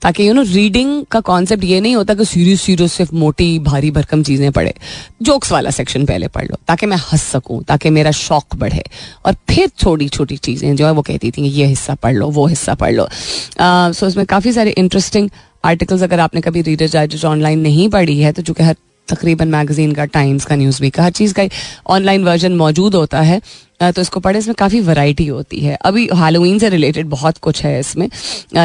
ताकि 0.02 0.26
यू 0.28 0.32
नो 0.34 0.42
रीडिंग 0.44 1.04
का 1.10 1.20
कॉन्सेप्ट 1.20 1.64
ये 1.64 1.80
नहीं 1.80 1.94
होता 1.96 2.14
कि 2.14 2.24
सीरियस 2.24 2.62
सीरियस 2.62 2.92
सिर्फ़ 2.92 3.14
मोटी, 3.14 3.58
भारी, 3.58 3.90
भरकम 3.90 4.22
चीज़ें 4.22 4.50
पढ़े। 4.52 4.74
जोक्स 5.22 5.52
वाला 5.52 5.70
सेक्शन 5.70 6.04
पहले 6.06 6.28
पढ़ 6.28 6.44
लो, 6.44 6.56
ताकि 6.68 6.86
मैं 6.86 6.96
हंस 7.02 7.22
सकूँ, 7.22 7.62
ताकि 7.64 7.90
मेरा 7.90 8.10
शौक 8.12 8.56
बढ़े। 8.56 8.82
और 9.26 9.36
फिर 9.48 9.68
छोटी 9.78 10.08
छोटी 10.08 10.36
चीज़ें 10.38 10.74
जो 10.76 10.86
है 10.86 10.92
वो 10.92 11.02
कहती 11.02 11.30
थी 11.30 11.42
ये 11.42 11.66
हिस्सा 11.66 11.94
पढ़ 11.94 12.14
लो, 12.14 12.28
वो 12.28 12.46
हिस्सा 12.46 12.74
पढ़ 12.74 12.92
लो। 12.92 13.08
सो 13.92 14.06
इसमें 14.06 14.26
काफ़ी 14.26 14.52
सारे 14.52 14.74
इंटरेस्टिंग 14.78 15.30
आर्टिकल्स 15.64 16.02
अगर 16.02 16.20
आपने 16.20 16.40
कभी 16.40 16.62
रीडर 16.62 16.88
डाइजेस्ट 16.92 17.24
ऑनलाइन 17.26 17.60
नहीं 17.60 17.88
पढ़ी 17.90 18.18
है 18.20 18.32
तो 18.32 18.42
चूँकि 18.42 18.62
हर 18.62 18.76
तकरीबन 19.08 19.48
मैगजीन 19.48 19.92
का 19.92 20.04
टाइम्स 20.06 20.44
का 20.44 20.56
न्यूज़ 20.56 20.80
वीक 20.82 20.94
का, 20.94 21.02
हर 21.02 21.10
चीज़ 21.10 21.34
का 21.34 21.48
ऑनलाइन 21.86 22.24
वर्जन 22.24 22.56
मौजूद 22.56 22.94
होता 22.94 23.20
है 23.20 23.40
तो 23.80 24.00
इसको 24.00 24.20
पढ़े, 24.20 24.38
इसमें 24.38 24.54
काफ़ी 24.58 24.80
वैरायटी 24.82 25.26
होती 25.26 25.60
है। 25.60 25.76
अभी 25.82 26.06
हालोवीन 26.14 26.58
से 26.58 26.68
रिलेटेड 26.68 27.06
बहुत 27.08 27.38
कुछ 27.38 27.62
है 27.64 27.78
इसमें 27.80 28.08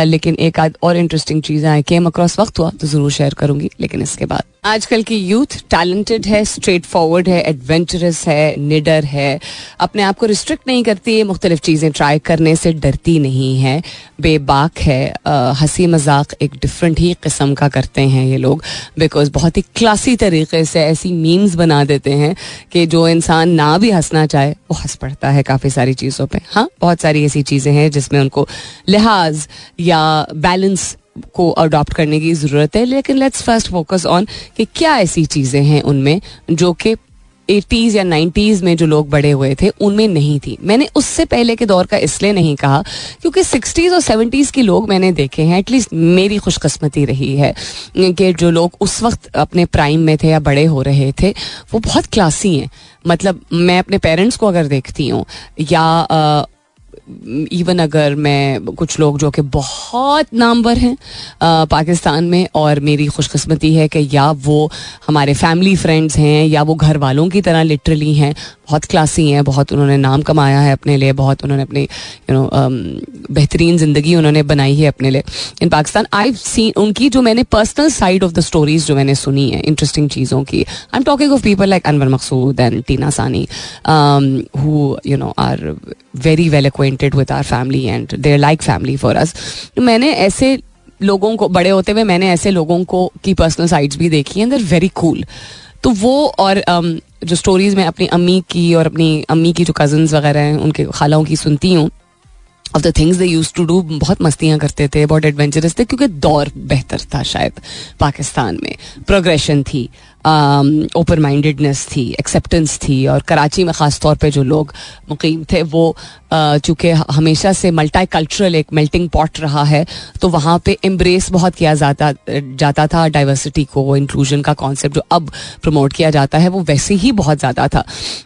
लेकिन 0.05 0.35
एक 0.39 0.59
आध 0.59 0.77
और 0.83 0.97
इंटरेस्टिंग 0.97 1.41
चीज़ें 1.43 1.69
आई 1.71 1.81
केम 1.83 2.05
अक्रॉस 2.05 2.39
वक्त 2.39 2.59
हुआ 2.59 2.69
तो 2.71 2.87
ज़रूर 2.87 3.11
शेयर 3.11 3.33
करूँगी, 3.33 3.69
लेकिन 3.81 4.01
इसके 4.01 4.25
बाद। 4.25 4.43
आजकल 4.65 5.01
की 5.03 5.15
यूथ 5.17 5.57
टैलेंटेड 5.69 6.25
है 6.25 6.43
स्ट्रेट 6.45 6.85
फॉरवर्ड 6.85 7.29
है 7.29 7.41
एडवेंचरस 7.41 8.23
है, 8.27 8.55
निडर 8.59 9.05
है, 9.05 9.39
अपने 9.79 10.01
आप 10.03 10.17
को 10.17 10.25
रिस्ट्रिक्ट 10.25 10.67
नहीं 10.67 10.83
करती 10.83 11.17
है 11.17 11.23
मुख्तलिफ़ 11.23 11.59
चीज़ें 11.61 11.91
ट्राई 11.91 12.19
करने 12.21 12.55
से 12.55 12.71
डरती 12.75 13.17
नहीं 13.19 13.57
है, 13.59 13.81
बेबाक 14.21 14.79
है 14.79 15.13
हँसी 15.61 15.87
मज़ाक 15.87 16.33
एक 16.41 16.53
डिफरेंट 16.61 16.99
ही 16.99 17.13
किस्म 17.23 17.53
का 17.53 17.69
करते 17.69 18.01
हैं 18.03 18.25
ये 18.25 18.37
लोग 18.37 18.63
बिकॉज़ 18.99 19.31
बहुत 19.33 19.57
ही 19.57 19.63
क्लासी 19.75 20.15
तरीके 20.15 20.63
से 20.65 20.83
ऐसी 20.83 21.11
मीम्स 21.13 21.55
बना 21.55 21.83
देते 21.85 22.11
हैं 22.13 22.35
कि 22.71 22.85
जो 22.87 23.07
इंसान 23.07 23.49
ना 23.51 23.77
भी 23.77 23.91
हंसना 23.91 24.25
चाहे, 24.25 24.51
वो 24.51 24.77
हंस 24.77 24.95
पड़ता 25.03 25.29
है 25.29 25.43
काफ़ी 25.43 25.69
सारी 25.69 25.93
चीज़ों 25.93 26.27
पे। 26.27 26.41
हाँ 26.47 26.67
बहुत 26.81 27.01
सारी 27.01 27.23
ऐसी 27.25 27.43
चीज़ें 27.43 27.71
हैं 27.73 27.89
जिसमें 27.91 28.19
उनको 28.19 28.47
लिहाज 28.89 29.47
या 29.79 30.01
बैलेंस 30.33 30.95
को 31.33 31.49
अडॉप्ट 31.59 31.93
करने 31.93 32.19
की 32.19 32.33
ज़रूरत 32.33 32.75
है। 32.75 32.83
लेकिन 32.85 33.17
लेट्स 33.17 33.41
फ़र्स्ट 33.41 33.69
फोकस 33.69 34.05
ऑन 34.07 34.27
कि 34.57 34.65
क्या 34.75 34.97
ऐसी 34.97 35.25
चीज़ें 35.27 35.63
हैं 35.63 35.81
उनमें 35.83 36.19
जो 36.51 36.71
कि 36.75 36.95
एटीज़ 37.49 37.97
या 37.97 38.03
नाइन्टीज़ 38.03 38.63
में 38.65 38.75
जो 38.77 38.85
लोग 38.85 39.09
बड़े 39.09 39.31
हुए 39.31 39.53
थे, 39.61 39.69
उनमें 39.81 40.07
नहीं 40.07 40.39
थी। 40.39 40.57
मैंने 40.61 40.87
उससे 40.95 41.25
पहले 41.25 41.55
के 41.55 41.65
दौर 41.65 41.85
का 41.85 41.97
इसलिए 41.97 42.33
नहीं 42.33 42.55
कहा, 42.55 42.81
क्योंकि 43.21 43.43
सिक्सटीज़ 43.43 43.93
और 43.93 44.01
सेवेंटीज़ 44.01 44.51
के 44.51 44.61
लोग 44.61 44.89
मैंने 44.89 45.11
देखे 45.11 45.43
हैं, 45.43 45.59
एटलीस्ट 45.59 45.93
मेरी 45.93 46.37
खुशकस्मती 46.37 47.05
रही 47.05 47.35
है 47.37 47.53
कि 47.97 48.33
जो 48.33 48.51
लोग 48.51 48.77
उस 48.81 49.01
वक्त 49.03 49.35
अपने 49.35 49.65
प्राइम 49.65 49.99
में 49.99 50.17
थे 50.17 50.27
या 50.27 50.39
बड़े 50.41 50.63
हो 50.65 50.81
रहे 50.81 51.11
थे, 51.21 51.33
वो 51.73 51.79
बहुत 51.79 52.05
क्लासी 52.05 52.55
हैं। 52.55 52.69
मतलब 53.05 53.41
मैं 53.53 53.79
अपने 53.79 53.97
पेरेंट्स 53.97 54.37
को 54.37 54.47
अगर 54.47 54.67
देखती 54.67 55.07
हूँ, 55.07 55.25
या 55.61 56.05
इवन 57.51 57.79
अगर 57.79 58.15
मैं 58.15 58.65
कुछ 58.65 58.99
लोग 58.99 59.19
जो 59.19 59.29
कि 59.31 59.41
बहुत 59.53 60.33
नामवर 60.33 60.77
हैं 60.77 60.95
पाकिस्तान 61.43 62.23
में, 62.23 62.47
और 62.55 62.79
मेरी 62.81 63.07
खुशकस्मती 63.07 63.73
है 63.75 63.87
कि 63.87 64.07
या 64.13 64.29
वो 64.31 64.69
हमारे 65.07 65.33
फैमिली 65.33 65.75
फ्रेंड्स 65.75 66.17
हैं, 66.17 66.45
या 66.47 66.63
वो 66.63 66.75
घर 66.75 66.97
वालों 66.97 67.27
की 67.29 67.41
तरह 67.41 67.63
लिटरली 67.63 68.13
हैं, 68.13 68.33
बहुत 68.69 68.85
क्लासी 68.85 69.29
हैं, 69.29 69.43
बहुत 69.43 69.73
उन्होंने 69.73 69.97
नाम 69.97 70.21
कमाया 70.21 70.59
है 70.59 70.71
अपने 70.73 70.97
लिए, 70.97 71.11
बहुत 71.13 71.43
उन्होंने 71.43 71.63
अपनी 71.63 71.81
यू 71.81 72.35
नो 72.35 72.49
बेहतरीन 73.33 73.77
ज़िंदगी 73.77 74.15
उन्होंने 74.15 74.43
बनाई 74.43 74.75
है 74.75 74.87
अपने 74.87 75.09
लिए। 75.09 75.23
इन 75.61 75.69
पाकिस्तान 75.69 76.07
आई 76.13 76.33
सीन 76.35 76.73
उनकी 76.77 77.09
जो 77.09 77.21
मैंने 77.21 77.43
personal 77.51 77.89
side 77.91 78.23
of 78.23 78.31
the 78.33 78.39
stories 78.41 78.85
जो 78.87 78.95
मैंने 78.95 79.15
सुनी 79.15 79.49
है 79.49 79.61
इंटरेस्टिंग 79.61 80.09
चीज़ों 80.09 80.43
की। 80.43 80.61
I 80.63 80.97
am 80.97 81.03
talking 81.03 81.33
of 81.33 81.43
people 81.43 81.69
like 81.69 81.87
Anwar 81.87 82.09
Maqsood 82.09 82.59
and 82.59 82.83
Tina 82.83 83.09
Saani 83.09 83.47
who 84.57 84.97
you 85.07 85.17
know 85.17 85.33
are 85.39 85.75
very 86.15 86.47
well 86.49 86.65
acquainted 86.83 87.15
with 87.15 87.31
our 87.31 87.43
family 87.43 87.83
and 87.85 88.15
they're 88.19 88.37
like 88.37 88.61
family 88.61 88.97
for 88.97 89.15
us 89.15 89.35
मैंने 89.79 90.13
ऐसे 90.27 90.57
लोगों 91.01 91.35
को 91.35 91.47
बड़े 91.49 91.69
होते 91.69 91.91
हुए 91.91 92.03
मैंने 92.03 92.29
ऐसे 92.29 92.51
लोगों 92.51 92.83
को 92.83 93.11
की 93.23 93.33
पर्सनल 93.33 93.67
साइड्स 93.67 93.97
भी 93.97 94.09
देखी 94.09 94.39
हैं 94.39 94.49
देर 94.49 94.63
वेरी 94.63 94.87
कूल 94.95 95.23
तो 95.83 95.89
वो 95.89 96.13
और 96.39 96.59
um, 96.69 97.01
जो 97.23 97.35
स्टोरीज 97.35 97.75
मैं 97.75 97.85
अपनी 97.85 98.05
अम्मी 98.07 98.43
की 98.49 98.73
और 98.73 98.85
अपनी 98.85 99.25
अम्मी 99.29 99.51
की 99.53 99.63
जो 99.65 99.73
कजन्स 99.73 100.13
वगैरह 100.13 100.39
हैं 100.39 100.57
उनके 100.57 100.85
खालाओं 100.85 101.23
की 101.23 101.35
सुनती 101.35 101.73
हूँ। 101.73 101.89
Of 102.75 102.83
the 102.83 102.93
things 102.97 103.17
they 103.17 103.25
used 103.25 103.51
to 103.55 103.65
do 103.65 103.81
बहुत 103.81 104.21
मस्तियाँ 104.21 104.59
करते 104.59 104.87
थे 104.87 105.05
बहुत 105.05 105.25
एडवेंचरस 105.25 105.77
थे 105.79 105.85
क्योंकि 105.85 106.07
दौर 106.07 106.51
बेहतर 106.57 107.01
था 107.15 107.23
शायद 107.23 107.59
पाकिस्तान 107.99 108.59
में। 108.63 108.75
प्रोग्रेशन 109.07 109.63
थी। 109.63 109.89
ओपन 110.25 111.15
um, 111.15 111.19
माइंडेडनेस 111.19 111.85
थी 111.87 112.03
एक्सेप्टेंस 112.19 112.77
थी 112.79 113.05
और 113.07 113.21
कराची 113.27 113.63
में 113.63 113.73
ख़ास 113.73 113.99
तौर 114.01 114.15
पे 114.15 114.29
जो 114.31 114.43
लोग 114.43 114.73
मुकीम 115.09 115.43
थे 115.51 115.61
वो 115.63 115.95
चूँकि 116.33 116.89
हमेशा 116.89 117.51
से 117.53 117.71
मल्टी 117.71 118.05
कल्चरल 118.05 118.55
एक 118.55 118.67
मेल्टिंग 118.73 119.09
पॉट 119.09 119.39
रहा 119.39 119.63
है 119.63 119.85
तो 120.21 120.29
वहाँ 120.29 120.57
पे 120.65 120.77
एम्ब्रेस 120.85 121.29
बहुत 121.31 121.55
किया 121.55 121.73
जाता 121.73 122.11
जाता 122.29 122.85
था 122.87 123.07
डाइवर्सिटी 123.07 123.63
को 123.73 123.95
इंक्लूजन 123.97 124.41
का 124.41 124.53
कॉन्सेप्ट 124.53 124.95
जो 124.95 125.01
अब 125.11 125.31
प्रमोट 125.63 125.93
किया 125.93 126.09
जाता 126.09 126.37
है 126.37 126.49
वो 126.49 126.61
वैसे 126.63 126.93
ही 126.95 127.11
बहुत 127.11 127.39
ज़्यादा 127.39 127.67
था। 127.67 127.83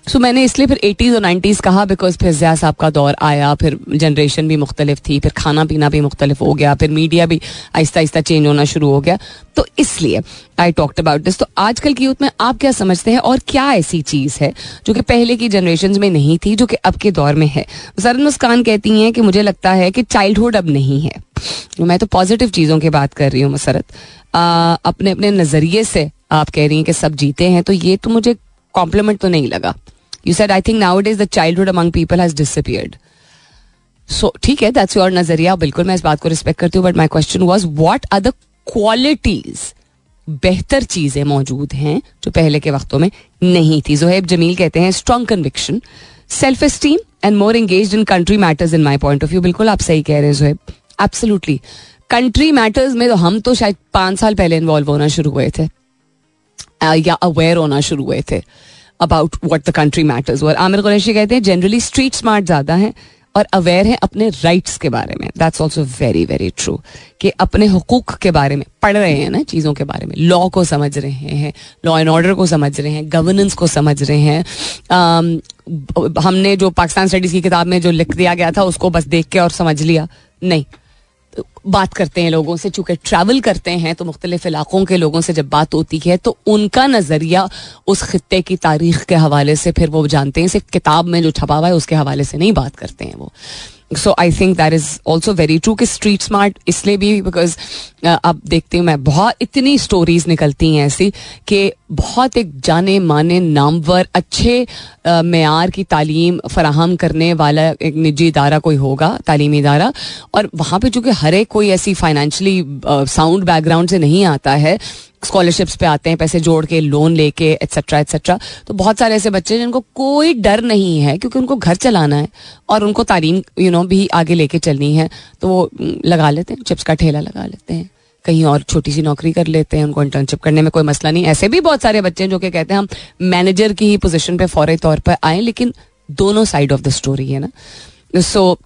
सो 0.07 0.19
मैंने 0.19 0.43
इसलिए 0.43 0.67
फिर 0.67 0.79
एटीज़ 0.83 1.15
और 1.15 1.21
नाइन्टीज़ 1.21 1.61
कहा 1.61 1.85
बिकॉज़ 1.85 2.17
फिर 2.17 2.33
जया 2.33 2.55
साहब 2.55 2.75
का 2.75 2.89
दौर 2.89 3.15
आया 3.21 3.53
फिर 3.55 3.79
जनरेशन 3.95 4.47
भी 4.47 4.57
मुख्तलिफ़ 4.57 5.01
थी 5.09 5.19
फिर 5.19 5.31
खाना 5.37 5.65
पीना 5.65 5.89
भी 5.89 6.01
मुख्तलिफ़ 6.01 6.43
हो 6.43 6.53
गया 6.53 6.75
फिर 6.75 6.91
मीडिया 6.91 7.25
भी 7.25 7.41
आहिस्ता 7.75 7.99
आहिस्ता 7.99 8.21
चेंज 8.21 8.47
होना 8.47 8.65
शुरू 8.65 8.91
हो 8.91 9.01
गया। 9.01 9.17
तो 9.55 9.65
इसलिए 9.79 10.21
आई 10.59 10.71
टॉक्ट 10.71 10.99
अबाउट 10.99 11.21
दिस 11.21 11.37
तो 11.37 11.45
आजकल 11.87 11.95
की 11.95 12.05
यूथ 12.05 12.21
में 12.21 12.29
आप 12.41 12.57
क्या 12.59 12.71
समझते 12.71 13.11
हैं 13.11 13.19
और 13.19 13.39
क्या 13.47 13.65
ऐसी 13.73 14.01
चीज़ 14.03 14.37
है 14.41 14.51
जो 14.85 14.93
कि 14.93 15.01
पहले 15.01 15.35
की 15.37 15.47
जनरेशन 15.49 15.99
में 15.99 16.09
नहीं 16.11 16.37
थी, 16.45 16.55
जो 16.55 16.65
कि 16.65 16.75
अब 16.75 16.95
के 17.01 17.11
दौर 17.11 17.35
में 17.35 17.45
है? 17.47 17.65
सरन 17.99 18.23
मुस्कान 18.23 18.63
कहती 18.63 19.01
हैं 19.01 19.11
कि 19.13 19.21
मुझे 19.21 19.41
लगता 19.41 19.71
है 19.73 19.89
कि 19.91 20.03
चाइल्डहुड 20.05 20.55
अब 20.55 20.69
नहीं 20.69 20.99
है। 21.01 21.11
मैं 21.81 21.97
तो 21.99 22.05
पॉजिटिव 22.07 22.49
चीज़ों 22.49 22.79
की 22.79 22.89
बात 22.89 23.13
कर 23.13 23.31
रही 23.31 23.41
हूँ, 23.41 23.51
मसरत। 23.53 23.85
अपने 24.33 25.11
अपने 25.11 25.31
नज़रिए 25.31 25.83
से 25.83 26.09
आप 26.31 26.49
कह 26.49 26.67
रही 26.67 26.77
हैं 26.77 26.85
कि 26.85 26.93
सब 26.93 27.15
जीते 27.15 27.49
हैं 27.51 27.63
तो 27.63 27.73
ये 27.73 27.95
तो 27.97 28.09
मुझे 28.09 28.35
कॉम्प्लीमेंट 28.75 29.19
तो 29.19 29.27
नहीं 29.29 29.47
लगा। 29.47 29.73
You 30.27 30.33
said 30.33 30.51
I 30.51 30.61
think 30.61 30.79
now 30.79 30.99
it 30.99 31.07
is 31.07 31.21
the 31.21 31.27
childhood 31.29 31.69
among 31.69 31.91
people 31.91 32.21
has 32.21 32.35
disappeared 32.35 32.95
so 34.09 34.33
ठीक 34.43 34.63
है 34.63 34.71
दैट्स 34.71 34.97
योर 34.97 35.11
नज़रिया, 35.13 35.55
बिल्कुल 35.55 35.85
मैं 35.85 35.95
इस 35.95 36.03
बात 36.03 36.21
को 36.21 36.29
रिस्पेक्ट 36.29 36.59
करती 36.59 36.77
हूँ 36.77 36.85
but 36.85 36.97
my 36.97 37.07
question 37.07 37.41
was 37.43 37.65
what 37.81 38.05
are 38.13 38.19
the 38.19 38.33
qualities 38.67 39.73
बेहतर 40.27 40.83
चीज़ें 40.85 41.23
मौजूद 41.23 41.73
हैं, 41.73 42.01
जो 42.23 42.31
पहले 42.31 42.59
के 42.59 42.71
वक्तों 42.71 42.99
में 42.99 43.09
नहीं 43.41 43.81
थी। 43.81 43.95
जोहेब 43.95 44.25
जमील 44.27 44.55
कहते 44.55 44.79
हैं 44.79 44.91
strong 44.93 45.27
conviction 45.27 45.81
self 46.31 46.63
esteem 46.63 46.99
and 47.25 47.37
more 47.37 47.55
engage 47.55 47.93
in 47.95 48.03
country 48.05 48.37
matters 48.37 48.73
in 48.73 48.83
my 48.83 48.97
point 48.97 49.23
of 49.23 49.31
view 49.31 49.41
बिल्कुल 49.41 49.69
आप 49.69 49.81
सही 49.81 50.03
कह 50.03 50.19
रहे 50.19 50.25
हैं 50.25 50.33
जोहेब। 50.33 50.57
एब्सोल्युटली 51.01 51.59
कंट्री 52.09 52.51
मैटर्स 52.51 52.93
में 52.93 53.07
तो 53.09 53.15
हम 53.15 53.39
तो 53.39 53.53
शायद 53.55 53.75
पाँच 53.93 54.19
साल 54.19 54.35
पहले 54.35 54.57
इन्वॉल्व 54.57 54.91
होना 54.91 55.07
शुरू 55.09 55.31
हुए 55.31 55.49
थे। 55.57 55.67
या 56.99 57.13
अवेयर 57.13 57.57
होना 57.57 57.79
शुरू 57.81 58.03
हुए 58.05 58.21
थे 58.31 58.41
about 58.99 59.35
what 59.45 59.69
the 59.69 59.71
country 59.75 60.03
matters 60.03 60.43
और 60.43 60.55
आमिर 60.57 60.81
कुरैशी 60.81 61.13
कहते 61.13 61.35
हैं 61.35 61.41
जनरली 61.43 61.79
स्ट्रीट 61.81 62.13
स्मार्ट 62.15 62.45
ज़्यादा 62.45 62.75
है 62.75 62.93
और 63.37 63.47
अवेयर 63.53 63.87
है 63.87 63.95
अपने 63.95 64.29
राइट्स 64.29 64.77
के 64.77 64.89
बारे 64.89 65.15
में। 65.21 65.29
That's 65.37 65.61
also 65.61 65.83
very 65.83 66.25
very 66.25 66.49
true 66.49 66.81
कि 67.21 67.29
अपने 67.29 67.65
हकूक 67.65 68.13
के 68.13 68.31
बारे 68.31 68.55
में 68.55 68.65
पढ़ 68.81 68.97
रहे 68.97 69.13
हैं 69.13 69.29
ना 69.29 69.43
चीज़ों 69.43 69.73
के 69.73 69.83
बारे 69.83 70.05
में 70.05 70.15
लॉ 70.17 70.49
को 70.49 70.63
समझ 70.63 70.97
रहे 70.97 71.11
हैं 71.11 71.53
लॉ 71.85 71.99
एंड 71.99 72.09
ऑर्डर 72.09 72.33
को 72.33 72.45
समझ 72.45 72.79
रहे 72.79 72.91
हैं 72.91 73.03
गवर्नेंस 73.11 73.53
को 73.53 73.67
समझ 73.67 74.03
रहे 74.03 74.19
हैं। 74.19 74.45
Um, 74.91 75.41
हमने 76.19 76.55
जो 76.57 76.69
पाकिस्तान 76.69 77.07
स्टडीज़ 77.07 77.31
की 77.31 77.41
किताब 77.41 77.67
में 77.67 77.81
जो 77.81 77.91
लिख 77.91 78.15
दिया 78.15 78.33
गया 78.33 78.51
था 78.51 78.63
उसको 78.63 78.89
बस 78.89 79.07
देख 79.07 79.25
के 79.25 79.39
और 79.39 79.49
समझ 79.51 79.81
लिया। 79.81 80.07
नहीं। 80.43 80.65
बात 81.67 81.93
करते 81.93 82.21
हैं 82.21 82.29
लोगों 82.31 82.55
से, 82.57 82.69
चूँकि 82.69 82.95
ट्रैवल 82.95 83.39
करते 83.41 83.71
हैं 83.77 83.93
तो 83.95 84.05
मुख्तलिफ़ 84.05 84.47
इलाकों 84.47 84.83
के 84.85 84.97
लोगों 84.97 85.21
से 85.21 85.33
जब 85.33 85.49
बात 85.49 85.73
होती 85.73 86.01
है 86.05 86.17
तो 86.17 86.37
उनका 86.47 86.85
नज़रिया 86.87 87.47
उस 87.87 88.03
खत्े 88.03 88.41
की 88.41 88.55
तारीख 88.57 89.03
के 89.03 89.15
हवाले 89.15 89.55
से, 89.55 89.71
फिर 89.71 89.89
वो 89.89 90.07
जानते 90.07 90.41
हैं, 90.41 90.47
सिर्फ़ 90.47 90.71
किताब 90.73 91.05
में 91.05 91.21
जो 91.23 91.31
छपा 91.31 91.55
हुआ 91.55 91.67
है, 91.67 91.73
उसके 91.73 91.95
हवाले 91.95 92.23
से 92.23 92.37
नहीं 92.37 92.53
बात 92.53 92.75
करते 92.75 93.05
हैं 93.05 93.15
वो। 93.15 93.31
So 93.91 94.13
I 94.19 94.31
think 94.31 94.55
that 94.57 94.73
is 94.73 94.87
also 95.07 95.33
very 95.33 95.57
true 95.59 95.73
कि 95.75 95.85
स्ट्रीट 95.85 96.21
स्मार्ट 96.21 96.57
इसलिए 96.67 96.97
भी 96.97 97.21
बिकॉज़ 97.21 97.55
अब 98.05 98.41
देखती 98.47 98.77
हूँ 98.77 98.85
मैं 98.85 99.03
बहुत 99.03 99.35
इतनी 99.41 99.77
स्टोरीज 99.77 100.27
निकलती 100.27 100.75
हैं 100.75 100.85
ऐसी 100.85 101.11
कि 101.47 101.71
बहुत 101.91 102.37
एक 102.37 102.51
जाने 102.59 102.97
माने 102.99 103.39
नामवर 103.39 104.07
अच्छे 104.15 104.65
मैार 105.07 105.69
की 105.69 105.83
तालीम 105.83 106.39
फराहम 106.51 106.95
करने 106.95 107.33
वाला 107.33 107.69
एक 107.81 107.95
निजी 107.95 108.27
इदारा 108.27 108.59
कोई 108.59 108.75
होगा, 108.75 109.17
तालीमी 109.27 109.59
इदारा। 109.59 109.91
और 110.33 110.49
वहाँ 110.55 110.79
पर 110.79 110.89
चूँकि 110.89 111.11
हर 111.21 111.33
एक 111.33 111.47
कोई 111.51 111.69
ऐसी 111.69 111.93
फाइनेंशली 111.93 112.63
साउंड 112.85 113.43
बैकग्राउंड 113.45 113.89
से 113.89 113.99
नहीं 113.99 114.23
आता 114.25 114.55
है 114.55 114.77
स्कॉलरशिप्स 115.23 115.75
पे 115.75 115.85
आते 115.85 116.09
हैं, 116.09 116.17
पैसे 116.17 116.39
जोड़ 116.39 116.65
के 116.65 116.79
लोन 116.81 117.15
लेके 117.15 117.51
एट्सेट्रा 117.53 117.99
एट्सेट्रा 117.99 118.39
तो 118.67 118.73
बहुत 118.73 118.99
सारे 118.99 119.15
ऐसे 119.15 119.29
बच्चे 119.29 119.53
हैं 119.53 119.61
जिनको 119.61 119.79
कोई 119.95 120.33
डर 120.35 120.61
नहीं 120.63 120.99
है, 120.99 121.17
क्योंकि 121.17 121.39
उनको 121.39 121.55
घर 121.55 121.75
चलाना 121.77 122.15
है 122.15 122.27
और 122.69 122.83
उनको 122.83 123.03
तालीम 123.03 123.41
यू 123.59 123.71
नो 123.71 123.83
भी 123.85 124.07
आगे 124.13 124.33
लेके 124.33 124.59
चलनी 124.59 124.93
है। 124.95 125.09
तो 125.41 125.47
वो 125.47 125.69
लगा 126.05 126.29
लेते 126.29 126.53
हैं 126.53 126.63
चिप्स 126.63 126.83
का 126.83 126.93
ठेला 126.93 127.19
लगा 127.19 127.45
लेते 127.45 127.73
हैं। 127.73 127.89
कहीं 128.25 128.43
और 128.45 128.61
छोटी 128.61 128.91
सी 128.91 129.01
नौकरी 129.01 129.31
कर 129.31 129.47
लेते 129.47 129.77
हैं, 129.77 129.83
उनको 129.83 130.03
इंटर्नशिप 130.03 130.41
करने 130.41 130.61
में 130.61 130.69
कोई 130.71 130.83
मसला 130.83 131.11
नहीं। 131.11 131.25
ऐसे 131.25 131.47
भी 131.47 131.61
बहुत 131.61 131.81
सारे 131.81 132.01
बच्चे 132.01 132.23
हैं 132.23 132.29
जो 132.31 132.39
कि 132.39 132.51
कहते 132.51 132.73
हैं, 132.73 132.79
हम 132.79 132.87
मैनेजर 133.21 133.73
की 133.73 133.87
ही 133.87 133.97
पोजिशन 133.97 134.37
पे 134.37 134.45
फौरी 134.45 134.77
तौर 134.77 134.99
पर 134.99 135.15
आए, 135.23 135.39
लेकिन 135.41 135.73
दोनों 136.09 136.45
साइड 136.45 136.71
ऑफ़ 136.71 136.81
द 136.81 136.89
स्टोरी 136.91 137.31
है 137.31 137.39
ना? 137.39 137.49
So 138.21 138.57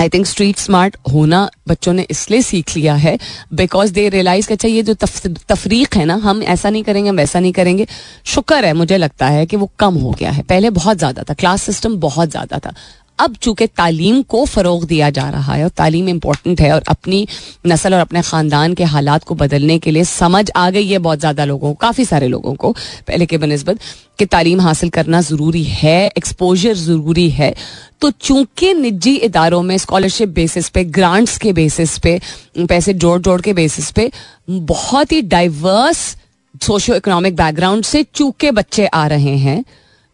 I 0.00 0.08
think 0.08 0.26
street 0.26 0.58
smart 0.58 0.96
होना 1.12 1.48
बच्चों 1.68 1.92
ने 1.92 2.06
इसलिए 2.10 2.42
सीख 2.42 2.76
लिया 2.76 2.94
है 2.94 3.18
बिकॉज़ 3.52 3.92
दे 3.92 4.08
रियलाइज़ 4.08 4.48
कि 4.48 4.54
अच्छा 4.54 4.68
ये 4.68 4.82
जो 4.82 4.94
तफरीक 4.94 5.96
है 5.96 6.04
ना, 6.04 6.14
हम 6.14 6.42
ऐसा 6.42 6.70
नहीं 6.70 6.82
करेंगे, 6.82 7.10
हम 7.10 7.16
वैसा 7.16 7.40
नहीं 7.40 7.52
करेंगे। 7.52 7.86
शुक्र 8.26 8.64
है, 8.64 8.72
मुझे 8.72 8.96
लगता 8.96 9.28
है 9.28 9.46
कि 9.46 9.56
वो 9.56 9.70
कम 9.78 9.94
हो 9.94 10.10
गया 10.10 10.30
है। 10.30 10.42
पहले 10.42 10.70
बहुत 10.70 10.98
ज़्यादा 10.98 11.22
था 11.22 11.34
क्लास 11.34 11.62
सिस्टम 11.62 11.96
बहुत 11.96 12.30
ज़्यादा 12.30 12.58
था। 12.58 12.74
अब 13.18 13.34
चूँकि 13.36 13.66
तालीम 13.68 14.20
को 14.24 14.44
फ़रोग 14.46 14.84
दिया 14.86 15.10
जा 15.10 15.28
रहा 15.30 15.54
है 15.54 15.64
और 15.64 15.70
तालीम 15.76 16.08
इम्पोर्टेंट 16.08 16.60
है 16.60 16.72
और 16.72 16.82
अपनी 16.88 17.26
नस्ल 17.66 17.94
और 17.94 18.00
अपने 18.00 18.22
ख़ानदान 18.22 18.74
के 18.74 18.84
हालात 18.86 19.24
को 19.24 19.34
बदलने 19.34 19.78
के 19.78 19.90
लिए 19.90 20.04
समझ 20.04 20.50
आ 20.56 20.68
गई 20.70 20.86
है 20.88 20.98
बहुत 20.98 21.18
ज़्यादा 21.18 21.44
लोगों 21.44 21.72
को, 21.72 21.74
काफ़ी 21.76 22.04
सारे 22.04 22.28
लोगों 22.28 22.54
को, 22.54 22.72
पहले 23.08 23.26
के 23.26 23.38
बनस्बत, 23.38 23.78
कि 24.18 24.26
तालीम 24.26 24.60
हासिल 24.60 24.90
करना 24.90 25.20
ज़रूरी 25.20 25.62
है 25.64 26.06
एक्सपोजर 26.08 26.74
ज़रूरी 26.74 27.28
है। 27.30 27.54
तो 28.00 28.10
चूँकि 28.10 28.72
निजी 28.74 29.14
इदारों 29.16 29.62
में 29.62 29.76
स्कॉलरशिप 29.78 30.28
बेसिस 30.30 30.68
पे 30.68 30.84
ग्रांट्स 30.86 31.36
के 31.38 31.52
बेसिस 31.52 31.98
पे, 31.98 32.20
पैसे 32.58 32.94
जोड़ 32.94 33.20
जोड़ 33.20 33.40
के 33.40 33.52
बेसिस 33.52 33.90
पे 33.90 34.10
बहुत 34.48 35.12
ही 35.12 35.22
डाइवर्स 35.24 36.16
सोशो 36.62 36.94
इकोनॉमिक 36.94 37.36
बैकग्राउंड 37.36 37.84
से 37.84 38.02
चूके 38.04 38.50
बच्चे 38.52 38.86
आ 38.86 39.06
रहे 39.06 39.36
हैं 39.38 39.64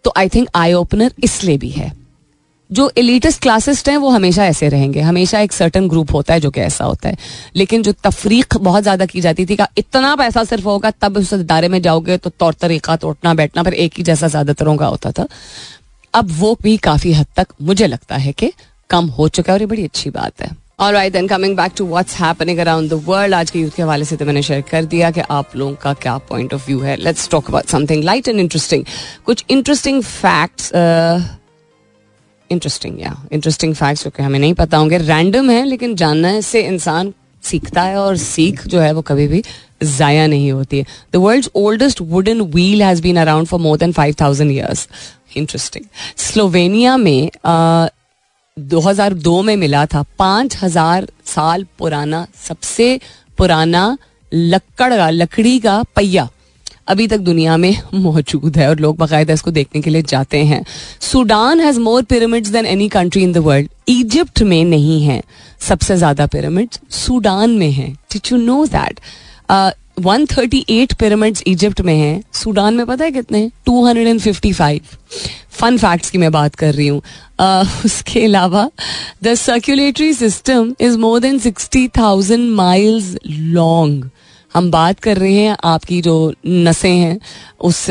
तो 0.05 0.13
आई 0.17 0.29
थिंक 0.29 0.49
आई 0.55 0.73
ओपनर 0.75 1.13
इसलिए 1.25 1.59
भी 1.59 1.71
है। 1.71 1.93
जो 2.71 2.91
एलिटिस्ट 2.99 3.41
क्लासिस्ट 3.43 3.89
हैं, 3.89 3.97
वो 3.97 4.09
हमेशा 4.11 4.45
ऐसे 4.47 4.69
रहेंगे। 4.69 5.01
हमेशा 5.03 5.41
एक 5.41 5.53
सर्टन 5.53 5.89
ग्रुप 5.89 6.13
होता 6.15 6.35
है 6.35 6.41
जो 6.41 6.51
कि 6.51 6.61
ऐसा 6.61 6.85
होता 6.85 7.09
है। 7.09 7.17
लेकिन 7.57 7.83
जो 7.83 7.93
तफरीक 8.05 8.57
बहुत 8.59 8.83
ज़्यादा 8.83 9.07
की 9.07 9.21
जाती 9.21 9.47
थी 9.47 9.57
कि 9.57 9.65
इतना 9.79 10.15
पैसा 10.17 10.45
सिर्फ़ 10.45 10.65
होगा, 10.65 10.91
तब 10.93 11.17
उस 11.17 11.33
इदारे 11.35 11.69
में 11.69 11.81
जाओगे 11.83 12.17
तो 12.17 12.31
तौर 12.31 12.55
तरीका 12.55 12.97
तो 12.97 13.09
उठना 13.09 13.35
बैठना 13.35 13.63
पर 13.63 13.75
एक 13.77 13.95
ही 13.99 14.03
जैसा 14.05 14.29
ज़्यादातरों 14.29 14.77
का 14.77 14.87
होता 14.87 15.11
था। 15.11 15.27
अब 16.15 16.31
वो 16.33 16.57
भी 16.63 16.77
काफ़ी 16.81 17.13
हद 17.13 17.27
तक 17.37 17.55
मुझे 17.63 17.87
लगता 17.87 18.17
है 18.17 18.33
कि 18.33 18.53
कम 18.91 19.07
हो 19.09 19.29
चुका 19.29 19.53
है 19.53 19.57
और 19.57 19.61
ये 19.61 19.67
बड़ी 19.67 19.85
अच्छी 19.85 20.11
बात 20.11 20.43
है। 20.43 20.51
और 20.81 20.93
right 20.93 21.13
then 21.13 21.29
coming 21.29 21.57
back 21.57 21.73
to 21.77 21.87
what's 21.87 22.17
happening 22.17 22.59
around 22.59 22.91
the 22.91 23.03
world 23.07 23.35
आज 23.35 23.51
के 23.51 23.59
यूथ 23.59 23.71
के 23.71 23.83
हवाले 23.83 24.05
से 24.05 24.17
तो 24.17 24.25
मैंने 24.25 24.43
शेयर 24.43 24.61
कर 24.71 24.85
दिया 24.87 25.11
कि 25.11 25.21
आप 25.21 25.57
लोगों 25.57 25.75
का 25.83 25.93
क्या 25.95 26.17
पॉइंट 26.29 26.55
ऑफ़ 26.55 26.67
व्यू 26.67 26.81
है। 26.81 26.97
Let's 26.97 27.29
talk 27.31 27.49
about 27.49 27.67
something 27.69 28.05
light 28.05 28.29
and 28.29 28.41
interesting 28.41 28.85
कुछ 29.27 29.45
इंटरेस्टिंग 29.51 30.03
फैक्ट्स 30.03 30.73
इंटरेस्टिंग 32.51 33.01
या 33.01 33.17
इंटरेस्टिंग 33.33 33.75
फैक्ट्स 33.75 34.03
क्योंकि 34.03 34.23
हमें 34.23 34.39
नहीं 34.39 34.55
पता 34.55 34.79
होंगे। 34.79 34.99
रैंडम 34.99 35.51
है 35.51 35.65
लेकिन 35.65 35.95
जानने 35.97 36.41
से 36.43 36.63
इंसान 36.67 37.13
सीखता 37.43 37.83
है 37.83 37.97
और 37.97 38.17
सीख 38.17 38.67
जो 38.67 38.81
है 38.81 38.93
वो 38.93 39.03
कभी 39.03 39.27
भी 39.29 39.43
जाया 39.83 40.27
नहीं 40.27 40.53
होती 40.53 40.79
है। 40.79 40.87
The 41.13 41.17
world 41.17 41.49
oldest 41.57 42.01
wooden 42.01 42.41
wheel 42.41 42.83
has 42.83 43.03
been 43.03 43.17
around 43.17 43.47
for 43.47 43.61
more 43.61 43.79
than 43.79 43.93
five 43.93 44.15
thousand 44.21 44.51
years 44.51 44.89
interesting 45.37 45.85
Slovenia 46.17 46.97
में 46.97 47.31
uh, 47.31 47.89
2002 48.57 49.43
में 49.43 49.57
मिला 49.57 49.85
था। 49.87 50.05
पाँच 50.19 50.57
हज़ार 50.63 51.07
साल 51.27 51.67
पुराना 51.79 52.27
सबसे 52.49 53.01
पुराना 53.39 53.97
लक्कड़ 54.33 54.95
का 54.97 55.11
लकड़ी 55.11 55.59
का 55.59 55.83
पहिया। 55.97 56.29
अभी 56.89 57.07
तक 57.09 57.19
दुनिया 57.21 57.57
में 57.57 57.77
मौजूद 57.95 58.57
है 58.57 58.69
और 58.69 58.81
लोग 58.81 58.97
बाकायदा 58.99 59.33
इसको 59.35 59.51
देखने 59.51 59.81
के 59.83 59.91
लिए 59.91 60.03
जाते 60.05 60.45
हैं। 60.45 60.65
Sudan 61.03 61.61
has 61.61 61.79
more 61.81 62.03
pyramids 62.05 62.51
than 62.51 62.67
any 62.67 62.89
country 62.89 63.23
in 63.23 63.33
the 63.33 63.39
world 63.39 63.69
Egypt 63.89 64.43
में 64.43 64.65
नहीं 64.65 65.03
है। 65.03 65.23
सबसे 65.61 65.97
ज़्यादा 65.97 66.27
पिरामिड्स 66.27 66.81
सूडान 66.97 67.51
में 67.51 67.71
है। 67.71 67.89
Did 68.13 68.33
you 68.33 68.39
know 68.39 68.65
that 68.67 69.01
one 70.01 70.25
thirty 70.27 70.65
eight 70.71 70.93
pyramids 71.01 71.43
Egypt 71.47 71.81
में 71.81 71.95
हैं। 71.97 72.23
सूडान 72.35 72.75
में 72.75 72.87
पता 72.87 73.05
है 73.05 73.11
कितने? 73.13 73.51
Two 73.67 73.85
hundred 73.87 74.09
and 74.09 74.21
fifty 74.21 74.53
five 74.53 74.97
fun 75.53 75.77
facts 75.79 76.11
की 76.11 76.19
मैं 76.19 76.31
बात 76.33 76.55
कर 76.55 76.75
रही 76.75 76.89
हूँ। 76.89 77.03
Uh, 77.43 77.85
उसके 77.85 78.25
अलावा 78.25 78.69
the 79.25 79.35
circulatory 79.35 80.13
system 80.15 80.75
is 80.81 80.99
more 80.99 81.21
than 81.21 81.39
sixty 81.39 81.87
thousand 81.89 82.49
miles 82.57 83.17
long 83.29 84.05
हम 84.55 84.71
बात 84.71 85.01
कर 85.01 85.17
रहे 85.17 85.33
हैं, 85.35 85.57
आपकी 85.65 86.01
जो 86.03 86.33
नसें 86.47 86.91
हैं, 86.91 87.19
उस 87.61 87.89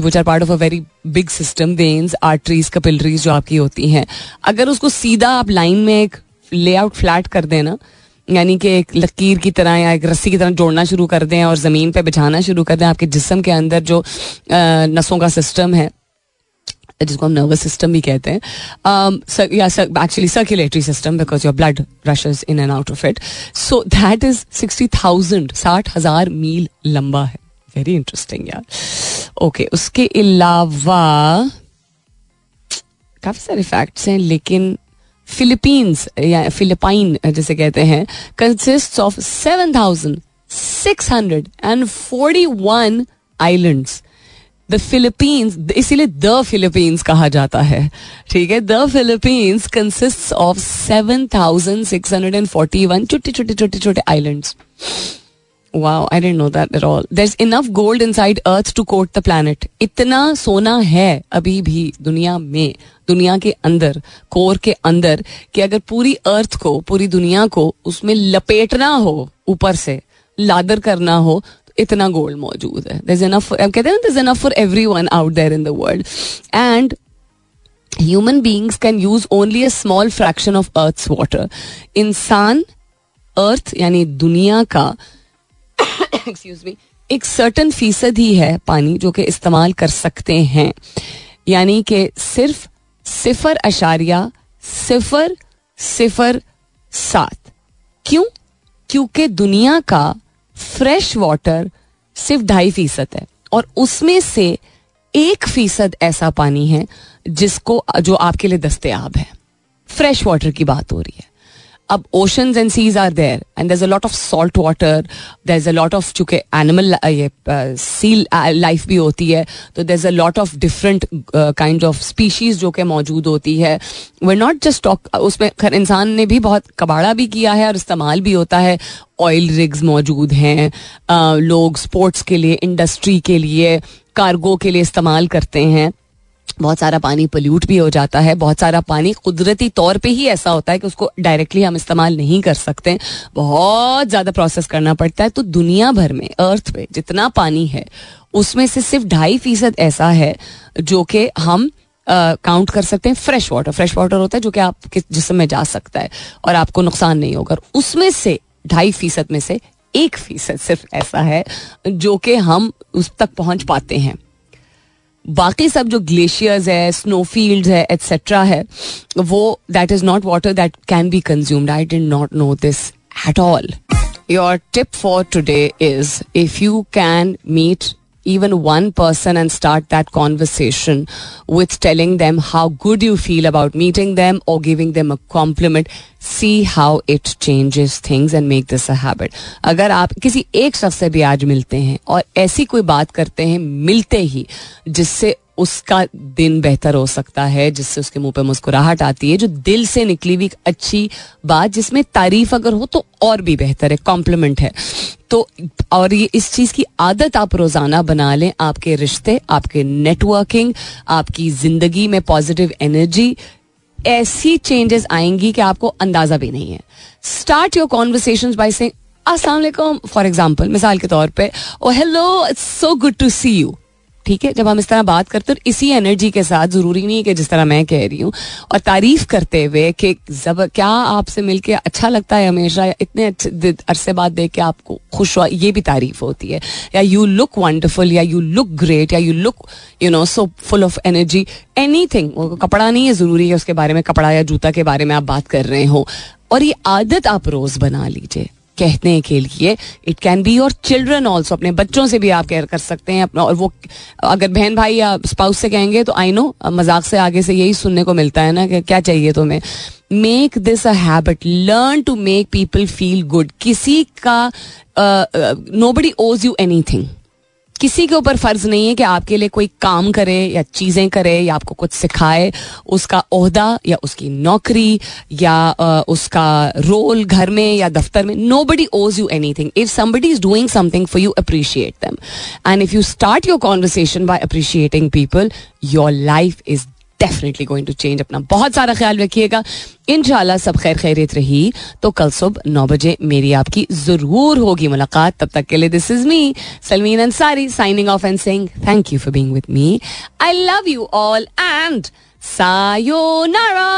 which 0.00 0.16
are 0.16 0.22
part 0.22 0.42
of 0.42 0.52
a 0.52 0.54
very 0.56 0.82
big 1.08 1.28
system 1.30 1.74
veins 1.76 2.14
arteries 2.24 2.68
capillaries 2.68 3.22
जो 3.22 3.30
आपकी 3.32 3.56
होती 3.56 3.88
हैं। 3.90 4.06
अगर 4.44 4.68
उसको 4.68 4.88
सीधा 4.90 5.30
आप 5.30 5.50
लाइन 5.50 5.78
में 5.78 5.94
एक 5.94 6.16
लेआउट 6.52 6.94
फ्लैट 6.94 7.26
कर 7.26 7.44
देना 7.46 7.76
यानी 8.28 8.56
कि 8.58 8.68
एक 8.68 8.94
लकीर 8.96 9.38
की 9.38 9.50
तरह 9.50 9.74
या 9.76 9.92
एक 9.92 10.04
रस्सी 10.04 10.30
की 10.30 10.38
तरह 10.38 10.50
जोड़ना 10.52 10.84
शुरू 10.84 11.06
कर 11.06 11.24
दें 11.24 11.42
और 11.44 11.56
ज़मीन 11.56 11.90
पे 11.92 12.02
बिछाना 12.02 12.40
शुरू 12.40 12.64
कर 12.64 12.76
दें, 12.76 12.86
आपके 12.86 13.06
जिसम 13.06 13.40
के 13.42 13.50
अंदर 13.50 13.80
जो 13.82 14.02
नसों 14.52 15.18
का 15.18 15.28
सिस्टम 15.30 15.74
है 15.74 15.90
जिसको 17.00 17.26
हम 17.26 17.32
नर्वस 17.32 17.60
सिस्टम 17.60 17.92
भी 17.92 18.00
कहते 18.00 18.30
हैं। 18.30 18.40
Actually 20.02 20.28
circulatory 20.28 20.82
system 20.82 21.18
because 21.18 21.46
your 21.46 21.54
blood 21.54 21.84
rushes 22.06 22.44
in 22.48 22.60
and 22.60 22.70
out 22.72 22.90
of 22.90 23.06
it 23.06 23.20
so 23.56 23.82
that 23.88 24.24
is 24.24 24.44
sixty 24.52 24.86
thousand 24.94 25.52
साठ 25.54 25.96
हज़ार 25.96 26.28
मील 26.30 26.68
लंबा 26.86 27.24
है। 27.24 27.38
वेरी 27.76 27.94
इंटरेस्टिंग 27.94 28.48
यार। 28.48 28.62
ओके 29.42 29.68
उसके 29.72 30.06
अलावा 30.16 31.50
काफ़ी 33.22 33.40
सारे 33.40 33.62
फैक्ट्स 33.62 34.08
हैं, 34.08 34.18
लेकिन 34.18 34.76
फिलीपींस 35.28 36.08
या 36.20 36.48
फिलिपाइन 36.48 37.18
जैसे 37.26 37.54
कहते 37.54 37.82
हैं 37.84 38.06
consist 38.38 38.98
of 39.00 39.20
seven 39.20 39.74
thousand 39.74 40.20
six 40.50 41.10
hundred 41.12 41.48
and 41.64 41.86
forty 41.86 42.46
one 42.46 43.04
islands 43.40 44.02
the 44.70 44.76
Philippines 44.76 45.56
इसीलिए 45.76 46.06
द 46.06 46.40
फिलीपींस 46.42 47.02
कहा 47.02 47.28
जाता 47.28 47.60
है। 47.62 47.90
ठीक 48.30 48.50
है? 48.50 48.60
The 48.60 48.86
Philippines 48.86 49.66
consist 49.66 50.32
of 50.32 50.58
seven 50.58 51.26
thousand 51.34 51.84
six 51.86 52.12
hundred 52.12 52.34
and 52.34 52.46
forty 52.46 52.86
one 52.86 53.04
छोटे 53.06 53.32
छोटे 53.32 53.54
छोटे 53.54 53.78
छोटे 53.78 54.02
islands 54.08 54.56
wow 55.74 56.08
I 56.12 56.20
didn't 56.20 56.36
know 56.36 56.48
that 56.50 56.76
at 56.76 56.84
all 56.84 57.06
there 57.14 57.24
is 57.24 57.36
enough 57.40 57.68
gold 57.68 58.02
inside 58.12 58.40
earth 58.46 58.74
to 58.76 58.84
coat 58.84 59.08
the 59.18 59.22
planet 59.22 59.66
इतना 59.80 60.34
सोना 60.34 60.76
है 60.78 61.22
अभी 61.32 61.60
भी 61.62 61.92
दुनिया 62.02 62.38
में, 62.38 62.74
दुनिया 63.08 63.36
के 63.38 63.50
अंदर, 63.64 64.00
कोर 64.30 64.56
के 64.56 64.72
अंदर, 64.84 65.24
कि 65.54 65.60
अगर 65.60 65.78
पूरी 65.78 66.14
अर्थ 66.14 66.56
को, 66.56 66.78
पूरी 66.80 67.08
दुनिया 67.08 67.46
को 67.46 67.74
उसमें 67.84 68.14
लपेटना 68.14 68.88
हो 68.88 69.30
ऊपर 69.48 69.76
से, 69.76 70.00
लादर 70.38 70.80
करना 70.80 71.16
हो 71.16 71.42
इतना 71.78 72.08
गोल्ड 72.08 72.36
मौजूद 72.36 72.88
है. 72.92 73.00
कहते 73.00 73.88
हैं 73.88 73.98
ना 74.12 74.20
enough 74.20 74.42
for 74.42 74.52
everyone 74.86 75.08
out 75.08 75.32
there 75.32 75.52
in 75.52 75.64
the 75.64 75.68
world 75.68 76.06
and 76.54 76.94
human 78.00 78.40
beings 78.40 78.76
can 78.76 78.98
use 78.98 79.26
only 79.30 79.64
a 79.64 79.68
small 79.68 80.10
fraction 80.10 80.56
of 80.56 80.70
earth 80.76 81.04
water 81.10 81.48
इंसान 81.96 82.64
अर्थ 83.38 83.74
यानी 83.76 84.04
दुनिया 84.04 84.64
का 84.64 84.96
एक्सक्यूज 86.28 86.62
मी 86.64 86.76
एक 87.10 87.24
सर्टन 87.24 87.70
फ़ीसद 87.70 88.18
ही 88.18 88.34
है 88.34 88.58
पानी 88.58 88.98
जो 88.98 89.10
कि 89.10 89.22
इस्तेमाल 89.22 89.72
कर 89.72 89.88
सकते 89.88 90.34
हैं. 90.34 90.74
यानी 91.48 91.82
कि 91.82 92.10
सिर्फ़ 92.18 92.68
सिफर 93.04 93.56
अशारिया, 93.56 94.30
सिफर 94.88 95.36
सिफर 95.78 96.42
सात. 96.92 97.36
क्यों? 98.06 98.24
क्योंकि 98.90 99.26
दुनिया 99.26 99.80
का 99.80 100.14
फ्रेश 100.56 101.16
वाटर 101.16 101.70
सिर्फ़ 102.14 102.42
ढाई 102.44 102.70
फ़ीसद 102.70 103.08
है 103.14 103.26
और 103.52 103.66
उसमें 103.76 104.20
से 104.20 104.58
एक 105.14 105.48
फ़ीसद 105.48 105.96
ऐसा 106.02 106.30
पानी 106.30 106.66
है 106.68 106.86
जिसको, 107.28 107.84
जो 108.00 108.14
आपके 108.14 108.48
लिए 108.48 108.58
दस्तयाब 108.58 109.16
है। 109.16 109.26
फ्रेश 109.86 110.26
वाटर 110.26 110.50
की 110.50 110.64
बात 110.64 110.92
हो 110.92 111.00
रही 111.00 111.14
है। 111.16 111.33
अब 111.90 112.04
oceans 112.14 112.56
and 112.56 112.70
seas 112.70 112.96
are 112.98 113.12
there 113.12 113.44
and 113.58 113.68
there 113.68 113.82
a 113.82 113.86
lot 113.86 114.04
of 114.04 114.12
salt 114.12 114.58
water 114.58 115.08
there 115.46 115.56
is 115.56 115.68
a 115.68 115.72
lot 115.72 115.94
of 115.94 116.12
चूँकि 116.12 116.36
एनिमल 116.36 116.94
ये 117.04 117.30
सी 117.48 118.14
लाइफ 118.52 118.86
भी 118.86 118.96
होती 118.96 119.30
है 119.30 119.44
तो 119.76 119.82
there 119.82 119.94
is 119.94 120.06
a 120.06 120.10
lot 120.10 120.38
of 120.38 120.56
different 120.58 121.06
kind 121.36 121.84
of 121.84 122.00
species 122.02 122.58
जो 122.60 122.70
कि 122.70 122.82
मौजूद 122.82 123.26
होती 123.26 123.58
है। 123.58 123.78
वे 124.24 124.34
नॉट 124.34 124.62
जस्ट 124.64 124.82
टॉक 124.84 125.14
उसमें 125.16 125.50
खैर 125.60 125.74
इंसान 125.74 126.08
ने 126.10 126.26
भी 126.26 126.38
बहुत 126.40 126.70
कबाड़ा 126.78 127.12
भी 127.14 127.26
किया 127.26 127.52
है 127.52 127.66
और 127.66 127.76
इस्तेमाल 127.76 128.20
भी 128.20 128.32
होता 128.32 128.58
है। 128.58 128.78
ऑयल 129.20 129.48
रिग्स 129.56 129.82
मौजूद 129.82 130.32
हैं 130.32 130.70
लोग 131.40 131.76
स्पोर्ट्स 131.78 132.22
के 132.22 132.36
लिए 132.36 132.54
इंडस्ट्री 132.62 133.18
के 133.20 133.38
लिए 133.38 133.78
कार्गो 134.16 134.56
के 134.56 134.70
लिए 134.70 134.82
इस्तेमाल 134.82 135.26
करते 135.26 135.62
हैं। 135.64 135.90
बहुत 136.60 136.78
सारा 136.78 136.98
पानी 136.98 137.26
पोल्यूट 137.26 137.66
भी 137.66 137.76
हो 137.76 137.88
जाता 137.90 138.20
है 138.20 138.34
बहुत 138.34 138.60
सारा 138.60 138.80
पानी 138.80 139.12
कुदरती 139.14 139.68
तौर 139.68 139.98
पे 139.98 140.08
ही 140.08 140.26
ऐसा 140.26 140.50
होता 140.50 140.72
है 140.72 140.78
कि 140.78 140.86
उसको 140.86 141.10
डायरेक्टली 141.20 141.62
हम 141.62 141.76
इस्तेमाल 141.76 142.16
नहीं 142.16 142.40
कर 142.42 142.54
सकते 142.54 142.98
बहुत 143.34 144.08
ज़्यादा 144.08 144.32
प्रोसेस 144.32 144.66
करना 144.66 144.94
पड़ता 144.94 145.24
है। 145.24 145.30
तो 145.30 145.42
दुनिया 145.42 145.92
भर 145.92 146.12
में 146.12 146.28
अर्थ 146.28 146.70
पे 146.74 146.86
जितना 146.92 147.28
पानी 147.28 147.66
है 147.66 147.84
उसमें 148.34 148.66
से 148.66 148.82
सिर्फ़ 148.82 149.06
ढाई 149.06 149.38
फ़ीसद 149.38 149.74
ऐसा 149.78 150.08
है 150.10 150.34
जो 150.80 151.02
कि 151.04 151.28
हम 151.38 151.70
काउंट 152.06 152.68
uh, 152.68 152.74
कर 152.74 152.82
सकते 152.82 153.08
हैं 153.08 153.16
फ्रेश 153.16 153.50
वाटर 153.52 153.72
फ्रेश 153.72 153.96
वाटर 153.96 154.16
होता 154.16 154.36
है 154.36 154.40
जो 154.40 154.50
कि 154.50 154.60
आपके 154.60 155.02
जिसम 155.12 155.34
में 155.34 155.46
जा 155.48 155.62
सकता 155.64 156.00
है 156.00 156.10
और 156.44 156.54
आपको 156.54 156.82
नुकसान 156.82 157.18
नहीं 157.18 157.36
होगा। 157.36 157.56
उसमें 157.74 158.10
से 158.10 158.38
ढाई 158.66 158.92
फ़ीसद 158.92 159.26
में 159.30 159.40
से 159.40 159.60
एक 159.94 160.16
फ़ीसद 160.16 160.56
सिर्फ़ 160.56 160.84
ऐसा 160.94 161.20
है 161.20 161.44
जो 161.86 162.16
कि 162.16 162.34
हम 162.36 162.70
उस 162.94 163.10
तक 163.18 163.34
पहुँच 163.34 163.62
पाते 163.62 163.98
हैं। 163.98 164.14
बाकी 165.28 165.68
सब 165.68 165.88
जो 165.88 165.98
ग्लेशियर्स 166.00 166.68
है 166.68 166.92
स्नो 166.92 167.22
फ़ील्ड 167.24 167.66
है 167.66 167.86
एट्सेट्रा 167.90 168.42
है, 168.42 168.64
वो 169.18 169.60
that 169.70 169.92
is 169.92 170.04
not 170.04 170.24
water 170.24 170.52
that 170.52 170.76
can 170.88 171.10
be 171.10 171.20
consumed 171.20 171.70
I 171.70 171.84
did 171.84 172.02
not 172.02 172.34
know 172.34 172.54
this 172.54 172.92
at 173.28 173.38
all 173.38 173.68
your 174.30 174.56
tip 174.72 174.92
for 174.92 175.24
today 175.24 175.72
is 175.80 176.20
if 176.36 176.62
you 176.64 176.82
can 176.92 177.36
meet 177.50 177.84
even 178.25 178.51
one 178.63 178.91
person 178.91 179.37
and 179.37 179.51
start 179.51 179.87
that 179.89 180.11
conversation 180.11 181.07
with 181.47 181.79
telling 181.79 182.17
them 182.17 182.37
how 182.37 182.67
good 182.85 183.01
you 183.01 183.15
feel 183.17 183.45
about 183.45 183.73
meeting 183.73 184.15
them 184.15 184.41
or 184.45 184.59
giving 184.59 184.91
them 184.91 185.11
a 185.11 185.17
compliment 185.31 185.87
see 186.19 186.63
how 186.63 187.01
it 187.07 187.33
changes 187.39 187.99
things 187.99 188.33
and 188.33 188.49
make 188.49 188.67
this 188.67 188.89
a 188.89 188.97
habit 189.05 189.33
अगर 189.63 189.91
आप 189.91 190.13
किसी 190.23 190.45
एक 190.55 190.75
शख्स 190.75 190.95
से 190.95 191.09
भी 191.09 191.21
आज 191.21 191.43
मिलते 191.43 191.77
हैं 191.77 191.97
और 192.07 192.23
ऐसी 192.37 192.65
कोई 192.65 192.81
बात 192.81 193.11
करते 193.11 193.47
हैं 193.47 193.59
मिलते 193.59 194.17
ही 194.33 194.45
जिससे 194.89 195.35
उसका 195.58 196.04
दिन 196.14 196.60
बेहतर 196.60 196.94
हो 196.94 197.06
सकता 197.06 197.44
है, 197.46 197.70
जिससे 197.70 198.00
उसके 198.00 198.20
मुँह 198.20 198.32
पे 198.32 198.42
मुस्कुराहट 198.42 199.02
आती 199.02 199.30
है, 199.30 199.36
जो 199.36 199.46
दिल 199.46 199.86
से 199.86 200.04
निकली 200.04 200.34
हुई 200.34 200.50
अच्छी 200.66 201.08
बात, 201.46 201.70
जिसमें 201.70 202.02
तारीफ़ 202.04 202.54
अगर 202.54 202.72
हो 202.72 202.86
तो 202.86 203.04
और 203.22 203.42
भी 203.42 203.56
बेहतर 203.56 203.90
है 203.90 203.96
कॉम्प्लीमेंट 204.04 204.60
है। 204.60 204.72
तो 205.30 205.46
और 205.92 206.14
ये 206.14 206.28
इस 206.34 206.52
चीज़ 206.52 206.72
की 206.72 206.84
आदत 207.00 207.36
आप 207.36 207.54
रोज़ाना 207.56 208.02
बना 208.04 208.34
लें, 208.34 208.52
आपके 208.60 208.94
रिश्ते, 208.96 209.40
आपके 209.50 209.84
नेटवर्किंग 209.84 210.72
आपकी 211.10 211.50
ज़िंदगी 211.52 212.06
में 212.08 212.20
पॉजिटिव 212.22 212.72
एनर्जी 212.80 213.36
ऐसी 213.98 214.56
चेंजेस 214.58 215.06
आएँगी 215.10 215.52
कि 215.52 215.60
आपको 215.60 215.88
अंदाज़ा 216.00 216.36
भी 216.36 216.50
नहीं 216.50 216.72
है। 216.72 216.80
स्टार्ट 217.22 217.76
योर 217.76 217.86
कॉन्वर्सेशन 217.86 218.54
बाय 218.54 218.72
से 218.72 218.90
अस्सलाम 219.26 219.96
फॉर 220.06 220.26
एग्ज़ाम्पल 220.26 220.68
मिसाल 220.68 220.98
के 220.98 221.06
तौर 221.06 221.30
पे 221.30 221.50
ओ 221.82 221.90
hello 221.90 222.46
it's 222.46 222.62
so 222.80 222.94
good 222.96 223.14
to 223.14 223.28
see 223.30 223.56
you 223.58 223.74
ठीक 224.26 224.44
है? 224.44 224.52
जब 224.52 224.68
हम 224.68 224.78
इस 224.78 224.88
तरह 224.88 225.02
बात 225.02 225.28
करते 225.28 225.52
हैं 225.52 225.60
इसी 225.66 225.88
एनर्जी 225.90 226.30
के 226.30 226.42
साथ, 226.42 226.68
ज़रूरी 226.68 227.02
नहीं 227.06 227.16
है 227.16 227.22
कि 227.22 227.34
जिस 227.34 227.48
तरह 227.48 227.64
मैं 227.64 227.84
कह 227.86 228.06
रही 228.06 228.20
हूँ, 228.20 228.32
और 228.72 228.78
तारीफ़ 228.80 229.26
करते 229.26 229.64
हुए 229.64 229.90
कि 229.92 230.14
जब 230.30 230.62
क्या 230.74 230.86
आपसे 230.86 231.42
मिलके 231.42 231.72
अच्छा 231.74 232.08
लगता 232.08 232.36
है 232.36 232.48
हमेशा 232.48 232.86
इतने 233.00 233.24
अच्छे 233.24 233.74
अरसे 233.88 234.12
बाद 234.12 234.32
देख 234.32 234.50
के 234.52 234.60
आपको 234.60 235.00
खुश 235.14 235.36
हुआ, 235.38 235.46
ये 235.46 235.72
भी 235.72 235.80
तारीफ़ 235.82 236.24
होती 236.24 236.48
है। 236.48 236.60
या 236.94 237.00
यू 237.00 237.24
लुक 237.26 237.58
वंडरफुल 237.58 238.12
या 238.12 238.22
यू 238.22 238.40
लुक 238.40 238.68
ग्रेट 238.76 239.12
या 239.12 239.18
you 239.18 239.32
look 239.34 239.66
you 240.02 240.10
know 240.10 240.24
so 240.24 240.48
full 240.58 240.84
of 240.84 240.98
energy 241.06 241.46
anything 242.06 242.30
कपड़ा 242.62 242.90
नहीं 242.90 243.06
है 243.06 243.12
ज़रूरी 243.12 243.48
है 243.48 243.54
उसके 243.54 243.72
बारे 243.72 243.94
में, 243.94 244.02
कपड़ा 244.02 244.30
या 244.32 244.42
जूता 244.42 244.70
के 244.70 244.82
बारे 244.82 245.04
में 245.04 245.14
आप 245.14 245.22
बात 245.24 245.46
कर 245.46 245.64
रहे 245.66 245.84
हो। 245.84 246.06
और 246.52 246.62
ये 246.62 246.74
आदत 246.86 247.26
आप 247.26 247.48
रोज 247.48 247.76
बना 247.78 248.08
लीजिए। 248.08 248.48
कहने 248.78 249.20
के 249.20 249.38
लिए 249.40 249.76
it 250.08 250.18
can 250.20 250.42
be 250.42 250.54
your 250.54 250.72
children 250.84 251.26
also 251.26 251.54
अपने 251.54 251.72
बच्चों 251.72 252.06
से 252.06 252.18
भी 252.18 252.30
आप 252.30 252.46
केयर 252.46 252.66
कर 252.66 252.78
सकते 252.78 253.12
हैं 253.12 253.22
अपना, 253.22 253.42
और 253.44 253.54
वो, 253.54 253.72
अगर 254.24 254.48
बहन 254.50 254.74
भाई 254.76 254.94
या 254.94 255.16
स्पाउस 255.26 255.58
से 255.58 255.70
कहेंगे 255.70 256.04
तो 256.04 256.12
आई 256.12 256.32
नो 256.32 256.54
मज़ाक 256.64 257.04
से 257.04 257.18
आगे 257.18 257.42
से 257.42 257.54
यही 257.54 257.74
सुनने 257.74 258.04
को 258.04 258.14
मिलता 258.14 258.42
है 258.42 258.52
ना 258.52 258.66
कि 258.66 258.80
क्या 258.82 259.00
चाहिए 259.00 259.32
तुम्हें। 259.32 259.60
Make 260.12 260.58
this 260.60 260.86
a 260.86 260.92
habit 260.92 261.46
learn 261.46 262.02
to 262.02 262.14
make 262.16 262.48
people 262.52 262.86
feel 262.86 263.22
good 263.28 263.50
किसी 263.60 264.02
का 264.22 264.50
no 264.98 265.92
buddy 265.92 266.12
owes 266.20 266.44
you 266.44 266.56
any 266.60 266.82
thing 266.92 267.06
किसी 267.80 268.06
के 268.06 268.14
ऊपर 268.14 268.36
फ़र्ज़ 268.36 268.66
नहीं 268.68 268.86
है 268.88 268.94
कि 268.94 269.02
आपके 269.02 269.36
लिए 269.36 269.48
कोई 269.48 269.66
काम 269.80 270.10
करे 270.12 270.36
या 270.46 270.62
चीज़ें 270.62 271.08
करे 271.08 271.38
या 271.40 271.54
आपको 271.54 271.74
कुछ 271.74 271.92
सिखाए, 271.92 272.52
उसका 272.86 273.22
ओहदा 273.32 273.66
या 273.86 273.96
उसकी 274.02 274.28
नौकरी 274.28 275.00
या 275.32 275.56
उसका 276.08 276.72
रोल 276.76 277.24
घर 277.24 277.50
में 277.50 277.74
या 277.76 277.88
दफ्तर 277.88 278.26
में 278.26 278.34
nobody 278.64 278.86
owes 278.94 279.18
you 279.18 279.28
anything 279.54 279.70
if 279.76 279.90
somebody 279.90 280.30
is 280.30 280.40
doing 280.40 280.68
something 280.68 281.06
for 281.06 281.22
you 281.22 281.30
appreciate 281.38 281.94
them 282.04 282.16
and 282.72 282.82
if 282.82 282.94
you 282.94 283.02
start 283.02 283.48
your 283.48 283.58
conversation 283.58 284.26
by 284.26 284.38
appreciating 284.38 285.10
people 285.10 285.50
your 285.84 286.10
life 286.10 286.62
is 286.66 286.86
definitely 287.24 287.66
going 287.66 287.86
to 287.86 287.92
change 287.94 288.20
अपना 288.20 288.38
बहुत 288.50 288.74
सारा 288.74 288.94
ख्याल 288.94 289.18
रखिएगा। 289.18 289.62
इन 290.08 290.22
सब 290.58 290.76
खैर 290.78 290.98
खैरियत 290.98 291.34
रही। 291.34 291.72
तो 292.02 292.10
कल 292.10 292.30
सुबह 292.30 292.70
नौ 292.70 292.86
बजे 292.86 293.16
मेरी 293.22 293.52
आपकी 293.52 293.86
ज़रूर 293.92 294.58
होगी 294.58 294.88
मुलाकात। 294.88 295.36
तब 295.40 295.48
तक 295.54 295.66
के 295.66 295.76
लिए 295.76 295.88
this 295.88 296.10
is 296.10 296.26
me 296.28 296.54
Salmeen 296.88 297.20
Ansari 297.22 297.68
signing 297.68 298.08
off 298.08 298.26
and 298.26 298.38
sing 298.40 298.68
thank 298.86 299.12
you 299.12 299.18
for 299.18 299.32
being 299.32 299.52
with 299.54 299.64
me 299.70 300.00
I 300.40 300.64
love 300.64 300.88
you 300.88 301.08
all 301.14 301.46
and 301.60 302.06
sayonara 302.42 303.90